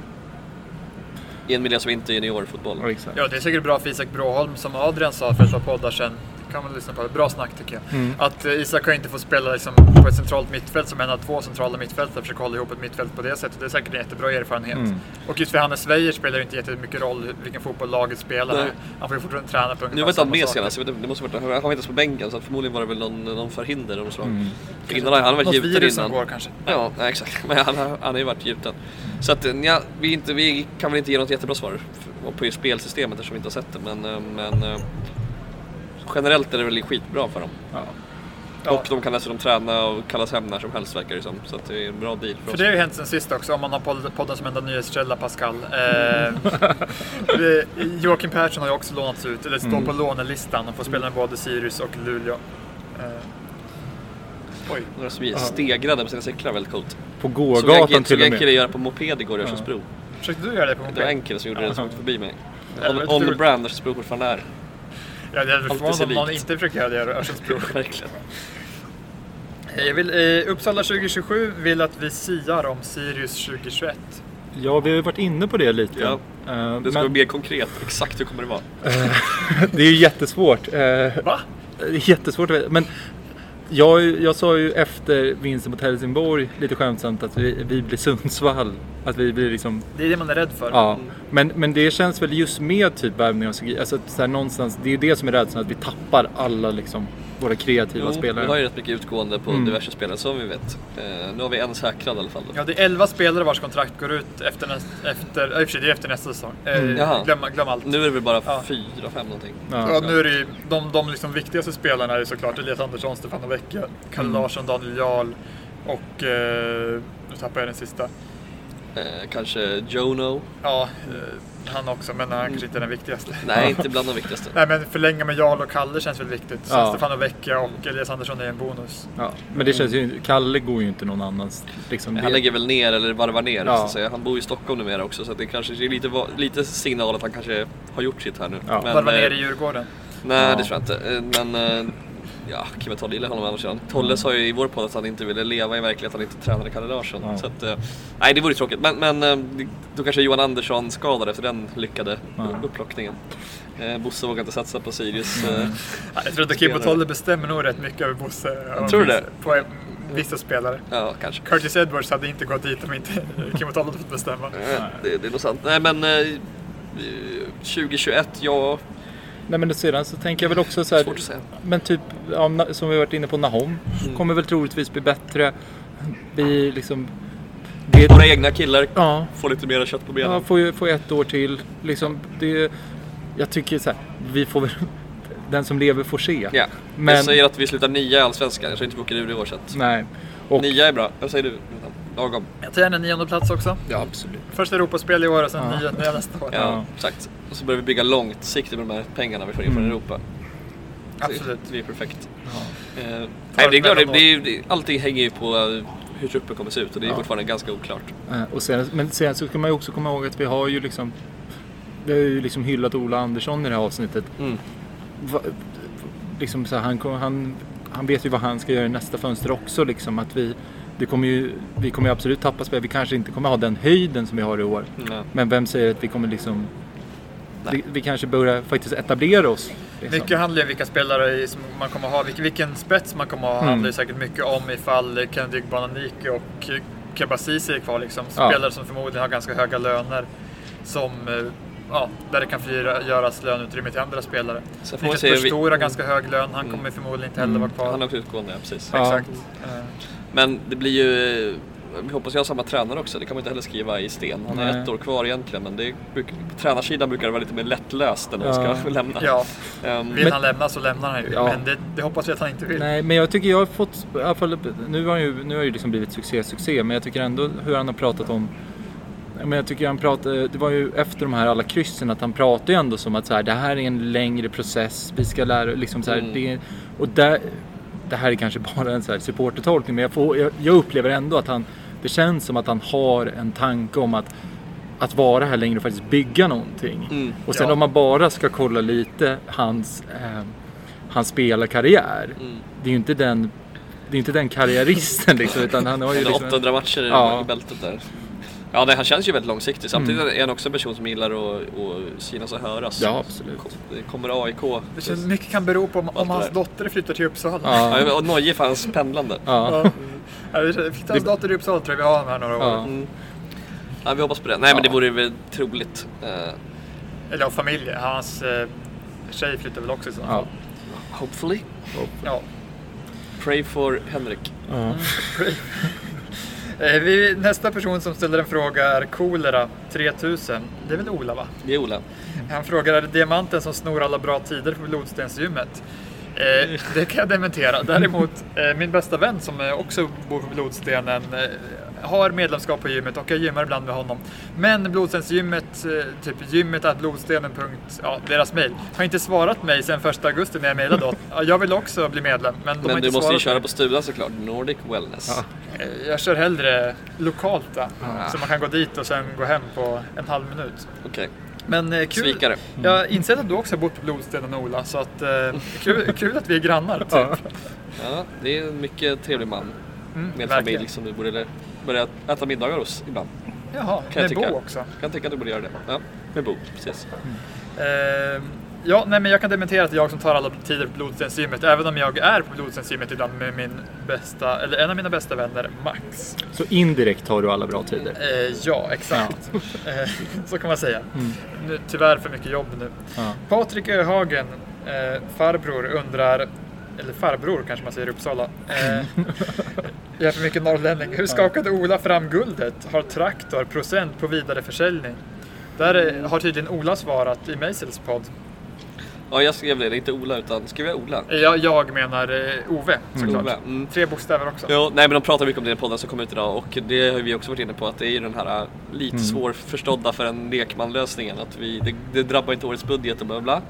[1.48, 2.78] I en miljö som inte är juniorfotboll.
[2.82, 3.16] Ja, exakt.
[3.16, 5.90] Ja, det är säkert bra för Isak Broholm, som Adrian sa för ett par poddar
[5.90, 6.12] sedan.
[6.53, 7.09] Kan man lyssna på.
[7.14, 8.01] Bra snack tycker jag.
[8.01, 8.14] Mm.
[8.18, 11.18] Att eh, Isak kan inte få spela liksom, på ett centralt mittfält som en av
[11.18, 13.61] två centrala mittfältare, försöka hålla ihop ett mittfält på det sättet.
[13.61, 14.76] Det är säkert en jättebra erfarenhet.
[14.76, 14.94] Mm.
[15.26, 18.55] Och just för Hannes Weijer spelar det inte jättemycket roll vilken fotboll laget spelar.
[18.55, 18.70] Nej.
[19.01, 21.32] Han får ju fortfarande träna på Nu var inte han med senast, det måste varit,
[21.32, 24.05] han var inte ens på bänken så förmodligen var det väl någon, någon förhinder av
[24.05, 24.26] något slag.
[24.26, 24.46] Mm.
[24.88, 26.18] Innan han, har varit Något gjuten virus som innan.
[26.18, 26.51] går kanske.
[26.66, 27.44] Ja, nej, exakt.
[27.48, 28.74] Men han, har- han har ju varit gjuten.
[29.20, 31.78] Så att ja, vi, inte, vi kan väl inte ge något jättebra svar
[32.36, 33.78] på spelsystemet eftersom vi inte har sett det.
[33.84, 34.80] Men, eh, men eh,
[36.14, 37.50] generellt är det väl skitbra för dem.
[37.72, 37.78] Ja.
[38.64, 38.70] Ja.
[38.70, 41.34] Och de kan dessutom träna och kallas hem när som helst verkar det som.
[41.46, 42.58] Så att det är en bra deal för För oss.
[42.58, 45.16] det har ju hänt sen sist också, om man har podd- podden som enda nyhetskälla,
[45.16, 45.54] Pascal.
[45.72, 46.34] Eh,
[48.00, 49.84] Joakim Persson har ju också lånats ut, eller står Mm.
[49.86, 52.34] på lånelistan och får spela med både Sirius och Luleå.
[52.98, 53.04] Eh,
[54.74, 54.82] oj.
[54.96, 56.96] Några som är stegrade med sina cyklar väldigt coolt.
[57.20, 58.54] På Såg jag, gågatan såg till jag och en kille med.
[58.54, 59.80] göra på moped igår i Örsundsbro.
[60.18, 61.08] Försökte du göra det på Det var moped?
[61.08, 62.34] en kille som gjorde det som åkte förbi mig.
[62.90, 64.42] On, on the brand Örsundsbro fortfarande är.
[65.35, 67.59] Ja, det hade förvånat om någon inte försöker göra Örsundsbro.
[67.74, 68.11] Verkligen.
[69.76, 73.97] Eh, Jag vill, eh, Uppsala 2027 vill att vi siar om Sirius 2021.
[74.62, 76.01] Ja, vi har ju varit inne på det lite.
[76.01, 76.18] Ja.
[76.49, 77.68] Eh, Det ska vara mer konkret.
[77.83, 78.61] Exakt hur kommer det vara?
[79.72, 80.68] det är ju jättesvårt.
[80.72, 80.81] Eh,
[81.24, 81.41] Va?
[81.78, 82.68] Det är jättesvårt att veta.
[82.68, 82.85] Men
[83.71, 88.73] jag, jag sa ju efter vinsten mot Helsingborg lite skämtsamt att vi, vi blir Sundsvall.
[89.05, 90.71] Att vi blir liksom, Det är det man är rädd för.
[90.71, 90.99] ja.
[91.31, 94.79] Men, men det känns väl just med typ värvning av Sugi, alltså så här, någonstans,
[94.83, 97.07] det är ju det som är rädslan att vi tappar alla liksom
[97.41, 98.45] våra kreativa Jo, spelare.
[98.45, 99.64] vi har ju rätt mycket utgående på Mm.
[99.64, 100.78] diverse spelare som vi vet.
[100.97, 101.05] Eh,
[101.36, 102.43] nu har vi en säkrad i alla fall.
[102.49, 102.53] Då.
[102.57, 105.68] Ja, det är 11 spelare vars kontrakt går ut efter, näst, efter, äh, i och
[105.68, 106.53] för sig, det är efter nästa säsong.
[106.64, 106.97] Eh, Mm.
[106.97, 107.24] Jaha.
[107.24, 107.86] glöm, glöm allt.
[107.86, 108.62] Nu är det väl bara Ja.
[108.66, 109.55] fyra, fem någonting.
[109.70, 109.93] Ja.
[109.95, 113.47] Ja, nu är det ju, de, de liksom viktigaste spelarna är såklart Elias Andersson, Stefano
[113.47, 113.82] Vecchia,
[114.14, 114.43] Kalle Mm.
[114.43, 115.26] Larsson, Daniel Jarl
[115.86, 116.22] och...
[116.24, 118.09] Eh, nu tappar jag den sista.
[118.97, 120.41] Eh, kanske Jono.
[120.62, 123.36] Ja, eh, han också, men han kanske inte är den viktigaste.
[123.47, 124.51] Nej, inte bland de viktigaste.
[124.55, 126.61] Nej, men förlänga med Jarl och Kalle känns väl viktigt.
[126.70, 126.88] Ja.
[126.91, 129.09] Stefano Vecchia och Elias Andersson är en bonus.
[129.18, 129.32] Ja.
[129.55, 131.64] Men det känns ju, Kalle går ju inte någon annans.
[131.91, 133.76] Liksom, Han lägger väl ner eller varvar ner Ja.
[133.76, 134.11] så att säga.
[134.11, 137.32] Han bor i Stockholm numera också så det kanske är lite, lite signal att han
[137.32, 138.57] kanske har gjort sitt här nu.
[138.68, 138.80] Ja.
[138.84, 139.84] Men, Varva eh, ner i Djurgården.
[140.22, 140.57] Nej, Ja.
[140.57, 141.14] det tror jag inte.
[141.38, 141.55] Eh, Men
[141.86, 141.93] eh,
[142.51, 143.80] ja, Kim Tolle gillar honom andra sidan.
[143.90, 146.36] Tolle sa ju i vår podd att han inte ville leva i verkligheten, att han
[146.36, 147.22] inte tränade Kalle Larsson.
[147.24, 147.38] Ja.
[147.38, 147.74] Så att, eh,
[148.20, 148.80] nej, det vore tråkigt.
[148.80, 149.36] Men, men eh,
[149.96, 152.48] då kanske Johan Andersson skadad efter den lyckade Ja.
[152.62, 153.14] upplockningen.
[153.80, 155.44] Eh, Bosse vågar inte satsa på Sirius.
[155.44, 155.66] Eh,
[156.14, 156.82] Ja, Jag tror att Kim och.
[156.82, 158.48] Tolle bestämmer nog rätt mycket över Bosse.
[158.80, 159.26] och Tror du vissa- det?
[159.42, 159.62] På
[160.14, 160.80] vissa spelare.
[160.90, 161.42] ja, kanske.
[161.42, 163.11] Curtis Edwards hade inte gått dit om inte
[163.59, 164.46] Kim och Tolle hade fått bestämma.
[164.46, 165.61] Eh, det, det är nog sant.
[165.64, 166.26] Nej, men eh,
[167.62, 168.78] 2021, ja,
[169.51, 171.38] Nej men sedan så tänker jag väl också så här, svårt att säga.
[171.62, 172.01] Men typ,
[172.32, 174.16] ja, som vi varit inne på, Nahom Mm.
[174.16, 175.53] kommer väl troligtvis bli bättre.
[176.36, 177.09] Vi liksom...
[177.92, 180.32] Det, Våra egna killar ja, får lite mer kött på benen.
[180.32, 181.61] ja, får får ett år till.
[181.82, 182.72] Liksom, det,
[183.36, 183.98] jag tycker så här,
[184.32, 184.70] vi får väl...
[185.51, 186.48] Den som lever får se.
[186.53, 186.66] Ja.
[186.96, 188.70] Men- Jag säger att vi slutar nia i Allsvenskan.
[188.70, 190.05] Jag tror inte vi åker ur i år så att Nej.
[190.48, 191.11] Och, Nia är bra.
[191.20, 191.53] Vad säger du?
[192.16, 192.44] Lagom.
[192.62, 193.76] Jag tar gärna nionde plats också.
[193.88, 194.40] ja, absolut.
[194.52, 195.78] Först Europaspel i år och sen Ja.
[195.80, 196.50] nionde nästa år.
[196.52, 196.84] Ja, Ja.
[196.96, 197.30] exakt.
[197.50, 199.90] Och så börjar vi bygga långsiktigt med de här pengarna vi får in från Mm.
[199.96, 200.20] Europa.
[201.18, 201.58] Absolut.
[201.64, 202.28] Det blir perfekt.
[202.44, 203.02] Ja.
[203.02, 203.08] Eh,
[203.56, 205.84] nej, det är klart, det, det, är- det, allting hänger ju på eh,
[206.20, 207.16] hur truppen kommer se ut och det är Ja.
[207.16, 208.02] fortfarande ganska oklart.
[208.30, 210.68] Eh, Och sen, men sen så ska man ju också komma ihåg att vi har
[210.68, 211.12] ju liksom...
[212.06, 214.24] Vi har ju liksom hyllat Ola Andersson i det här avsnittet.
[214.38, 214.58] Mm.
[215.32, 215.40] Va,
[216.40, 217.54] liksom så här, han, han,
[217.90, 219.84] han vet ju vad han ska göra i nästa fönster också.
[219.84, 220.54] Liksom, att vi,
[221.01, 222.80] det kommer ju, vi kommer ju absolut tappa spel.
[222.80, 224.84] Vi kanske inte kommer ha den höjden som vi har i år.
[225.11, 225.22] Ja.
[225.32, 226.66] Men vem säger att vi kommer liksom...
[227.64, 227.74] Nej.
[227.76, 229.70] Vi, vi kanske börjar faktiskt etablera oss.
[230.01, 230.18] Liksom.
[230.18, 233.46] Mycket handlar ju om vilka spelare som man kommer ha, vilken, vilken spets man kommer
[233.46, 233.68] ha Mm.
[233.68, 236.70] handlar ju säkert mycket om ifall Kennedy Bananiki och
[237.14, 238.24] Kebasisi är kvar liksom.
[238.36, 238.51] Ja.
[238.51, 240.24] Spelare som förmodligen har ganska höga löner.
[240.84, 241.53] Som, eh,
[241.90, 244.62] ja, där det kan frigöras löneutrymme till andra spelare.
[244.92, 245.30] Vi Niklas se.
[245.34, 246.76] Vi, Burstor har ganska hög lön, han Mm.
[246.78, 247.61] kommer förmodligen inte heller Mm.
[247.61, 247.90] vara kvar.
[247.90, 248.90] han har också utgående, ja, precis.
[248.92, 249.03] Ja.
[249.03, 249.28] Exakt.
[249.64, 249.84] Eh,
[250.33, 251.49] Men det blir ju...
[251.49, 251.55] eh,
[252.07, 254.41] Vi hoppas jag har samma tränare också, det kan man inte heller skriva i sten.
[254.49, 254.83] Han har Nej.
[254.83, 258.31] ett år kvar egentligen men det, bruk- på tränarsidan brukar det vara lite mer lättlöst
[258.39, 258.76] när Ja.
[258.76, 259.20] ska lämna.
[259.22, 259.45] Ja,
[259.85, 261.31] Ehm, vill Men- han lämna så lämnar han ju.
[261.33, 261.45] Ja.
[261.57, 262.78] Men det, det hoppas jag att han inte vill.
[262.78, 264.59] Nej, men jag tycker jag har fått, i alla fall,
[264.89, 267.51] nu har han ju, nu har ju liksom blivit succé, succé, men jag tycker ändå
[267.64, 268.49] hur han har pratat om
[269.45, 272.33] men jag tycker han pratade, det var ju efter de här alla kryssen att han
[272.33, 275.45] pratade ju ändå som att så här, det här är en längre process, vi ska
[275.45, 276.33] lära liksom så här, Mm.
[276.35, 276.59] det,
[276.99, 277.39] och där,
[278.11, 281.11] det här är kanske bara en så här supportertolkning men jag, får, jag, jag upplever
[281.11, 281.64] ändå att han,
[282.02, 284.34] det känns som att han har en tanke om att,
[284.98, 287.08] att vara här längre och faktiskt bygga någonting.
[287.11, 287.72] Mm, och sen ja.
[287.72, 290.42] om man bara ska kolla lite hans, eh,
[291.11, 292.56] hans spelarkarriär, mm.
[292.82, 293.50] det är ju inte den,
[294.11, 296.46] det är inte den karriäristen liksom, utan han har ju liksom...
[296.46, 297.40] 800 matcher Ja.
[297.40, 298.00] i bältet där.
[298.73, 299.91] Ja, nej, han känns ju väldigt långsiktig.
[299.91, 303.01] Samtidigt är han också en person som gillar att, att synas och höras.
[303.03, 303.59] Ja, absolut.
[303.91, 304.57] Det kommer AIK.
[304.97, 307.61] Det känns mycket kan bero på om, om hans dotter flyttar till Uppsala.
[307.62, 308.01] Ja.
[308.01, 309.39] Ja, och nojig för hans pendlande.
[309.45, 309.85] Ja.
[310.53, 310.61] Ja.
[310.73, 312.62] Flyttar hans dotter till Uppsala tror jag vi har honom här några år.
[312.62, 312.79] Ja.
[312.83, 313.07] Mm.
[314.05, 314.57] Ja, vi hoppas på det.
[314.59, 316.07] Nej, men det vore väl troligt.
[316.23, 316.29] Eh,
[317.31, 317.91] Eller ja, familj.
[318.01, 318.68] Hans eh,
[319.31, 320.39] tjej flyttar väl också i sådana Ja.
[320.39, 320.47] fall.
[321.11, 321.61] hopefully.
[322.25, 322.41] Ja.
[323.45, 324.53] Pray for Henrik.
[324.73, 324.93] Ja.
[326.81, 330.62] Eh, vi, nästa person som ställer en fråga är Kolera 3000.
[330.89, 331.47] Det är väl Ola va?
[331.64, 332.01] Det är Ola.
[332.51, 335.83] Han frågar är det diamanten som snor alla bra tider på blodstensgymmet?
[336.35, 337.83] Eh, det kan jag dementera.
[337.83, 341.39] Däremot, eh, min bästa vän som eh, också bor på Blodstenen eh,
[342.03, 344.18] har medlemskap på gymmet och jag gymmar ibland med honom.
[344.59, 347.51] Men Blodstensgymmet, eh, typ gymmet att blodstenen.
[348.03, 351.16] Ja, deras mail, har inte svarat mig sedan 1 augusti när jag mejlade åt.
[351.30, 353.55] Ja, Jag vill också bli medlem, men de har Men inte du måste ju köra
[353.55, 353.62] mig.
[353.62, 354.30] på stugan såklart.
[354.40, 355.30] Nordic Wellness.
[355.36, 355.44] Ja.
[355.84, 357.88] Eh, Jag kör hellre lokalt va?
[358.32, 360.88] Så man kan gå dit och sen gå hem på en halv minut.
[361.07, 361.28] Okej.
[361.66, 362.24] Men eh, kul.
[362.24, 362.57] Svikare.
[362.82, 365.28] Jag har insett att du också har bott på Blodstenen Ola, så att, eh,
[365.82, 366.98] kul, kul att vi är grannar.
[366.98, 367.09] Typ.
[367.12, 367.36] Ja.
[368.05, 369.72] Ja, det är en mycket trevlig man.
[370.14, 370.64] Mm, Med verkligen.
[370.78, 371.46] familj som du borde
[371.87, 373.28] börja äta middagar hos ibland.
[373.74, 374.51] Jaha, Kan jag med tycka.
[374.51, 374.85] Bo också.
[375.01, 375.68] Kan tycka att du borde göra det.
[375.89, 376.01] Ja,
[376.35, 376.57] med Bo.
[376.74, 377.07] Precis.
[377.78, 378.43] Eh,
[378.85, 380.93] ja, nej, men jag kan dementera att det är jag som tar alla tider på
[380.97, 385.11] Blodstensgymmet, även om jag är på Blodstensgymmet ibland med min bästa, eller en av mina
[385.11, 386.37] bästa vänner, Max.
[386.53, 388.12] Så indirekt har du alla bra tider.
[388.20, 389.51] Eh, ja, exakt.
[389.87, 390.11] Eh,
[390.47, 391.01] så kan man säga.
[391.68, 392.91] Nu, tyvärr för mycket jobb nu.
[393.16, 393.33] Ja.
[393.49, 394.47] Patrik Öhagen,
[394.87, 396.49] eh, farbror, undrar,
[397.01, 398.42] eller farbror kanske man säger i Uppsala.
[398.68, 399.05] Eh,
[400.18, 401.09] jag är för mycket norrlänning.
[401.12, 402.74] Hur skakade Ola fram guldet?
[402.92, 405.14] Har traktor procent på vidareförsäljning?
[405.78, 408.22] Där eh, har tydligen Ola svarat i Meisels podd.
[409.32, 409.96] Ja, jag skrev det.
[409.96, 411.24] Inte Ola, utan skrev jag Ola?
[411.30, 413.42] Eh, Jag, jag menar eh, Ove såklart.
[413.42, 413.86] Ove, mm.
[413.86, 414.66] Tre bokstäver också.
[414.68, 416.78] Ja, nej men de pratar mycket om det i podden som kom ut idag och
[416.88, 419.18] det har vi också varit inne på att det är ju den här äh, lite
[419.18, 421.38] svårförstådda för en lekman-lösningen.
[421.38, 423.62] Att vi, det, det drabbar inte årets budget och bla bla.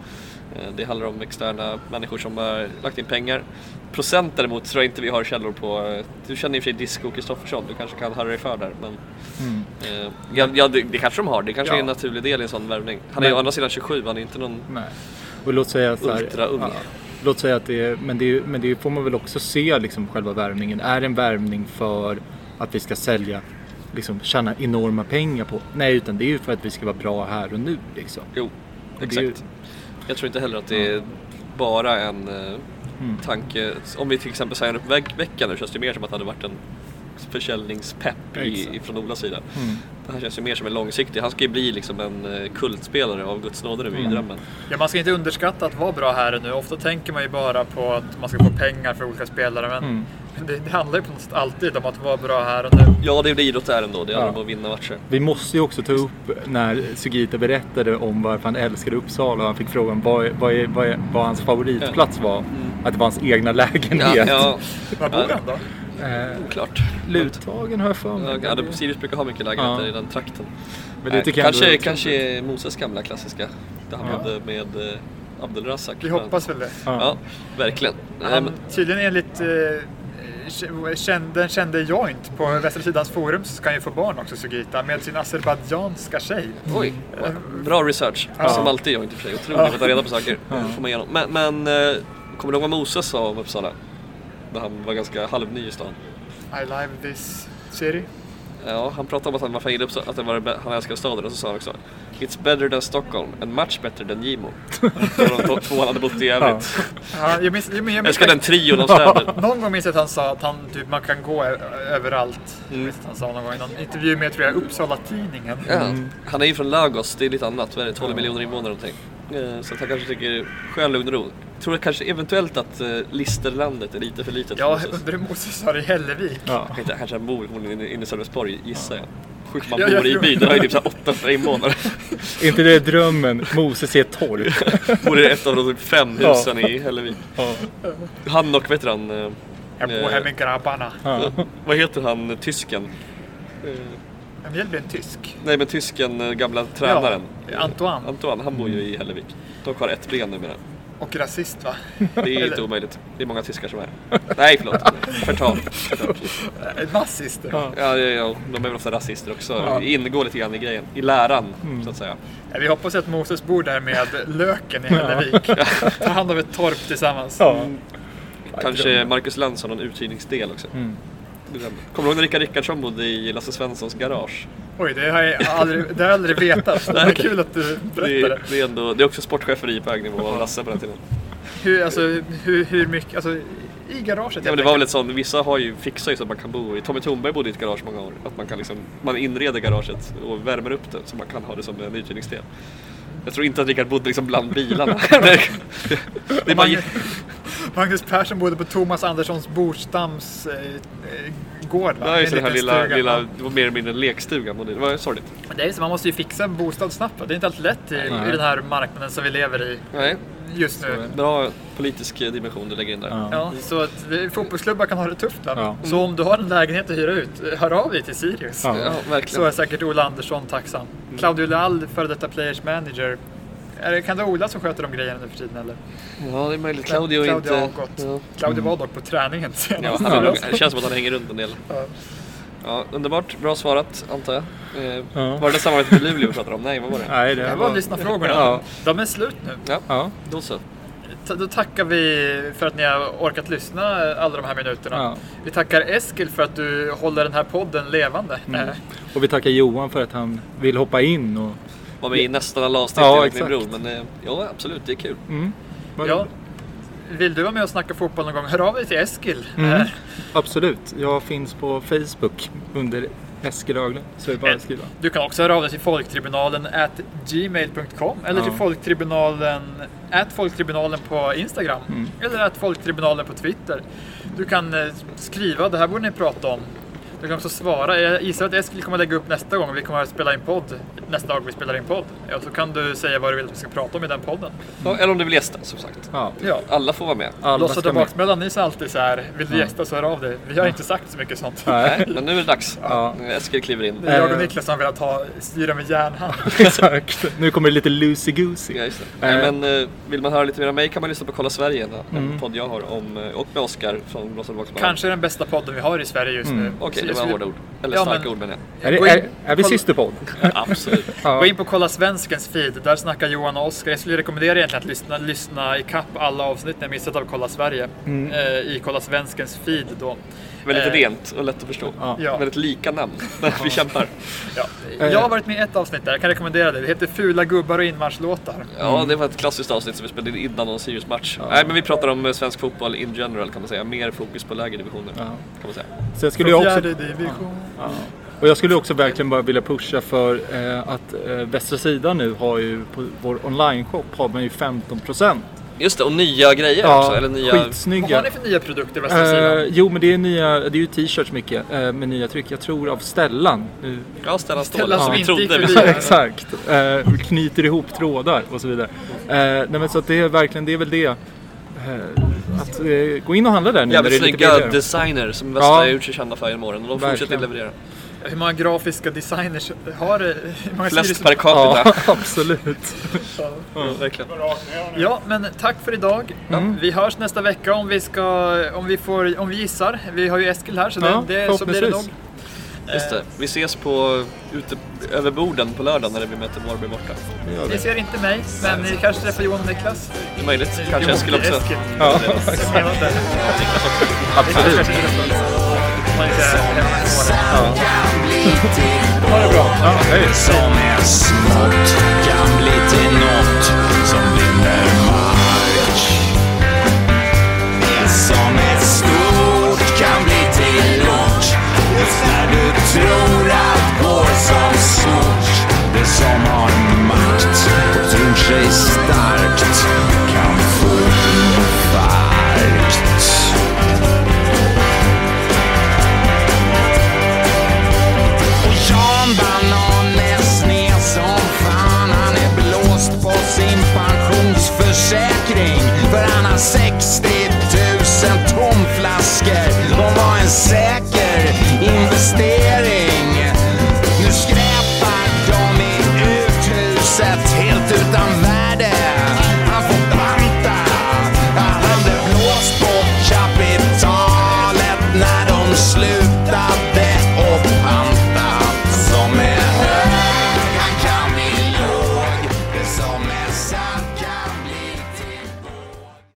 [0.57, 3.43] Eh, Det handlar om externa människor som har lagt in pengar.
[3.93, 5.87] Procent däremot tror jag inte vi har källor på.
[5.87, 8.57] Eh, Du känner i och för sig Disco Kristoffersson, du kanske kan höra dig för
[8.57, 8.73] där.
[8.81, 8.97] Men,
[9.49, 9.65] Mm.
[9.83, 11.77] eh, ja, ja det, det kanske de har, det kanske Ja.
[11.77, 12.99] är en naturlig del i en sån värvning.
[13.13, 14.57] Han är Men- å andra sidan 27, han är inte någon...
[14.73, 14.85] Nej.
[15.45, 16.63] Och låt säga så här, Ultraung.
[17.25, 20.09] Låt säga att det är, men det, men det får man väl också se liksom
[20.09, 20.81] själva värvningen.
[20.81, 22.19] Är det en värvning för
[22.59, 23.41] att vi ska sälja,
[23.95, 25.61] liksom tjäna enorma pengar på?
[25.75, 28.23] Nej, utan det är ju för att vi ska vara bra här och nu liksom.
[28.35, 28.51] Jo,
[29.01, 29.45] ju- exakt.
[30.11, 31.03] Jag tror inte heller att det är
[31.59, 32.55] bara en eh,
[33.01, 33.17] Mm.
[33.17, 33.73] tanke.
[33.97, 36.15] Om vi till exempel signar upp veck- veckan nu känns det mer som att det
[36.15, 36.51] hade varit en
[37.31, 39.37] försäljningspepp i, från Olas sida.
[39.62, 39.77] Mm.
[40.07, 41.21] Det här känns ju mer som en långsiktig.
[41.21, 44.11] Han ska ju bli liksom en eh, kultspelare av Guds nåde nu i Mm.
[44.12, 44.39] drömmen.
[44.71, 46.53] Ja, man ska inte underskatta att vara bra här nu.
[46.53, 49.85] Ofta tänker man ju bara på att man ska få pengar för olika spelare, men
[49.85, 50.05] Mm.
[50.47, 52.85] det, det handlar ju på något sätt alltid om att vara bra här och nu.
[53.03, 54.05] Ja, det är det idrott är ändå.
[54.05, 54.37] Det handlar Ja.
[54.37, 54.97] om att vinna matcher.
[55.09, 56.11] Vi måste ju också ta upp
[56.47, 60.66] när Sugita berättade om varför han älskade Uppsala och han fick frågan vad, vad, är,
[60.66, 62.45] vad, är, vad hans favoritplats var.
[62.85, 64.12] Att det var hans egna lägenhet.
[64.16, 64.59] Ja, ja,
[65.01, 65.53] Var bor han då?
[66.03, 66.81] Eh, oklart.
[67.09, 68.39] Luthagen har jag för mig.
[68.43, 69.89] Ja, det- Sirius brukar ha mycket lägenheter Ja.
[69.89, 70.47] i den trakten.
[71.03, 73.47] Men det Nej, tycker jag kanske, ändå- kanske Moses gamla klassiska.
[73.91, 74.17] Det han Ja.
[74.19, 75.97] hade med eh, Abdelrazak.
[76.01, 76.71] Vi hoppas väl det.
[76.85, 77.17] Ja,
[77.59, 77.95] verkligen.
[78.21, 79.47] Nej, Han, men, tydligen enligt eh,
[81.35, 84.83] den kände Joint på Västra Sidans forum så ska han ju få barn också, Sugita,
[84.83, 86.49] med sin azerbajdzjanska tjej.
[86.77, 86.93] oj,
[87.65, 88.29] bra research.
[88.39, 88.49] Ja.
[88.49, 89.35] Som alltid jag inte för sig.
[89.35, 90.39] Otroligt att ta reda på saker.
[90.49, 91.09] Får man igenom.
[91.13, 91.97] Men, men eh,
[92.37, 93.71] kommer du ihåg vad Moses sa om Uppsala?
[94.53, 95.95] När han var ganska halvny i stan.
[96.63, 98.03] I live this city.
[98.67, 100.97] Ja, han pratade om att han var fan gillade Uppsala, att det var han älskade
[100.97, 101.77] staden och så sa han också
[102.21, 104.49] It's better than Stockholm and much better than Gimo.
[105.17, 106.79] De två han hade bott i övrigt.
[107.21, 109.33] Ja, jag minns, jag minns, Jag älskar den trion av städer.
[109.43, 111.45] Någon gång minns jag att han sa att han, typ, man kan gå
[111.91, 112.41] överallt.
[112.69, 112.89] Jag Mm.
[113.01, 115.59] att han sa någon gång i någon intervju med, tror jag, Uppsala-Tidningen.
[115.69, 115.81] Ja,
[116.27, 117.77] han är ju från Lagos, det är lite annat.
[117.77, 118.95] Vad är det, 12 miljoner invånare någonting.
[119.35, 121.27] Eh, Så att han kanske tycker skön lugn och ro.
[121.61, 124.91] Tror jag kanske eventuellt att eh, Listerlandet är lite för litet för Ja, Moses.
[125.01, 126.41] undrar hur Moses har det i Hällevik.
[126.45, 126.65] Ja.
[126.69, 129.05] Han kanske, kanske han bor förmodligen inne i Sölvesborg gissar jag.
[129.53, 131.73] Sjukt man Ja, bor i byn, har ju typ så här 800 invånare.
[132.43, 133.47] Inte det drömmen?
[133.55, 135.03] Moses är ett torp.
[135.05, 137.17] Bor i ett av de typ fem husen i Hällevik.
[137.37, 137.55] Ja.
[138.29, 139.31] Han och, vet du han, eh,
[139.79, 140.93] Jag bor här med grabbarna.
[141.05, 141.33] Ja.
[141.67, 142.89] vad heter han, tysken?
[144.47, 145.37] En Mjällby är en tysk.
[145.45, 147.21] Nej men tysken, eh, gamla tränaren.
[147.53, 148.07] Ja, Antoine.
[148.07, 149.25] Antoine, han bor ju i Hällevik.
[149.65, 150.53] Dock har ett ben numera.
[151.01, 151.75] Och rasist va?
[152.15, 152.99] Det är inte omöjligt.
[153.17, 153.89] Det är många tyskar som är.
[154.37, 154.83] Nej förlåt.
[155.25, 155.57] Förtal.
[155.57, 156.15] Förtal.
[156.77, 157.41] Eh, Nazist.
[157.53, 157.73] Ja.
[157.77, 159.53] Ja, ja, ja, de är väl ofta rasister också.
[159.67, 159.79] Ja.
[159.79, 160.85] Det ingår lite grann i grejen.
[160.95, 161.45] I läran,
[161.85, 162.15] så att säga.
[162.53, 165.51] Ja, Vi hoppas att Moses bor där med löken i Hällevik.
[165.99, 167.37] Ta hand om ett torp tillsammans.
[167.41, 167.67] Ja.
[168.61, 170.67] Kanske Marcus Lantz har någon uthyrningsdel också.
[170.75, 170.97] Mm.
[171.59, 174.47] Kommer du ihåg när Rickard Rickardsson bodde i Lasse Svenssons garage?
[174.79, 176.87] Oj, det har jag aldrig, det har jag aldrig vetat.
[176.87, 178.35] Det var kul att du Det berättade.
[178.35, 180.79] är, det är, ändå, det är också sportcheferi på hög nivå av Lasse på den
[180.79, 180.97] tiden.
[181.63, 182.01] Hur, alltså,
[182.45, 183.37] hur, hur mycket, alltså
[183.91, 186.23] i garaget Ja, men det var väl ett sånt, vissa har ju fixar ju så
[186.23, 186.81] att man kan bo i.
[186.81, 188.13] Tommy Thornberg bodde i ett garage många år.
[188.25, 191.55] Att man kan liksom, man inreder garaget och värmer upp det så man kan ha
[191.55, 192.43] det som en uthyrningsdel.
[193.25, 195.01] Jag tror inte att Rickard bodde liksom bland bilarna.
[196.47, 196.68] det, bara,
[197.75, 201.33] Magnus, Persson bodde på Thomas Anderssons Borstams eh, eh,
[201.71, 202.07] gård va?
[202.07, 202.97] ja, just det här lilla, stuga.
[202.97, 204.53] lilla, det var mer eller mindre en lekstuga.
[204.53, 205.25] Det var sorgligt.
[205.57, 207.27] Det är så, man måste ju fixa en bostad snabbt va?
[207.27, 210.16] Det är inte alltid lätt i, i den här marknaden som vi lever i Nej,
[210.55, 210.89] just nu.
[211.17, 213.09] bra politisk dimension du lägger in där.
[213.09, 213.29] Ja.
[213.33, 215.41] Ja, så att vi- fotbollsklubbar kan ha det tufft?
[215.45, 215.77] Ja.
[215.85, 218.65] Så om du har en lägenhet att hyra ut, hör av dig till Sirius.
[218.65, 218.77] Ja.
[219.11, 220.87] Ja, Så är säkert Ola Andersson tacksam.
[221.07, 221.19] Mm.
[221.19, 223.19] Claudio Lall, före detta Players Manager.
[223.81, 225.77] Är det, kan det vara Ola som sköter de grejerna nu för tiden eller?
[226.33, 226.87] Ja, det är möjligt.
[226.87, 227.71] Claudio, Claudio inte...
[227.97, 228.21] Ja.
[228.39, 230.03] Claudio var dock på träningen Ja, senast.
[230.05, 231.51] han, det känns som att han hänger runt en del.
[232.65, 232.85] Ja.
[232.93, 233.37] Underbart.
[233.39, 234.43] Bra svarat, antar jag.
[234.85, 235.37] Eh, Ja.
[235.37, 236.63] Var det det samarbetet med Luleå vi pratade om?
[236.63, 237.05] Nej, vad var det?
[237.09, 238.35] Nej, det Det var lyssnarfrågorna.
[238.35, 238.61] Ja.
[238.85, 239.53] De är slut nu.
[239.67, 240.11] Ja, Ja.
[240.31, 240.55] då så.
[241.27, 243.83] Då tackar vi för att ni har orkat lyssna
[244.15, 244.97] alla de här minuterna.
[244.97, 245.17] Ja.
[245.45, 248.39] Vi tackar Eskil för att du håller den här podden levande.
[248.49, 248.61] Mm.
[248.69, 248.75] Eh,
[249.15, 251.51] Och vi tackar Johan för att han vill hoppa in och...
[252.01, 253.63] Var med i nästan alla avsnitt Ja, enligt min bror.
[253.63, 253.83] exakt.
[253.83, 255.17] Men eh, ja, absolut, det är kul.
[255.29, 255.53] Mm.
[256.07, 256.27] Ja.
[257.11, 258.45] Vill du vara med och snacka fotboll någon gång?
[258.45, 259.47] Hör av dig till Eskil.
[259.57, 259.73] Mm.
[259.81, 259.87] Eh,
[260.33, 260.95] Absolut.
[260.99, 263.07] Jag finns på Facebook under
[263.43, 264.05] Eskil Öglund.
[264.19, 264.83] Så är det bara att skriva.
[265.01, 268.45] Du kan också höra av dig till folktribunalen at gmail.com eller Ja.
[268.45, 269.63] till folktribunalen
[270.11, 272.07] at folktribunalen på Instagram Mm.
[272.21, 273.83] eller at folktribunalen på Twitter.
[274.37, 274.87] Du kan eh,
[275.17, 276.61] skriva, det här borde ni prata om.
[277.21, 278.01] Du kan också svara.
[278.01, 279.75] Jag gissar att Eskil kommer lägga upp nästa gång.
[279.75, 280.62] Vi kommer att spela in podd
[281.11, 282.05] nästa gång vi spelar in podd.
[282.31, 284.21] Ja, så kan du säga vad du vill att vi ska prata om i den
[284.21, 284.51] podden.
[284.85, 286.11] Ja, eller om du vill gästa, som sagt.
[286.12, 286.33] Ja.
[286.47, 286.61] Ja.
[286.68, 287.31] Alla får vara med.
[287.43, 288.03] Alla Lossade ska med.
[288.03, 290.37] baksmällan, ni sa alltid så här, vill du gästa så hör av dig.
[290.49, 291.62] Vi har inte sagt så mycket sånt.
[291.66, 292.05] Nej.
[292.14, 292.79] Men nu är det dags.
[292.83, 293.14] Ja.
[293.29, 293.97] Eskil kliver in.
[294.03, 294.39] Det är jag och Eh.
[294.39, 296.35] Niklas som vill ha ta, styra med järnhand.
[296.59, 297.27] Exakt.
[297.39, 298.77] Nu kommer det lite loosey-goosey.
[298.77, 299.29] Ja, just det.
[299.29, 299.53] Eh.
[299.53, 301.85] men eh, vill man höra lite mer om mig kan man lyssna på Kolla Sverige,
[301.85, 302.39] en Mm.
[302.41, 304.66] podd jag har om, och med Oskar från Baksmallan.
[304.79, 306.64] Kanske den bästa podden vi har i Sverige just Mm.
[306.64, 306.73] nu.
[306.81, 307.55] Okej, Så det var skulle- hårda ord.
[307.83, 308.89] Eller Ja, starka men- ord menar jag.
[308.95, 310.13] Är, det, är, är vi kolla- systerpodd?
[310.55, 311.05] Absolut.
[311.25, 311.39] Ja.
[311.39, 313.91] Gå in på Kolla Svenskens feed, där snackar Johan och Oskar.
[313.91, 317.25] Jag skulle rekommendera egentligen att lyssna, lyssna i kapp alla avsnitt ni har missat av
[317.31, 317.89] Kolla Sverige.
[318.07, 318.33] Mm.
[318.33, 320.17] Eh, I Kolla Svenskens feed då.
[320.65, 321.93] Väldigt Eh, rent och lätt att förstå.
[322.01, 322.17] Ja.
[322.21, 322.37] Ja.
[322.37, 323.13] Väldigt lika namn.
[323.65, 324.07] Vi kämpar.
[324.57, 324.65] Ja.
[325.01, 325.13] Eh.
[325.13, 326.81] Jag har varit med i ett avsnitt där, jag kan rekommendera det.
[326.81, 328.65] Det heter Fula gubbar och inmarschlåtar.
[328.79, 331.39] Ja, det var ett klassiskt avsnitt som vi spelade in innan någon Sirius-match.
[331.51, 333.85] Nej, men vi pratar om eh, svensk fotboll in general kan man säga.
[333.85, 335.13] Mer fokus på lägre divisioner.
[335.17, 335.25] Ja.
[335.25, 335.35] Kan
[335.65, 335.87] man säga.
[336.17, 336.71] Sen skulle jag också...
[336.71, 337.57] Fjärde division.
[337.79, 337.91] Ja.
[338.41, 342.35] Och jag skulle också verkligen bara vilja pusha för eh, att eh, Västra Sidan nu
[342.39, 345.41] har ju på vår online-shop har man ju 15%
[345.81, 347.12] Just det, och nya grejer också.
[347.12, 347.53] Eller nya...
[347.53, 348.22] Vad har skitsnygga.
[348.22, 349.59] ni för nya produkter Västra sidan?
[349.59, 352.47] Eh, jo men det är nya, det är ju t-shirts mycket eh, med nya tryck.
[352.49, 353.64] Jag tror av Stellan.
[353.83, 354.81] Nu, Ja, Stellan Ståhl.
[354.81, 355.66] Stellan som vi inte gick trodde.
[355.68, 355.81] förbi.
[355.87, 355.91] Ja.
[355.91, 356.47] Exakt.
[356.68, 358.89] Eh, knyter ihop trådar och så vidare.
[359.28, 359.35] Eh,
[359.70, 361.07] nej men så att det är verkligen, det är väl det.
[362.61, 362.81] Att
[363.26, 365.76] gå in och handla där nu Jävligt när det är snygga designers som Västra Ja.
[365.76, 366.83] har gjort sig kända för genom åren.
[366.83, 367.70] Och de fortsätter leverera.
[368.25, 370.35] Hur många grafiska designers har
[370.77, 372.12] många Flest per Ja, capita.
[372.12, 372.95] absolut.
[373.39, 373.51] Ja,
[374.01, 374.31] verkligen.
[374.97, 376.37] Ja, men tack för idag.
[376.49, 376.77] Mm.
[376.81, 379.99] Vi hörs nästa vecka om vi ska, om vi får, om vi gissar.
[380.14, 382.05] Vi har ju Eskil här så, Ja, det, det, så blir det nog.
[382.93, 383.23] Just det.
[383.39, 384.77] Vi ses på, ute
[385.12, 387.12] över borden på lördag när vi möter Varberg borta.
[387.47, 387.79] Det Ni vi.
[387.79, 390.11] ser inte mig, men ni kanske träffar Johan och Niklas.
[390.37, 390.81] Det är möjligt.
[390.91, 391.61] Kanske Eskil också.
[391.99, 393.12] Ja, inte.
[394.37, 394.87] absolut.
[396.21, 396.49] Man inte är
[399.31, 399.66] Ha det bra.
[399.83, 400.29] Ja, hej.
[400.35, 401.97] som är smått
[402.27, 403.64] kan bli till något
[404.05, 405.99] som vinner mark.
[407.81, 411.57] Det som är stort kan bli till något
[411.99, 415.68] just när du tror allt går som smått.
[415.95, 416.71] Det som har
[417.09, 417.47] makt
[418.03, 419.30] och tror sig starkt
[436.61, 437.28] 60
[438.22, 439.68] 000 tomflaskor.
[439.88, 442.59] De var en säker investering.